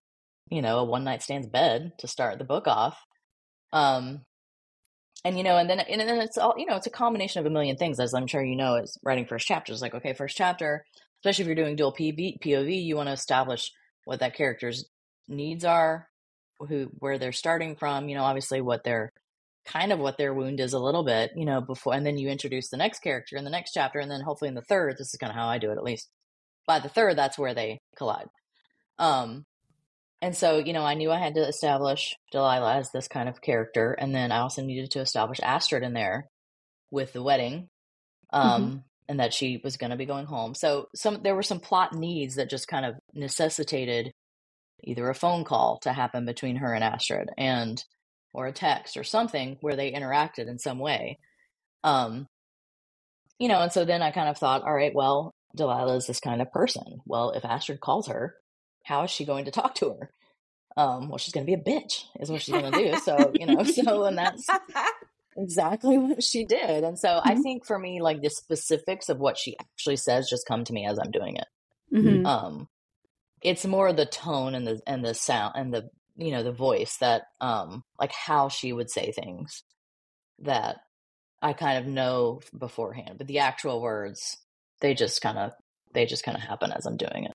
you 0.50 0.62
know, 0.62 0.78
a 0.78 0.84
one 0.84 1.04
night 1.04 1.22
stands 1.22 1.46
bed 1.46 1.92
to 1.98 2.08
start 2.08 2.38
the 2.38 2.44
book 2.44 2.66
off. 2.66 2.98
Um, 3.72 4.22
and 5.24 5.36
you 5.36 5.44
know, 5.44 5.58
and 5.58 5.68
then 5.68 5.80
and 5.80 6.00
then 6.00 6.20
it's 6.20 6.38
all 6.38 6.54
you 6.56 6.66
know, 6.66 6.76
it's 6.76 6.86
a 6.86 6.90
combination 6.90 7.40
of 7.40 7.46
a 7.46 7.50
million 7.50 7.76
things, 7.76 8.00
as 8.00 8.14
I'm 8.14 8.26
sure 8.26 8.42
you 8.42 8.56
know, 8.56 8.76
is 8.76 8.96
writing 9.02 9.26
first 9.26 9.46
chapters. 9.46 9.82
Like, 9.82 9.94
okay, 9.94 10.14
first 10.14 10.36
chapter, 10.36 10.84
especially 11.20 11.42
if 11.42 11.46
you're 11.46 11.64
doing 11.64 11.76
dual 11.76 11.92
PV, 11.92 12.40
POV, 12.42 12.84
you 12.84 12.96
want 12.96 13.08
to 13.08 13.12
establish 13.12 13.70
what 14.04 14.20
that 14.20 14.34
character's 14.34 14.88
needs 15.28 15.64
are, 15.64 16.08
who 16.58 16.88
where 16.98 17.18
they're 17.18 17.32
starting 17.32 17.76
from, 17.76 18.08
you 18.08 18.16
know, 18.16 18.24
obviously 18.24 18.62
what 18.62 18.82
their 18.82 19.12
kind 19.64 19.92
of 19.92 19.98
what 19.98 20.18
their 20.18 20.34
wound 20.34 20.60
is 20.60 20.72
a 20.72 20.78
little 20.78 21.04
bit, 21.04 21.32
you 21.36 21.44
know, 21.44 21.60
before 21.60 21.94
and 21.94 22.04
then 22.04 22.18
you 22.18 22.28
introduce 22.28 22.68
the 22.68 22.76
next 22.76 23.00
character 23.00 23.36
in 23.36 23.44
the 23.44 23.50
next 23.50 23.72
chapter 23.72 23.98
and 23.98 24.10
then 24.10 24.20
hopefully 24.20 24.48
in 24.48 24.54
the 24.54 24.62
third, 24.62 24.96
this 24.96 25.12
is 25.12 25.18
kind 25.18 25.30
of 25.30 25.36
how 25.36 25.48
I 25.48 25.58
do 25.58 25.70
it 25.70 25.78
at 25.78 25.84
least. 25.84 26.08
By 26.66 26.80
the 26.80 26.88
third, 26.88 27.16
that's 27.16 27.38
where 27.38 27.54
they 27.54 27.80
collide. 27.96 28.28
Um 28.98 29.44
and 30.22 30.36
so, 30.36 30.58
you 30.58 30.74
know, 30.74 30.84
I 30.84 30.94
knew 30.94 31.10
I 31.10 31.18
had 31.18 31.34
to 31.34 31.48
establish 31.48 32.14
Delilah 32.30 32.76
as 32.76 32.90
this 32.90 33.08
kind 33.08 33.28
of 33.28 33.40
character 33.40 33.92
and 33.92 34.14
then 34.14 34.32
I 34.32 34.38
also 34.40 34.62
needed 34.62 34.90
to 34.92 35.00
establish 35.00 35.40
Astrid 35.42 35.82
in 35.82 35.94
there 35.94 36.28
with 36.90 37.12
the 37.12 37.22
wedding. 37.22 37.68
Mm-hmm. 38.32 38.48
Um 38.48 38.62
mm-hmm 38.62 38.78
and 39.10 39.18
that 39.18 39.34
she 39.34 39.60
was 39.64 39.76
going 39.76 39.90
to 39.90 39.96
be 39.96 40.06
going 40.06 40.24
home. 40.24 40.54
So 40.54 40.86
some 40.94 41.22
there 41.24 41.34
were 41.34 41.42
some 41.42 41.58
plot 41.58 41.92
needs 41.92 42.36
that 42.36 42.48
just 42.48 42.68
kind 42.68 42.86
of 42.86 42.94
necessitated 43.12 44.12
either 44.84 45.10
a 45.10 45.16
phone 45.16 45.42
call 45.42 45.78
to 45.78 45.92
happen 45.92 46.24
between 46.24 46.54
her 46.56 46.72
and 46.72 46.84
Astrid 46.84 47.28
and 47.36 47.84
or 48.32 48.46
a 48.46 48.52
text 48.52 48.96
or 48.96 49.04
something 49.04 49.56
where 49.60 49.76
they 49.76 49.92
interacted 49.92 50.48
in 50.48 50.58
some 50.58 50.78
way. 50.78 51.18
Um 51.84 52.26
you 53.38 53.48
know, 53.48 53.60
and 53.60 53.72
so 53.72 53.86
then 53.86 54.02
I 54.02 54.10
kind 54.10 54.28
of 54.28 54.36
thought, 54.36 54.62
all 54.62 54.74
right, 54.74 54.94
well, 54.94 55.34
Delilah 55.56 55.96
is 55.96 56.06
this 56.06 56.20
kind 56.20 56.42
of 56.42 56.52
person. 56.52 57.00
Well, 57.06 57.30
if 57.30 57.44
Astrid 57.44 57.80
calls 57.80 58.08
her, 58.08 58.34
how 58.84 59.04
is 59.04 59.10
she 59.10 59.24
going 59.24 59.46
to 59.46 59.50
talk 59.50 59.76
to 59.76 59.94
her? 59.94 60.10
Um, 60.76 61.08
well, 61.08 61.16
she's 61.16 61.32
going 61.32 61.46
to 61.46 61.50
be 61.50 61.60
a 61.60 61.64
bitch, 61.64 62.04
is 62.20 62.30
what 62.30 62.42
she's 62.42 62.54
going 62.54 62.70
to 62.70 62.78
do. 62.78 62.98
So, 62.98 63.32
you 63.34 63.46
know, 63.46 63.64
so, 63.64 64.04
and 64.04 64.18
that's, 64.18 64.46
exactly 65.36 65.98
what 65.98 66.22
she 66.22 66.44
did. 66.44 66.84
And 66.84 66.98
so 66.98 67.08
mm-hmm. 67.08 67.28
I 67.28 67.34
think 67.36 67.66
for 67.66 67.78
me, 67.78 68.00
like 68.00 68.20
the 68.20 68.30
specifics 68.30 69.08
of 69.08 69.18
what 69.18 69.38
she 69.38 69.56
actually 69.58 69.96
says 69.96 70.28
just 70.28 70.46
come 70.46 70.64
to 70.64 70.72
me 70.72 70.86
as 70.86 70.98
I'm 70.98 71.10
doing 71.10 71.36
it. 71.36 71.46
Mm-hmm. 71.92 72.26
Um, 72.26 72.68
it's 73.42 73.64
more 73.64 73.92
the 73.92 74.06
tone 74.06 74.54
and 74.54 74.66
the 74.66 74.80
and 74.86 75.04
the 75.04 75.14
sound 75.14 75.54
and 75.56 75.72
the 75.72 75.88
you 76.20 76.32
know 76.32 76.42
the 76.42 76.52
voice 76.52 76.96
that 76.98 77.22
um 77.40 77.82
like 77.98 78.12
how 78.12 78.48
she 78.48 78.72
would 78.72 78.90
say 78.90 79.12
things 79.12 79.62
that 80.40 80.76
I 81.42 81.54
kind 81.54 81.78
of 81.78 81.86
know 81.86 82.40
beforehand, 82.56 83.16
but 83.18 83.26
the 83.26 83.38
actual 83.40 83.80
words 83.80 84.36
they 84.80 84.94
just 84.94 85.22
kind 85.22 85.38
of 85.38 85.52
they 85.94 86.06
just 86.06 86.24
kind 86.24 86.36
of 86.36 86.42
happen 86.42 86.72
as 86.72 86.86
I'm 86.86 86.96
doing 86.96 87.24
it. 87.24 87.32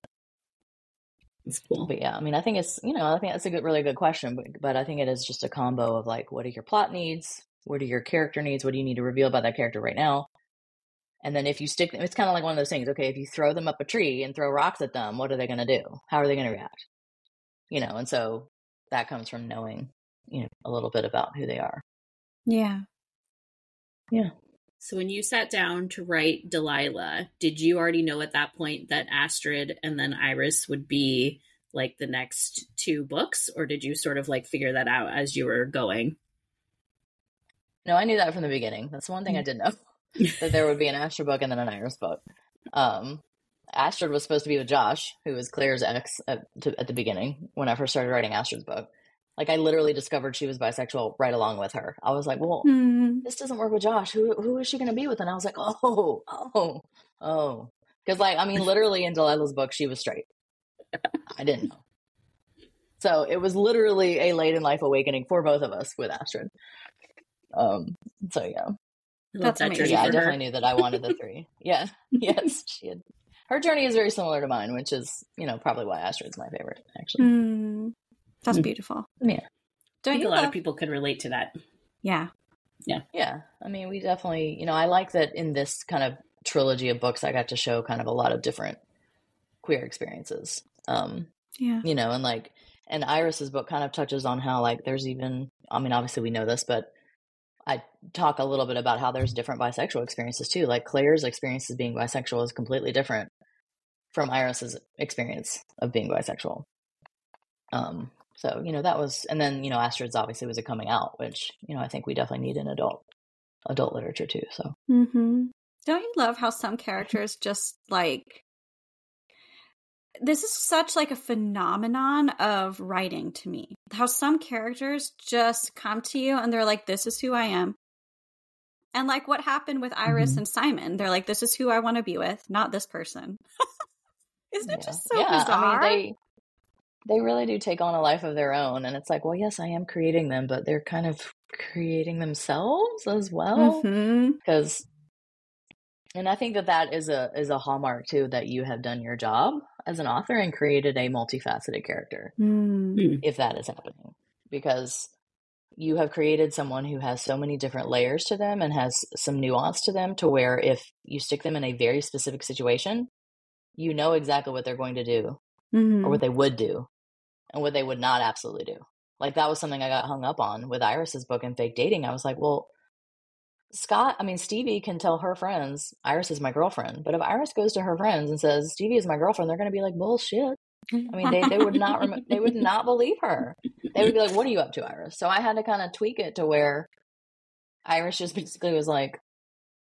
It's 1.46 1.60
cool. 1.60 1.86
But 1.88 2.02
yeah, 2.02 2.16
I 2.16 2.22
mean, 2.22 2.34
I 2.36 2.42
think 2.42 2.58
it's 2.58 2.80
you 2.84 2.94
know 2.94 3.06
I 3.14 3.20
think 3.20 3.34
that's 3.34 3.46
a 3.46 3.50
good, 3.50 3.64
really 3.64 3.84
good 3.84 3.96
question, 3.96 4.36
but 4.36 4.46
but 4.62 4.76
I 4.76 4.84
think 4.84 5.02
it 5.02 5.08
is 5.08 5.26
just 5.26 5.44
a 5.44 5.50
combo 5.50 5.96
of 5.98 6.08
like, 6.08 6.32
what 6.32 6.46
are 6.46 6.50
your 6.50 6.64
plot 6.64 6.92
needs? 6.92 7.42
What 7.66 7.82
are 7.82 7.86
your 7.86 8.02
character 8.02 8.42
needs? 8.42 8.64
What 8.64 8.72
do 8.72 8.78
you 8.78 8.84
need 8.84 8.96
to 8.96 9.04
reveal 9.04 9.28
about 9.28 9.44
that 9.44 9.56
character 9.56 9.82
right 9.82 9.96
now? 9.96 10.28
And 11.24 11.36
then 11.36 11.48
if 11.48 11.60
you 11.60 11.68
stick 11.68 11.92
them, 11.92 12.02
it's 12.02 12.16
kind 12.16 12.30
of 12.30 12.36
like 12.36 12.44
one 12.44 12.52
of 12.52 12.58
those 12.58 12.70
things. 12.70 12.88
Okay, 12.90 13.08
if 13.10 13.18
you 13.18 13.26
throw 13.26 13.54
them 13.54 13.68
up 13.68 13.78
a 13.82 13.84
tree 13.84 14.24
and 14.24 14.36
throw 14.36 14.50
rocks 14.50 14.82
at 14.82 14.94
them, 14.94 15.18
what 15.18 15.32
are 15.32 15.38
they 15.38 15.48
going 15.48 15.60
to 15.60 15.66
do? 15.66 15.84
How 16.08 16.20
are 16.20 16.28
they 16.28 16.36
going 16.36 16.48
to 16.48 16.54
react? 16.54 16.86
You 17.70 17.80
know, 17.80 17.96
and 17.96 18.08
so 18.08 18.50
that 18.92 19.08
comes 19.08 19.30
from 19.30 19.48
knowing, 19.48 19.90
you 20.28 20.42
know, 20.42 20.48
a 20.64 20.72
little 20.72 20.90
bit 20.90 21.06
about 21.06 21.36
who 21.36 21.46
they 21.46 21.60
are. 21.60 21.82
Yeah. 22.46 22.82
Yeah. 24.12 24.30
So 24.80 24.98
when 24.98 25.10
you 25.10 25.24
sat 25.24 25.50
down 25.50 25.90
to 25.90 26.04
write 26.04 26.50
Delilah, 26.50 27.30
did 27.40 27.60
you 27.60 27.78
already 27.78 28.04
know 28.04 28.22
at 28.22 28.34
that 28.34 28.56
point 28.56 28.90
that 28.90 29.08
Astrid 29.12 29.80
and 29.82 29.98
then 29.98 30.14
Iris 30.14 30.68
would 30.68 30.88
be 30.88 31.42
like 31.74 31.98
the 31.98 32.08
next 32.08 32.68
two 32.78 33.04
books, 33.04 33.50
or 33.56 33.66
did 33.66 33.84
you 33.84 33.96
sort 33.96 34.18
of 34.18 34.28
like 34.28 34.46
figure 34.46 34.74
that 34.74 34.88
out 34.88 35.10
as 35.12 35.36
you 35.36 35.46
were 35.46 35.66
going? 35.66 36.18
No, 37.86 37.96
I 37.96 38.06
knew 38.06 38.18
that 38.18 38.34
from 38.34 38.44
the 38.44 38.48
beginning. 38.48 38.90
That's 38.92 39.10
one 39.10 39.26
thing 39.26 39.38
I 39.38 39.44
did 39.44 39.58
know 39.58 39.72
that 40.40 40.52
there 40.52 40.68
would 40.68 40.80
be 40.80 40.88
an 40.88 40.96
Astrid 40.96 41.26
book 41.28 41.42
and 41.42 41.52
then 41.52 41.60
an 41.60 41.70
Iris 41.70 41.98
book. 41.98 42.22
Um, 42.72 43.22
Astrid 43.76 44.12
was 44.12 44.24
supposed 44.24 44.44
to 44.46 44.50
be 44.50 44.58
with 44.58 44.68
Josh, 44.68 45.16
who 45.26 45.34
was 45.34 45.50
Claire's 45.50 45.84
ex 45.84 46.22
at, 46.28 46.46
to, 46.62 46.80
at 46.80 46.88
the 46.88 46.94
beginning 46.94 47.50
when 47.54 47.70
I 47.70 47.76
first 47.76 47.92
started 47.92 48.10
writing 48.10 48.34
Astrid's 48.34 48.64
book. 48.64 48.90
Like 49.38 49.50
I 49.50 49.58
literally 49.58 49.94
discovered 49.94 50.36
she 50.36 50.48
was 50.48 50.58
bisexual 50.58 51.16
right 51.20 51.34
along 51.34 51.58
with 51.58 51.74
her. 51.74 51.96
I 52.02 52.12
was 52.12 52.26
like, 52.26 52.40
well, 52.40 52.64
mm. 52.66 53.22
this 53.24 53.36
doesn't 53.36 53.58
work 53.58 53.72
with 53.72 53.82
Josh. 53.82 54.12
Who 54.12 54.34
who 54.34 54.58
is 54.60 54.68
she 54.68 54.78
going 54.78 54.90
to 54.90 54.96
be 54.96 55.08
with? 55.08 55.20
And 55.20 55.30
I 55.30 55.34
was 55.34 55.44
like, 55.44 55.58
oh, 55.58 56.24
oh, 56.28 56.82
oh, 57.20 57.70
because 58.06 58.20
like 58.20 58.38
I 58.38 58.46
mean, 58.46 58.62
literally 58.62 59.04
in 59.04 59.14
Delilah's 59.14 59.52
book, 59.52 59.74
she 59.74 59.88
was 59.88 60.00
straight. 60.00 60.26
I 61.38 61.44
didn't 61.44 61.70
know. 61.70 61.84
So 63.00 63.24
it 63.24 63.38
was 63.38 63.56
literally 63.56 64.20
a 64.30 64.34
late 64.34 64.56
in 64.56 64.64
life 64.64 64.82
awakening 64.82 65.26
for 65.28 65.44
both 65.44 65.62
of 65.62 65.72
us 65.74 65.94
with 65.98 66.12
Astrid. 66.12 66.50
Um, 67.54 67.96
so 68.32 68.44
yeah. 68.44 68.70
That's 69.34 69.60
amazing. 69.60 69.90
Yeah, 69.90 70.04
I 70.04 70.10
definitely 70.10 70.46
knew 70.46 70.52
that 70.52 70.64
I 70.64 70.76
wanted 70.76 71.02
the 71.02 71.14
three. 71.14 71.48
Yeah. 71.60 71.88
yes. 72.12 72.64
She 72.68 72.88
had 72.88 73.02
her 73.48 73.60
journey 73.60 73.86
is 73.86 73.96
very 73.96 74.10
similar 74.10 74.41
to 74.41 74.48
mine, 74.48 74.74
which 74.74 74.91
is, 74.91 75.24
you 75.38 75.46
know, 75.46 75.58
probably 75.58 75.86
why 75.86 76.02
Astrid's 76.02 76.38
my 76.38 76.50
favorite, 76.50 76.84
actually. 77.00 77.26
Mm, 77.26 77.93
that's 78.43 78.58
mm. 78.58 78.64
beautiful. 78.64 79.08
Yeah. 79.22 79.41
Don't 80.04 80.14
I 80.14 80.18
think 80.18 80.26
a 80.26 80.30
lot 80.30 80.38
love- 80.38 80.46
of 80.46 80.52
people 80.52 80.74
could 80.74 80.89
relate 80.89 81.22
to 81.22 81.30
that. 81.30 81.56
Yeah. 82.02 82.28
Yeah. 82.86 83.02
Yeah. 83.14 83.41
I 83.64 83.70
mean, 83.70 83.89
we 83.89 84.00
definitely, 84.00 84.58
you 84.60 84.66
know, 84.66 84.74
I 84.74 84.86
like 84.86 85.12
that 85.14 85.36
in 85.36 85.54
this 85.54 85.84
kind 85.84 86.04
of 86.04 86.18
trilogy 86.43 86.89
of 86.89 87.00
books, 87.00 87.24
I 87.24 87.32
got 87.32 87.50
to 87.50 87.56
show 87.56 87.82
kind 87.82 88.02
of 88.02 88.08
a 88.08 88.12
lot 88.12 88.32
of 88.32 88.41
different 88.41 88.78
queer 89.62 89.84
experiences. 89.84 90.62
Um, 90.88 91.28
yeah. 91.58 91.82
You 91.84 91.96
know, 91.96 92.12
and 92.12 92.24
like, 92.24 92.52
and 92.88 93.04
Iris's 93.04 93.50
book 93.50 93.68
kind 93.68 93.84
of 93.84 93.91
touches 93.91 94.26
on 94.26 94.39
how, 94.39 94.62
like, 94.62 94.84
there's 94.86 95.08
even, 95.08 95.50
I 95.72 95.80
mean, 95.80 95.91
obviously 95.91 96.22
we 96.22 96.30
know 96.30 96.46
this, 96.46 96.64
but 96.64 96.91
I 97.66 97.82
talk 98.14 98.38
a 98.38 98.46
little 98.46 98.68
bit 98.68 98.78
about 98.78 99.00
how 99.00 99.12
there's 99.12 99.34
different 99.34 99.60
bisexual 99.60 100.04
experiences 100.04 100.50
too. 100.50 100.68
Like 100.68 100.86
Claire's 100.86 101.24
experience 101.24 101.70
as 101.72 101.76
being 101.76 101.96
bisexual 101.96 102.43
is 102.43 102.52
completely 102.52 102.91
different 102.91 103.32
from 104.16 104.32
Iris's 104.32 104.78
experience 104.97 105.59
of 105.78 105.91
being 105.91 106.09
bisexual. 106.09 106.63
Um, 107.74 108.09
so 108.36 108.61
you 108.63 108.72
know 108.72 108.82
that 108.82 108.97
was, 108.97 109.26
and 109.26 109.39
then 109.39 109.63
you 109.63 109.70
know 109.70 109.78
Astrid's 109.78 110.16
obviously 110.16 110.47
was 110.47 110.57
a 110.57 110.63
coming 110.63 110.88
out, 110.88 111.20
which 111.20 111.51
you 111.68 111.76
know 111.76 111.82
I 111.82 111.89
think 111.89 112.07
we 112.07 112.13
definitely 112.16 112.47
need 112.47 112.57
in 112.57 112.68
adult 112.68 113.03
adult 113.68 113.93
literature 113.93 114.26
too. 114.26 114.43
So, 114.51 114.74
mm-hmm. 114.89 115.45
don't 115.86 116.01
you 116.01 116.13
love 116.16 116.38
how 116.38 116.49
some 116.49 116.78
characters 116.78 117.36
just 117.36 117.78
like 117.89 118.24
this 120.22 120.43
is 120.43 120.53
such 120.53 120.95
like 120.95 121.11
a 121.11 121.16
phenomenon 121.18 122.30
of 122.30 122.80
writing 122.80 123.34
to 123.34 123.49
me. 123.49 123.76
How 123.91 124.05
some 124.05 124.39
characters 124.39 125.11
just 125.28 125.76
come 125.76 126.01
to 126.03 126.20
you 126.20 126.38
and 126.38 126.53
they're 126.53 126.63
like, 126.63 126.86
this 126.86 127.05
is 127.05 127.20
who 127.20 127.34
I 127.34 127.45
am. 127.45 127.76
And 128.93 129.09
like 129.09 129.28
what 129.28 129.41
happened 129.41 129.82
with 129.82 129.91
Iris 129.93 130.32
mm-hmm. 130.32 130.39
and 130.39 130.47
Simon, 130.47 130.95
they're 130.95 131.09
like, 131.09 131.26
this 131.26 131.43
is 131.43 131.53
who 131.53 131.70
I 131.70 131.80
want 131.80 131.97
to 131.97 132.03
be 132.03 132.18
with, 132.18 132.41
not 132.49 132.72
this 132.72 132.86
person. 132.86 133.38
Isn't 134.56 134.72
it 134.72 134.82
just 134.82 135.08
so 135.08 135.20
yeah, 135.20 135.43
bizarre? 135.43 135.82
I 135.82 135.89
mean, 135.89 136.16
they, 137.08 137.16
they 137.16 137.22
really 137.22 137.45
do 137.45 137.60
take 137.60 137.82
on 137.82 137.93
a 137.93 138.01
life 138.01 138.24
of 138.24 138.36
their 138.36 138.53
own. 138.53 138.86
And 138.86 138.95
it's 138.95 139.10
like, 139.10 139.26
well, 139.26 139.36
yes, 139.36 139.60
I 139.60 139.68
am 139.68 139.86
creating 139.86 140.30
them, 140.30 140.47
but 140.47 140.66
they're 140.66 140.82
kind 140.82 141.06
of 141.06 141.20
creating 141.72 142.20
themselves 142.20 143.08
as 143.08 143.32
well. 143.32 143.82
Because 143.82 144.82
mm-hmm 144.82 144.89
and 146.16 146.28
i 146.28 146.36
think 146.36 146.56
that 146.56 146.66
that 146.66 146.93
is 146.93 147.10
a 147.10 147.30
is 147.36 147.49
a 147.49 147.60
hallmark 147.60 148.08
too 148.08 148.28
that 148.30 148.47
you 148.47 148.64
have 148.64 148.82
done 148.82 149.01
your 149.01 149.16
job 149.16 149.53
as 149.86 149.99
an 149.99 150.08
author 150.08 150.36
and 150.36 150.53
created 150.53 150.97
a 150.97 151.10
multifaceted 151.10 151.86
character 151.86 152.34
mm. 152.39 153.20
if 153.22 153.38
that 153.38 153.58
is 153.58 153.68
happening 153.68 154.16
because 154.49 155.10
you 155.78 155.97
have 155.97 156.12
created 156.12 156.53
someone 156.53 156.86
who 156.86 156.99
has 156.99 157.22
so 157.22 157.36
many 157.38 157.58
different 157.58 157.89
layers 157.89 158.24
to 158.24 158.38
them 158.38 158.62
and 158.62 158.74
has 158.74 159.03
some 159.18 159.41
nuance 159.41 159.82
to 159.82 159.91
them 159.91 160.16
to 160.16 160.28
where 160.28 160.58
if 160.58 160.82
you 161.03 161.20
stick 161.20 161.43
them 161.43 161.58
in 161.58 161.66
a 161.66 161.74
very 161.74 162.01
specific 162.01 162.41
situation 162.43 163.10
you 163.76 163.94
know 163.94 164.14
exactly 164.14 164.54
what 164.54 164.66
they're 164.66 164.78
going 164.78 164.96
to 164.96 165.04
do 165.04 165.40
Mhm. 165.74 166.06
or 166.06 166.10
what 166.10 166.22
they 166.22 166.30
would 166.30 166.56
do 166.56 166.88
and 167.54 167.62
what 167.62 167.74
they 167.74 167.84
would 167.84 168.00
not 168.00 168.22
absolutely 168.22 168.66
do. 168.66 168.78
Like 169.20 169.36
that 169.36 169.50
was 169.50 169.60
something 169.60 169.82
I 169.82 169.90
got 169.90 170.06
hung 170.06 170.24
up 170.24 170.40
on 170.40 170.68
with 170.70 170.82
Iris's 170.82 171.26
book 171.26 171.44
and 171.44 171.56
fake 171.56 171.76
dating. 171.76 172.06
I 172.06 172.12
was 172.12 172.26
like, 172.26 172.38
well, 172.38 172.68
Scott, 173.74 174.16
I 174.20 174.24
mean, 174.24 174.38
Stevie 174.38 174.80
can 174.82 175.00
tell 175.00 175.18
her 175.18 175.36
friends, 175.36 175.94
Iris 176.04 176.32
is 176.32 176.40
my 176.40 176.52
girlfriend. 176.52 177.04
But 177.04 177.14
if 177.16 177.22
Iris 177.22 177.52
goes 177.54 177.74
to 177.74 177.82
her 177.82 177.98
friends 177.98 178.30
and 178.30 178.40
says, 178.40 178.72
Stevie 178.72 178.96
is 178.98 179.06
my 179.08 179.18
girlfriend, 179.18 179.50
they're 179.50 179.58
going 179.58 179.70
to 179.70 179.76
be 179.76 179.82
like, 179.82 179.96
bullshit. 179.96 180.56
I 180.94 180.98
mean, 181.16 181.32
they, 181.32 181.42
they 181.50 181.58
would 181.58 181.74
not, 181.76 182.00
rem- 182.00 182.26
they 182.30 182.40
would 182.40 182.56
not 182.56 182.86
believe 182.86 183.16
her. 183.22 183.56
They 183.96 184.04
would 184.04 184.14
be 184.14 184.20
like, 184.20 184.36
what 184.36 184.46
are 184.46 184.50
you 184.50 184.60
up 184.60 184.74
to, 184.74 184.86
Iris? 184.86 185.18
So 185.18 185.28
I 185.28 185.42
had 185.42 185.56
to 185.58 185.64
kind 185.64 185.82
of 185.82 185.92
tweak 185.94 186.20
it 186.20 186.36
to 186.36 186.46
where 186.46 186.88
Iris 187.86 188.18
just 188.18 188.36
basically 188.36 188.74
was 188.74 188.88
like, 188.88 189.20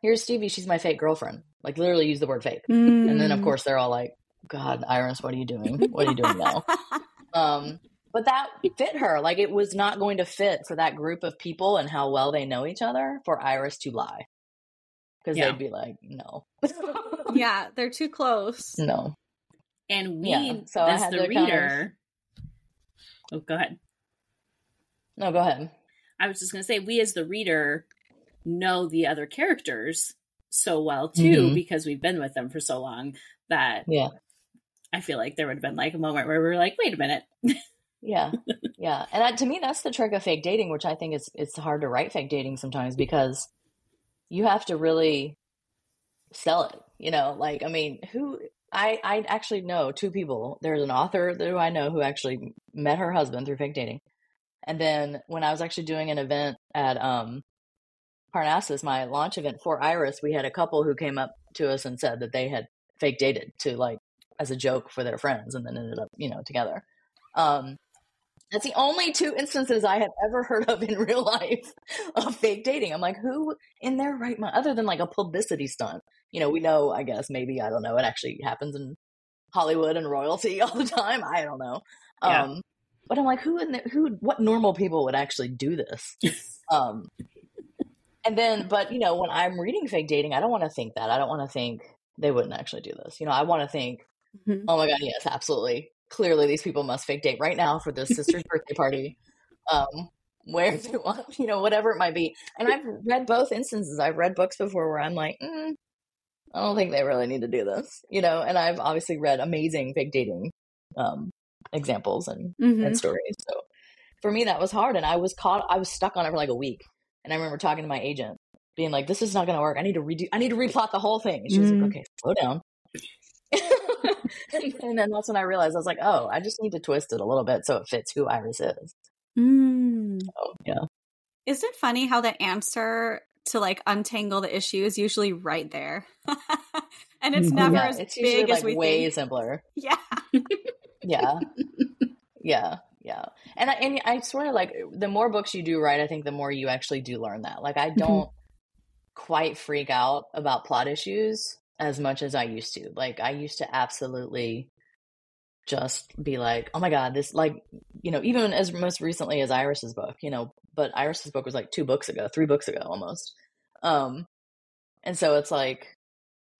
here's 0.02 0.22
Stevie. 0.22 0.50
She's 0.50 0.68
my 0.68 0.78
fake 0.78 1.00
girlfriend. 1.00 1.42
Like 1.64 1.78
literally 1.78 2.07
use 2.07 2.20
the 2.20 2.28
word 2.28 2.43
fake. 2.43 2.61
And 2.68 3.20
then 3.20 3.32
of 3.32 3.39
Mm. 3.39 3.43
course 3.43 3.64
they're 3.64 3.78
all 3.78 3.89
like, 3.89 4.14
God, 4.47 4.84
Iris, 4.88 5.22
what 5.22 5.34
are 5.34 5.38
you 5.38 5.45
doing? 5.45 5.89
What 5.91 6.07
are 6.07 6.11
you 6.11 6.16
doing 6.18 6.38
now? 6.38 6.66
Um, 7.36 7.80
but 8.11 8.26
that 8.26 8.49
fit 8.78 8.95
her. 8.97 9.20
Like 9.20 9.39
it 9.39 9.49
was 9.49 9.74
not 9.74 9.97
going 9.97 10.18
to 10.18 10.26
fit 10.26 10.61
for 10.68 10.76
that 10.76 10.95
group 10.95 11.24
of 11.24 11.39
people 11.39 11.78
and 11.78 11.89
how 11.89 12.11
well 12.11 12.32
they 12.32 12.45
know 12.45 12.68
each 12.68 12.84
other 12.84 13.20
for 13.26 13.41
Iris 13.41 13.80
to 13.80 13.91
lie. 13.91 14.28
Because 15.24 15.36
Yeah. 15.36 15.45
they'd 15.49 15.57
be 15.57 15.70
like, 15.70 15.95
no. 16.03 16.45
yeah, 17.34 17.70
they're 17.76 17.89
too 17.89 18.09
close. 18.09 18.78
no. 18.78 19.16
And 19.89 20.22
we, 20.22 20.30
Yeah, 20.30 20.53
so 20.68 20.82
I 20.82 20.93
as 20.93 21.09
the 21.09 21.18
to 21.18 21.18
kind 21.18 21.22
of- 21.22 21.28
reader, 21.30 21.97
oh, 23.32 23.39
go 23.39 23.55
ahead. 23.55 23.80
No, 25.18 25.32
go 25.32 25.39
ahead. 25.39 25.72
I 26.20 26.28
was 26.28 26.39
just 26.39 26.51
going 26.51 26.61
to 26.61 26.68
say, 26.68 26.78
we 26.78 26.99
as 27.01 27.14
the 27.14 27.26
reader 27.26 27.88
know 28.45 28.88
the 28.88 29.07
other 29.07 29.26
characters 29.26 30.14
so 30.56 30.82
well 30.82 31.10
too 31.10 31.49
Mhm. 31.49 31.56
because 31.56 31.86
we've 31.86 32.01
been 32.01 32.20
with 32.20 32.34
them 32.36 32.49
for 32.49 32.60
so 32.60 32.80
long 32.80 33.16
that 33.49 33.86
Yeah. 33.88 34.10
I 34.93 35.01
feel 35.01 35.18
like 35.18 35.36
there 35.36 35.47
would 35.47 35.56
have 35.58 35.62
been 35.64 35.76
like 35.76 35.95
a 35.95 35.97
moment 35.97 36.28
where 36.28 36.39
we 36.39 36.47
were 36.47 36.56
like, 36.56 36.76
wait 36.78 36.93
a 36.93 36.97
minute. 36.97 37.24
Yeah. 38.01 38.32
Yeah. 38.78 39.06
And 39.14 39.22
that, 39.22 39.38
to 39.38 39.45
me, 39.45 39.60
that's 39.62 39.82
the 39.82 39.91
trick 39.91 40.12
of 40.12 40.24
fake 40.24 40.43
dating, 40.43 40.70
which 40.70 40.84
I 40.84 40.93
think 40.95 41.16
is 41.16 41.30
it's 41.34 41.58
hard 41.58 41.82
to 41.82 41.88
write 41.88 42.12
fake 42.12 42.30
dating 42.30 42.58
sometimes 42.58 42.97
because 42.97 43.47
you 44.30 44.43
have 44.45 44.66
to 44.66 44.76
really 44.76 45.38
sell 46.34 46.64
it. 46.64 46.76
You 46.97 47.12
know, 47.12 47.34
like 47.38 47.64
I 47.64 47.70
mean, 47.70 47.99
who 48.12 48.39
I 48.74 48.99
I 49.04 49.24
actually 49.28 49.62
know 49.62 49.91
two 49.93 50.12
people. 50.12 50.58
There's 50.62 50.82
an 50.84 50.91
author 50.91 51.34
who 51.34 51.56
I 51.58 51.70
know 51.70 51.91
who 51.91 52.01
actually 52.01 52.54
met 52.74 52.97
her 52.99 53.12
husband 53.14 53.45
through 53.45 53.56
fake 53.58 53.74
dating. 53.74 54.01
And 54.68 54.82
then 54.82 55.22
when 55.28 55.43
I 55.45 55.51
was 55.51 55.62
actually 55.62 55.86
doing 55.86 56.12
an 56.12 56.18
event 56.18 56.58
at 56.76 57.01
um 57.01 57.41
Parnassus, 58.34 58.84
my 58.84 59.06
launch 59.06 59.38
event 59.38 59.62
for 59.64 59.82
Iris, 59.82 60.22
we 60.22 60.34
had 60.34 60.46
a 60.46 60.52
couple 60.52 60.84
who 60.84 60.96
came 60.96 61.18
up 61.18 61.36
to 61.56 61.70
us 61.70 61.86
and 61.86 62.00
said 62.00 62.20
that 62.20 62.32
they 62.32 62.50
had 62.50 62.68
fake 63.00 63.18
dated 63.18 63.54
to 63.60 63.78
like 63.78 64.00
as 64.40 64.52
a 64.52 64.56
joke 64.56 64.90
for 64.90 65.04
their 65.04 65.18
friends 65.18 65.56
and 65.56 65.66
then 65.66 65.78
ended 65.78 66.00
up, 66.00 66.10
you 66.18 66.30
know, 66.30 66.42
together. 66.46 66.84
Um 67.36 67.78
that's 68.54 68.66
the 68.66 68.74
only 68.76 69.12
two 69.12 69.34
instances 69.36 69.84
I 69.84 69.98
have 70.00 70.12
ever 70.24 70.44
heard 70.44 70.70
of 70.70 70.84
in 70.84 70.96
real 71.00 71.24
life 71.24 71.74
of 72.16 72.36
fake 72.36 72.64
dating. 72.64 72.94
I'm 72.94 73.02
like, 73.02 73.18
who 73.20 73.56
in 73.82 73.98
their 73.98 74.16
right 74.16 74.38
mind, 74.38 74.56
other 74.56 74.76
than 74.76 74.86
like 74.86 75.00
a 75.00 75.08
publicity 75.08 75.66
stunt? 75.66 76.04
You 76.32 76.40
know, 76.40 76.52
we 76.52 76.60
know, 76.60 76.92
I 76.92 77.02
guess, 77.02 77.32
maybe, 77.32 77.60
I 77.62 77.70
don't 77.70 77.82
know, 77.82 77.98
it 77.98 78.06
actually 78.06 78.40
happens 78.44 78.76
in 78.76 78.96
Hollywood 79.54 79.98
and 79.98 80.10
royalty 80.10 80.62
all 80.62 80.76
the 80.76 80.86
time. 80.86 81.24
I 81.24 81.44
don't 81.44 81.58
know. 81.58 81.82
Yeah. 82.22 82.44
Um, 82.44 82.62
but 83.08 83.18
I'm 83.18 83.26
like, 83.26 83.42
who 83.42 83.58
in 83.58 83.72
the, 83.72 83.80
who, 83.92 84.18
what 84.20 84.40
normal 84.40 84.76
people 84.76 85.06
would 85.06 85.16
actually 85.16 85.50
do 85.50 85.76
this? 85.76 86.16
um, 86.72 87.10
and 88.26 88.38
then, 88.38 88.67
but 88.67 88.91
you 88.91 88.99
know, 88.99 89.15
when 89.17 89.30
I'm 89.30 89.59
reading 89.59 89.88
fake 89.88 90.07
dating, 90.07 90.34
I 90.34 90.39
don't 90.39 90.51
want 90.51 90.63
to 90.63 90.69
think 90.69 90.95
that. 90.95 91.09
I 91.09 91.17
don't 91.17 91.30
want 91.30 91.47
to 91.47 91.51
think 91.51 91.82
they 92.17 92.32
wouldn't 92.32 92.53
actually 92.53 92.82
do 92.82 92.91
this. 93.03 93.19
You 93.19 93.26
know, 93.26 93.32
I 93.32 93.43
want 93.43 93.61
to 93.63 93.67
think, 93.67 94.05
Mhm. 94.47 94.65
oh 94.67 94.78
my 94.78 94.88
God, 94.88 94.97
yes, 95.01 95.26
absolutely. 95.26 95.91
Clearly, 96.09 96.47
these 96.47 96.61
people 96.61 96.84
must 96.84 97.05
fake 97.05 97.21
date 97.24 97.38
right 97.39 97.57
now 97.57 97.80
for 97.80 97.91
this 97.91 98.13
sister's 98.15 98.43
birthday 98.49 98.74
party. 98.76 99.17
Um, 99.71 100.09
where 100.45 100.78
do 100.78 101.01
want, 101.05 101.39
you 101.39 101.47
know, 101.47 101.61
whatever 101.61 101.91
it 101.91 101.97
might 101.97 102.13
be. 102.13 102.36
And 102.59 102.67
I've 102.67 102.84
read 103.05 103.26
both 103.26 103.51
instances. 103.53 103.97
I've 103.99 104.17
read 104.17 104.36
books 104.36 104.57
before 104.57 104.89
where 104.89 104.99
I'm 104.99 105.15
like, 105.15 105.38
mm, 105.41 105.71
I 106.53 106.59
don't 106.61 106.76
think 106.76 106.91
they 106.91 107.03
really 107.03 107.28
need 107.28 107.41
to 107.41 107.47
do 107.47 107.63
this, 107.63 108.03
you 108.09 108.21
know. 108.21 108.41
And 108.41 108.57
I've 108.57 108.80
obviously 108.80 109.17
read 109.19 109.39
amazing 109.39 109.93
fake 109.95 110.11
dating 110.11 110.51
um, 110.97 111.32
examples 111.71 112.28
and, 112.28 112.53
Mhm. 112.61 112.86
and 112.86 112.97
stories. 112.97 113.36
So 113.39 113.61
for 114.21 114.32
me, 114.32 114.43
that 114.45 114.59
was 114.59 114.71
hard, 114.71 114.95
and 114.95 115.05
I 115.05 115.15
was 115.17 115.34
caught. 115.34 115.65
I 115.69 115.78
was 115.78 115.89
stuck 115.89 116.15
on 116.17 116.26
it 116.26 116.30
for 116.32 116.38
like 116.38 116.49
a 116.49 116.55
week. 116.55 116.82
And 117.24 117.34
I 117.34 117.38
remember 117.38 117.57
talking 117.57 117.84
to 117.84 117.88
my 117.88 117.99
agent, 117.99 118.38
being 118.76 118.91
like, 118.91 119.07
"This 119.07 119.21
is 119.21 119.34
not 119.34 119.45
going 119.45 119.57
to 119.57 119.61
work. 119.61 119.78
I 119.80 119.84
need 119.84 119.93
to 119.93 120.01
redo. 120.01 120.28
I 120.34 120.38
need 120.39 120.49
to 120.49 120.55
replot 120.55 120.91
the 120.91 120.99
whole 120.99 121.19
thing." 121.19 121.41
And 121.41 121.51
she 121.51 121.59
was 121.59 121.71
Mm. 121.71 121.82
like, 121.82 121.89
"Okay, 121.91 122.03
slow 122.21 122.34
down." 122.34 122.61
and 124.82 124.97
then 124.97 125.09
that's 125.11 125.28
when 125.28 125.38
I 125.38 125.41
realized 125.41 125.76
I 125.76 125.80
was 125.80 125.86
like, 125.86 125.99
"Oh, 126.01 126.28
I 126.28 126.39
just 126.39 126.61
need 126.61 126.71
to 126.71 126.80
twist 126.80 127.13
it 127.13 127.19
a 127.21 127.26
little 127.26 127.43
bit 127.43 127.65
so 127.65 127.78
it 127.78 127.88
fits 127.88 128.11
who 128.13 128.26
Iris 128.28 128.59
is." 128.59 128.95
Mm. 129.38 130.19
Oh, 130.38 130.53
yeah. 130.65 130.80
Isn't 131.45 131.69
it 131.69 131.76
funny 131.76 132.05
how 132.07 132.21
the 132.21 132.41
answer 132.41 133.21
to 133.47 133.59
like 133.59 133.82
untangle 133.86 134.41
the 134.41 134.55
issue 134.55 134.84
is 134.84 134.97
usually 134.97 135.34
right 135.34 135.69
there? 135.71 136.05
and 137.21 137.36
it's 137.36 137.51
Mhm. 137.51 137.55
never 137.55 137.76
yeah, 137.76 137.88
as 137.88 137.99
it's 137.99 138.17
usually 138.17 138.41
big 138.43 138.49
like 138.49 138.57
as 138.59 138.63
we 138.63 138.76
way 138.76 139.03
think. 139.03 139.13
simpler. 139.13 139.61
Yeah. 139.76 139.95
Yeah, 141.05 141.39
yeah, 142.41 142.78
yeah. 143.04 143.26
And 143.58 143.70
I, 143.70 143.74
and 143.74 144.01
I 144.06 144.20
swear, 144.22 144.51
like 144.51 144.74
the 144.91 145.08
more 145.08 145.30
books 145.30 145.54
you 145.54 145.62
do 145.62 145.80
write, 145.80 145.99
I 145.99 146.08
think 146.08 146.24
the 146.24 146.32
more 146.32 146.51
you 146.51 146.70
actually 146.70 147.01
do 147.01 147.22
learn 147.22 147.41
that. 147.41 147.62
Like 147.62 147.78
I 147.78 147.89
don't 147.89 148.30
quite 149.14 149.58
freak 149.58 149.89
out 149.89 150.26
about 150.34 150.66
plot 150.66 150.88
issues 150.88 151.58
as 151.78 151.99
much 151.99 152.24
as 152.24 152.34
I 152.34 152.43
used 152.43 152.74
to. 152.76 152.89
Like 152.95 153.20
I 153.20 153.32
used 153.32 153.60
to 153.60 153.76
absolutely 153.76 154.70
just 155.68 156.12
be 156.22 156.38
like, 156.38 156.70
oh 156.74 156.80
my 156.80 156.89
god, 156.89 157.14
this 157.14 157.34
like 157.34 157.56
you 158.01 158.12
know 158.12 158.22
even 158.24 158.54
as 158.54 158.72
most 158.72 159.01
recently 159.01 159.41
as 159.41 159.51
Iris's 159.51 159.93
book, 159.93 160.16
you 160.22 160.32
know, 160.32 160.54
but 160.74 160.91
Iris's 160.95 161.32
book 161.32 161.45
was 161.45 161.54
like 161.54 161.72
two 161.72 161.84
books 161.86 162.10
ago, 162.10 162.30
three 162.34 162.45
books 162.45 162.70
ago 162.70 162.82
almost. 162.84 163.34
Um, 163.82 164.28
and 165.04 165.18
so 165.18 165.36
it's 165.36 165.51
like 165.51 165.88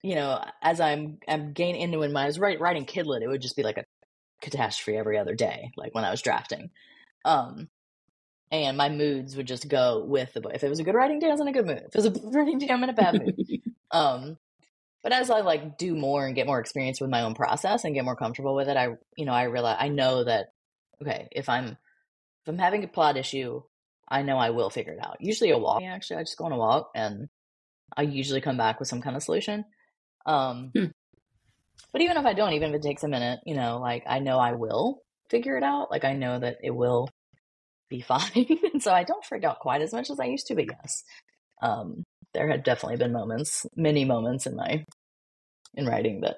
you 0.04 0.16
know, 0.16 0.44
as 0.62 0.82
I'm 0.82 1.20
I'm 1.28 1.54
gaining 1.54 1.82
into 1.82 2.00
when 2.00 2.16
I 2.16 2.26
was 2.26 2.38
write, 2.38 2.60
writing 2.60 2.86
Kidlit, 2.86 3.22
it 3.22 3.30
would 3.30 3.42
just 3.42 3.56
be 3.56 3.64
like 3.64 3.78
a 3.78 3.86
catastrophe 4.44 4.98
every 4.98 5.18
other 5.18 5.34
day, 5.34 5.72
like 5.76 5.96
when 5.96 6.04
I 6.04 6.12
was 6.12 6.22
drafting. 6.22 6.70
Um, 7.26 7.70
and 8.52 8.78
my 8.78 8.90
moods 8.90 9.36
would 9.36 9.48
just 9.48 9.68
go 9.68 10.04
with 10.06 10.34
the 10.34 10.42
book. 10.42 10.52
If 10.54 10.64
it 10.64 10.70
was 10.70 10.80
a 10.80 10.84
good 10.84 10.94
writing 10.94 11.20
day, 11.20 11.28
I 11.28 11.32
was 11.32 11.42
in 11.42 11.48
a 11.48 11.54
good 11.54 11.66
mood. 11.66 11.84
If 11.88 11.96
it 11.96 11.96
was 11.96 12.06
a 12.06 12.12
writing 12.38 12.60
day, 12.60 12.70
I'm 12.70 12.84
in 12.84 12.90
a 12.90 12.94
bad 12.94 13.20
mood. 13.20 13.36
um, 13.92 14.38
but 15.02 15.12
as 15.12 15.32
I 15.32 15.42
like 15.42 15.78
do 15.78 15.96
more 15.96 16.26
and 16.26 16.36
get 16.36 16.46
more 16.46 16.60
experience 16.60 17.02
with 17.02 17.10
my 17.10 17.24
own 17.24 17.34
process 17.34 17.84
and 17.84 17.96
get 17.96 18.06
more 18.06 18.16
comfortable 18.16 18.56
with 18.56 18.70
it, 18.70 18.78
I 18.78 18.90
you 19.18 19.26
know 19.26 19.34
I 19.34 19.44
realize 19.44 19.78
I 19.80 19.90
know 19.90 20.24
that 20.24 20.48
okay, 21.02 21.28
if 21.32 21.50
I'm 21.50 21.66
if 21.66 22.48
I'm 22.48 22.60
having 22.60 22.84
a 22.84 22.88
plot 22.88 23.18
issue, 23.18 23.64
I 24.08 24.22
know 24.22 24.38
I 24.38 24.52
will 24.52 24.70
figure 24.70 24.94
it 24.94 25.06
out. 25.06 25.18
Usually 25.20 25.52
a 25.52 25.58
walk. 25.58 25.82
Actually, 25.84 26.18
I 26.18 26.24
just 26.24 26.38
go 26.38 26.46
on 26.46 26.52
a 26.52 26.58
walk 26.58 26.92
and 26.96 27.30
I 27.98 28.04
usually 28.04 28.42
come 28.42 28.58
back 28.58 28.80
with 28.80 28.88
some 28.88 29.02
kind 29.02 29.16
of 29.16 29.24
solution. 29.24 29.66
Um, 30.26 30.72
Hmm. 30.76 30.86
But 31.92 32.02
even 32.02 32.18
if 32.18 32.26
I 32.26 32.34
don't, 32.34 32.54
even 32.54 32.70
if 32.70 32.76
it 32.76 32.82
takes 32.82 33.04
a 33.04 33.08
minute, 33.08 33.40
you 33.46 33.56
know, 33.56 33.80
like 33.80 34.04
I 34.08 34.20
know 34.20 34.40
I 34.40 34.54
will 34.54 35.02
figure 35.30 35.58
it 35.58 35.64
out. 35.64 35.92
Like 35.92 36.06
I 36.06 36.14
know 36.14 36.40
that 36.40 36.58
it 36.64 36.72
will 36.72 37.10
be 37.90 38.02
fine. 38.08 38.48
and 38.74 38.82
so 38.82 38.92
I 38.92 39.04
don't 39.04 39.24
freak 39.26 39.44
out 39.44 39.60
quite 39.60 39.82
as 39.82 39.94
much 39.94 40.10
as 40.10 40.20
I 40.20 40.26
used 40.26 40.48
to, 40.48 40.56
but 40.56 40.66
yes. 40.66 41.04
Um, 41.62 42.04
there 42.34 42.50
had 42.50 42.64
definitely 42.64 42.98
been 42.98 43.14
moments, 43.14 43.66
many 43.76 44.06
moments 44.06 44.48
in 44.48 44.56
my 44.56 44.84
in 45.76 45.86
writing 45.86 46.22
that 46.22 46.38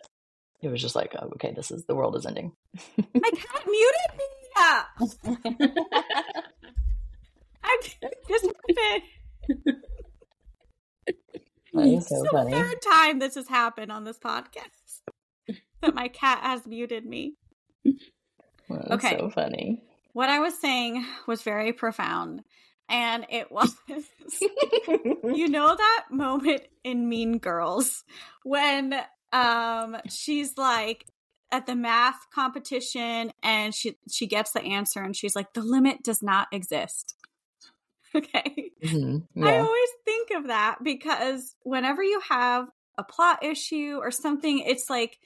it 0.61 0.67
was 0.67 0.81
just 0.81 0.95
like, 0.95 1.15
oh, 1.19 1.27
okay, 1.35 1.53
this 1.55 1.71
is 1.71 1.85
the 1.85 1.95
world 1.95 2.15
is 2.15 2.25
ending. 2.25 2.51
My 2.97 3.29
cat 3.29 3.65
muted 3.65 4.17
me. 4.17 4.25
Yeah. 4.57 4.83
I 7.61 7.77
just 8.29 8.45
is 11.75 12.07
so 12.07 12.23
the 12.23 12.29
funny. 12.31 12.51
third 12.51 12.81
time 12.81 13.19
this 13.19 13.35
has 13.35 13.49
happened 13.49 13.91
on 13.91 14.05
this 14.05 14.17
podcast 14.17 14.84
that 15.81 15.95
my 15.95 16.07
cat 16.07 16.39
has 16.41 16.65
muted 16.65 17.05
me. 17.05 17.35
That's 18.69 18.91
Okay. 18.93 19.17
so 19.17 19.29
funny. 19.29 19.81
What 20.13 20.29
I 20.29 20.39
was 20.39 20.57
saying 20.59 21.05
was 21.27 21.41
very 21.43 21.73
profound, 21.73 22.43
and 22.89 23.25
it 23.29 23.51
was 23.51 23.75
you 25.23 25.47
know 25.47 25.75
that 25.75 26.05
moment 26.09 26.63
in 26.83 27.09
Mean 27.09 27.37
Girls 27.37 28.03
when 28.43 28.95
um 29.33 29.97
she's 30.09 30.57
like 30.57 31.05
at 31.51 31.65
the 31.65 31.75
math 31.75 32.19
competition 32.33 33.31
and 33.43 33.73
she 33.73 33.97
she 34.09 34.27
gets 34.27 34.51
the 34.51 34.61
answer 34.61 35.01
and 35.01 35.15
she's 35.15 35.35
like 35.35 35.53
the 35.53 35.61
limit 35.61 36.03
does 36.03 36.21
not 36.21 36.47
exist. 36.51 37.15
Okay. 38.15 38.71
Mhm. 38.83 39.23
I 39.43 39.57
always 39.57 39.89
think 40.05 40.31
of 40.31 40.47
that 40.47 40.77
because 40.83 41.55
whenever 41.63 42.01
you 42.03 42.21
have 42.29 42.69
a 42.97 43.03
plot 43.03 43.43
issue 43.43 43.97
or 44.01 44.11
something, 44.11 44.59
it's 44.59 44.89
like 44.89 45.19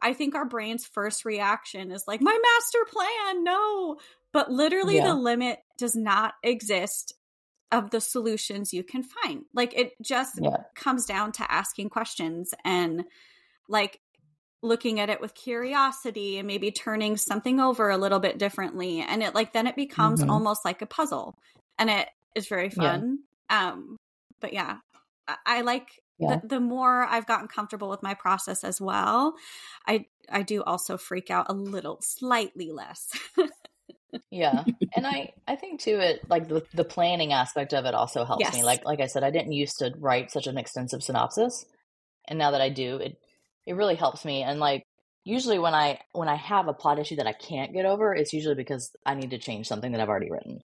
I 0.00 0.12
think 0.12 0.34
our 0.34 0.44
brain's 0.44 0.84
first 0.84 1.24
reaction 1.24 1.90
is 1.90 2.04
like, 2.06 2.20
my 2.20 2.38
master 2.54 2.78
plan, 2.90 3.44
no. 3.44 3.98
But 4.32 4.50
literally, 4.50 4.96
Yeah. 4.96 5.08
the 5.08 5.14
limit 5.14 5.60
does 5.78 5.96
not 5.96 6.34
exist 6.42 7.14
of 7.72 7.90
the 7.90 8.00
solutions 8.00 8.72
you 8.72 8.82
can 8.84 9.02
find. 9.02 9.44
Like, 9.52 9.74
it 9.74 9.92
just 10.02 10.38
Yeah. 10.40 10.64
comes 10.74 11.04
down 11.06 11.32
to 11.32 11.50
asking 11.52 11.90
questions 11.90 12.54
and 12.64 13.04
like 13.68 14.00
looking 14.62 15.00
at 15.00 15.10
it 15.10 15.20
with 15.20 15.34
curiosity 15.34 16.38
and 16.38 16.46
maybe 16.46 16.70
turning 16.70 17.16
something 17.16 17.60
over 17.60 17.90
a 17.90 17.98
little 17.98 18.18
bit 18.20 18.38
differently 18.38 19.00
and 19.00 19.22
it 19.22 19.34
like 19.34 19.52
then 19.52 19.66
it 19.66 19.76
becomes 19.76 20.22
Mhm. 20.22 20.30
almost 20.30 20.64
like 20.64 20.80
a 20.82 20.86
puzzle 20.86 21.34
and 21.78 21.90
it 21.90 22.08
is 22.34 22.48
very 22.48 22.68
Yeah. 22.68 22.92
fun 22.92 23.18
um 23.50 23.96
but 24.40 24.52
yeah 24.52 24.78
i, 25.28 25.36
I 25.46 25.60
like 25.60 26.00
Yeah. 26.18 26.40
the, 26.42 26.48
the 26.48 26.60
more 26.60 27.04
i've 27.04 27.26
gotten 27.26 27.48
comfortable 27.48 27.88
with 27.88 28.02
my 28.02 28.14
process 28.14 28.64
as 28.64 28.80
well 28.80 29.36
i 29.86 30.06
i 30.30 30.42
do 30.42 30.62
also 30.64 30.96
freak 30.96 31.30
out 31.30 31.46
a 31.48 31.52
little 31.52 32.00
slightly 32.00 32.70
less 32.72 33.10
Yeah. 34.30 34.66
and 34.94 35.06
I 35.06 35.30
I 35.46 35.56
think 35.56 35.80
too 35.80 35.98
it 36.00 36.20
like 36.28 36.48
the 36.48 36.66
the 36.72 36.84
planning 36.84 37.32
aspect 37.32 37.72
of 37.74 37.84
it 37.84 37.94
also 37.94 38.24
helps 38.24 38.52
me. 38.52 38.62
Like 38.62 38.84
like 38.84 39.00
I 39.00 39.06
said 39.06 39.22
I 39.24 39.30
didn't 39.30 39.52
used 39.52 39.78
to 39.78 39.92
write 39.98 40.30
such 40.30 40.46
an 40.46 40.58
extensive 40.58 41.02
synopsis. 41.02 41.64
And 42.28 42.38
now 42.38 42.52
that 42.52 42.60
I 42.60 42.70
do, 42.70 42.96
it 42.98 43.18
it 43.66 43.74
really 43.74 43.96
helps 43.96 44.24
me 44.24 44.42
and 44.42 44.60
like 44.60 44.84
usually 45.24 45.58
when 45.58 45.74
I 45.74 46.00
when 46.12 46.28
I 46.28 46.36
have 46.36 46.68
a 46.68 46.74
plot 46.74 46.98
issue 46.98 47.16
that 47.16 47.26
I 47.26 47.32
can't 47.32 47.72
get 47.74 47.86
over, 47.86 48.14
it's 48.14 48.32
usually 48.32 48.54
because 48.56 48.90
I 49.06 49.14
need 49.14 49.30
to 49.30 49.38
change 49.38 49.68
something 49.68 49.92
that 49.92 50.00
I've 50.00 50.08
already 50.08 50.30
written. 50.30 50.60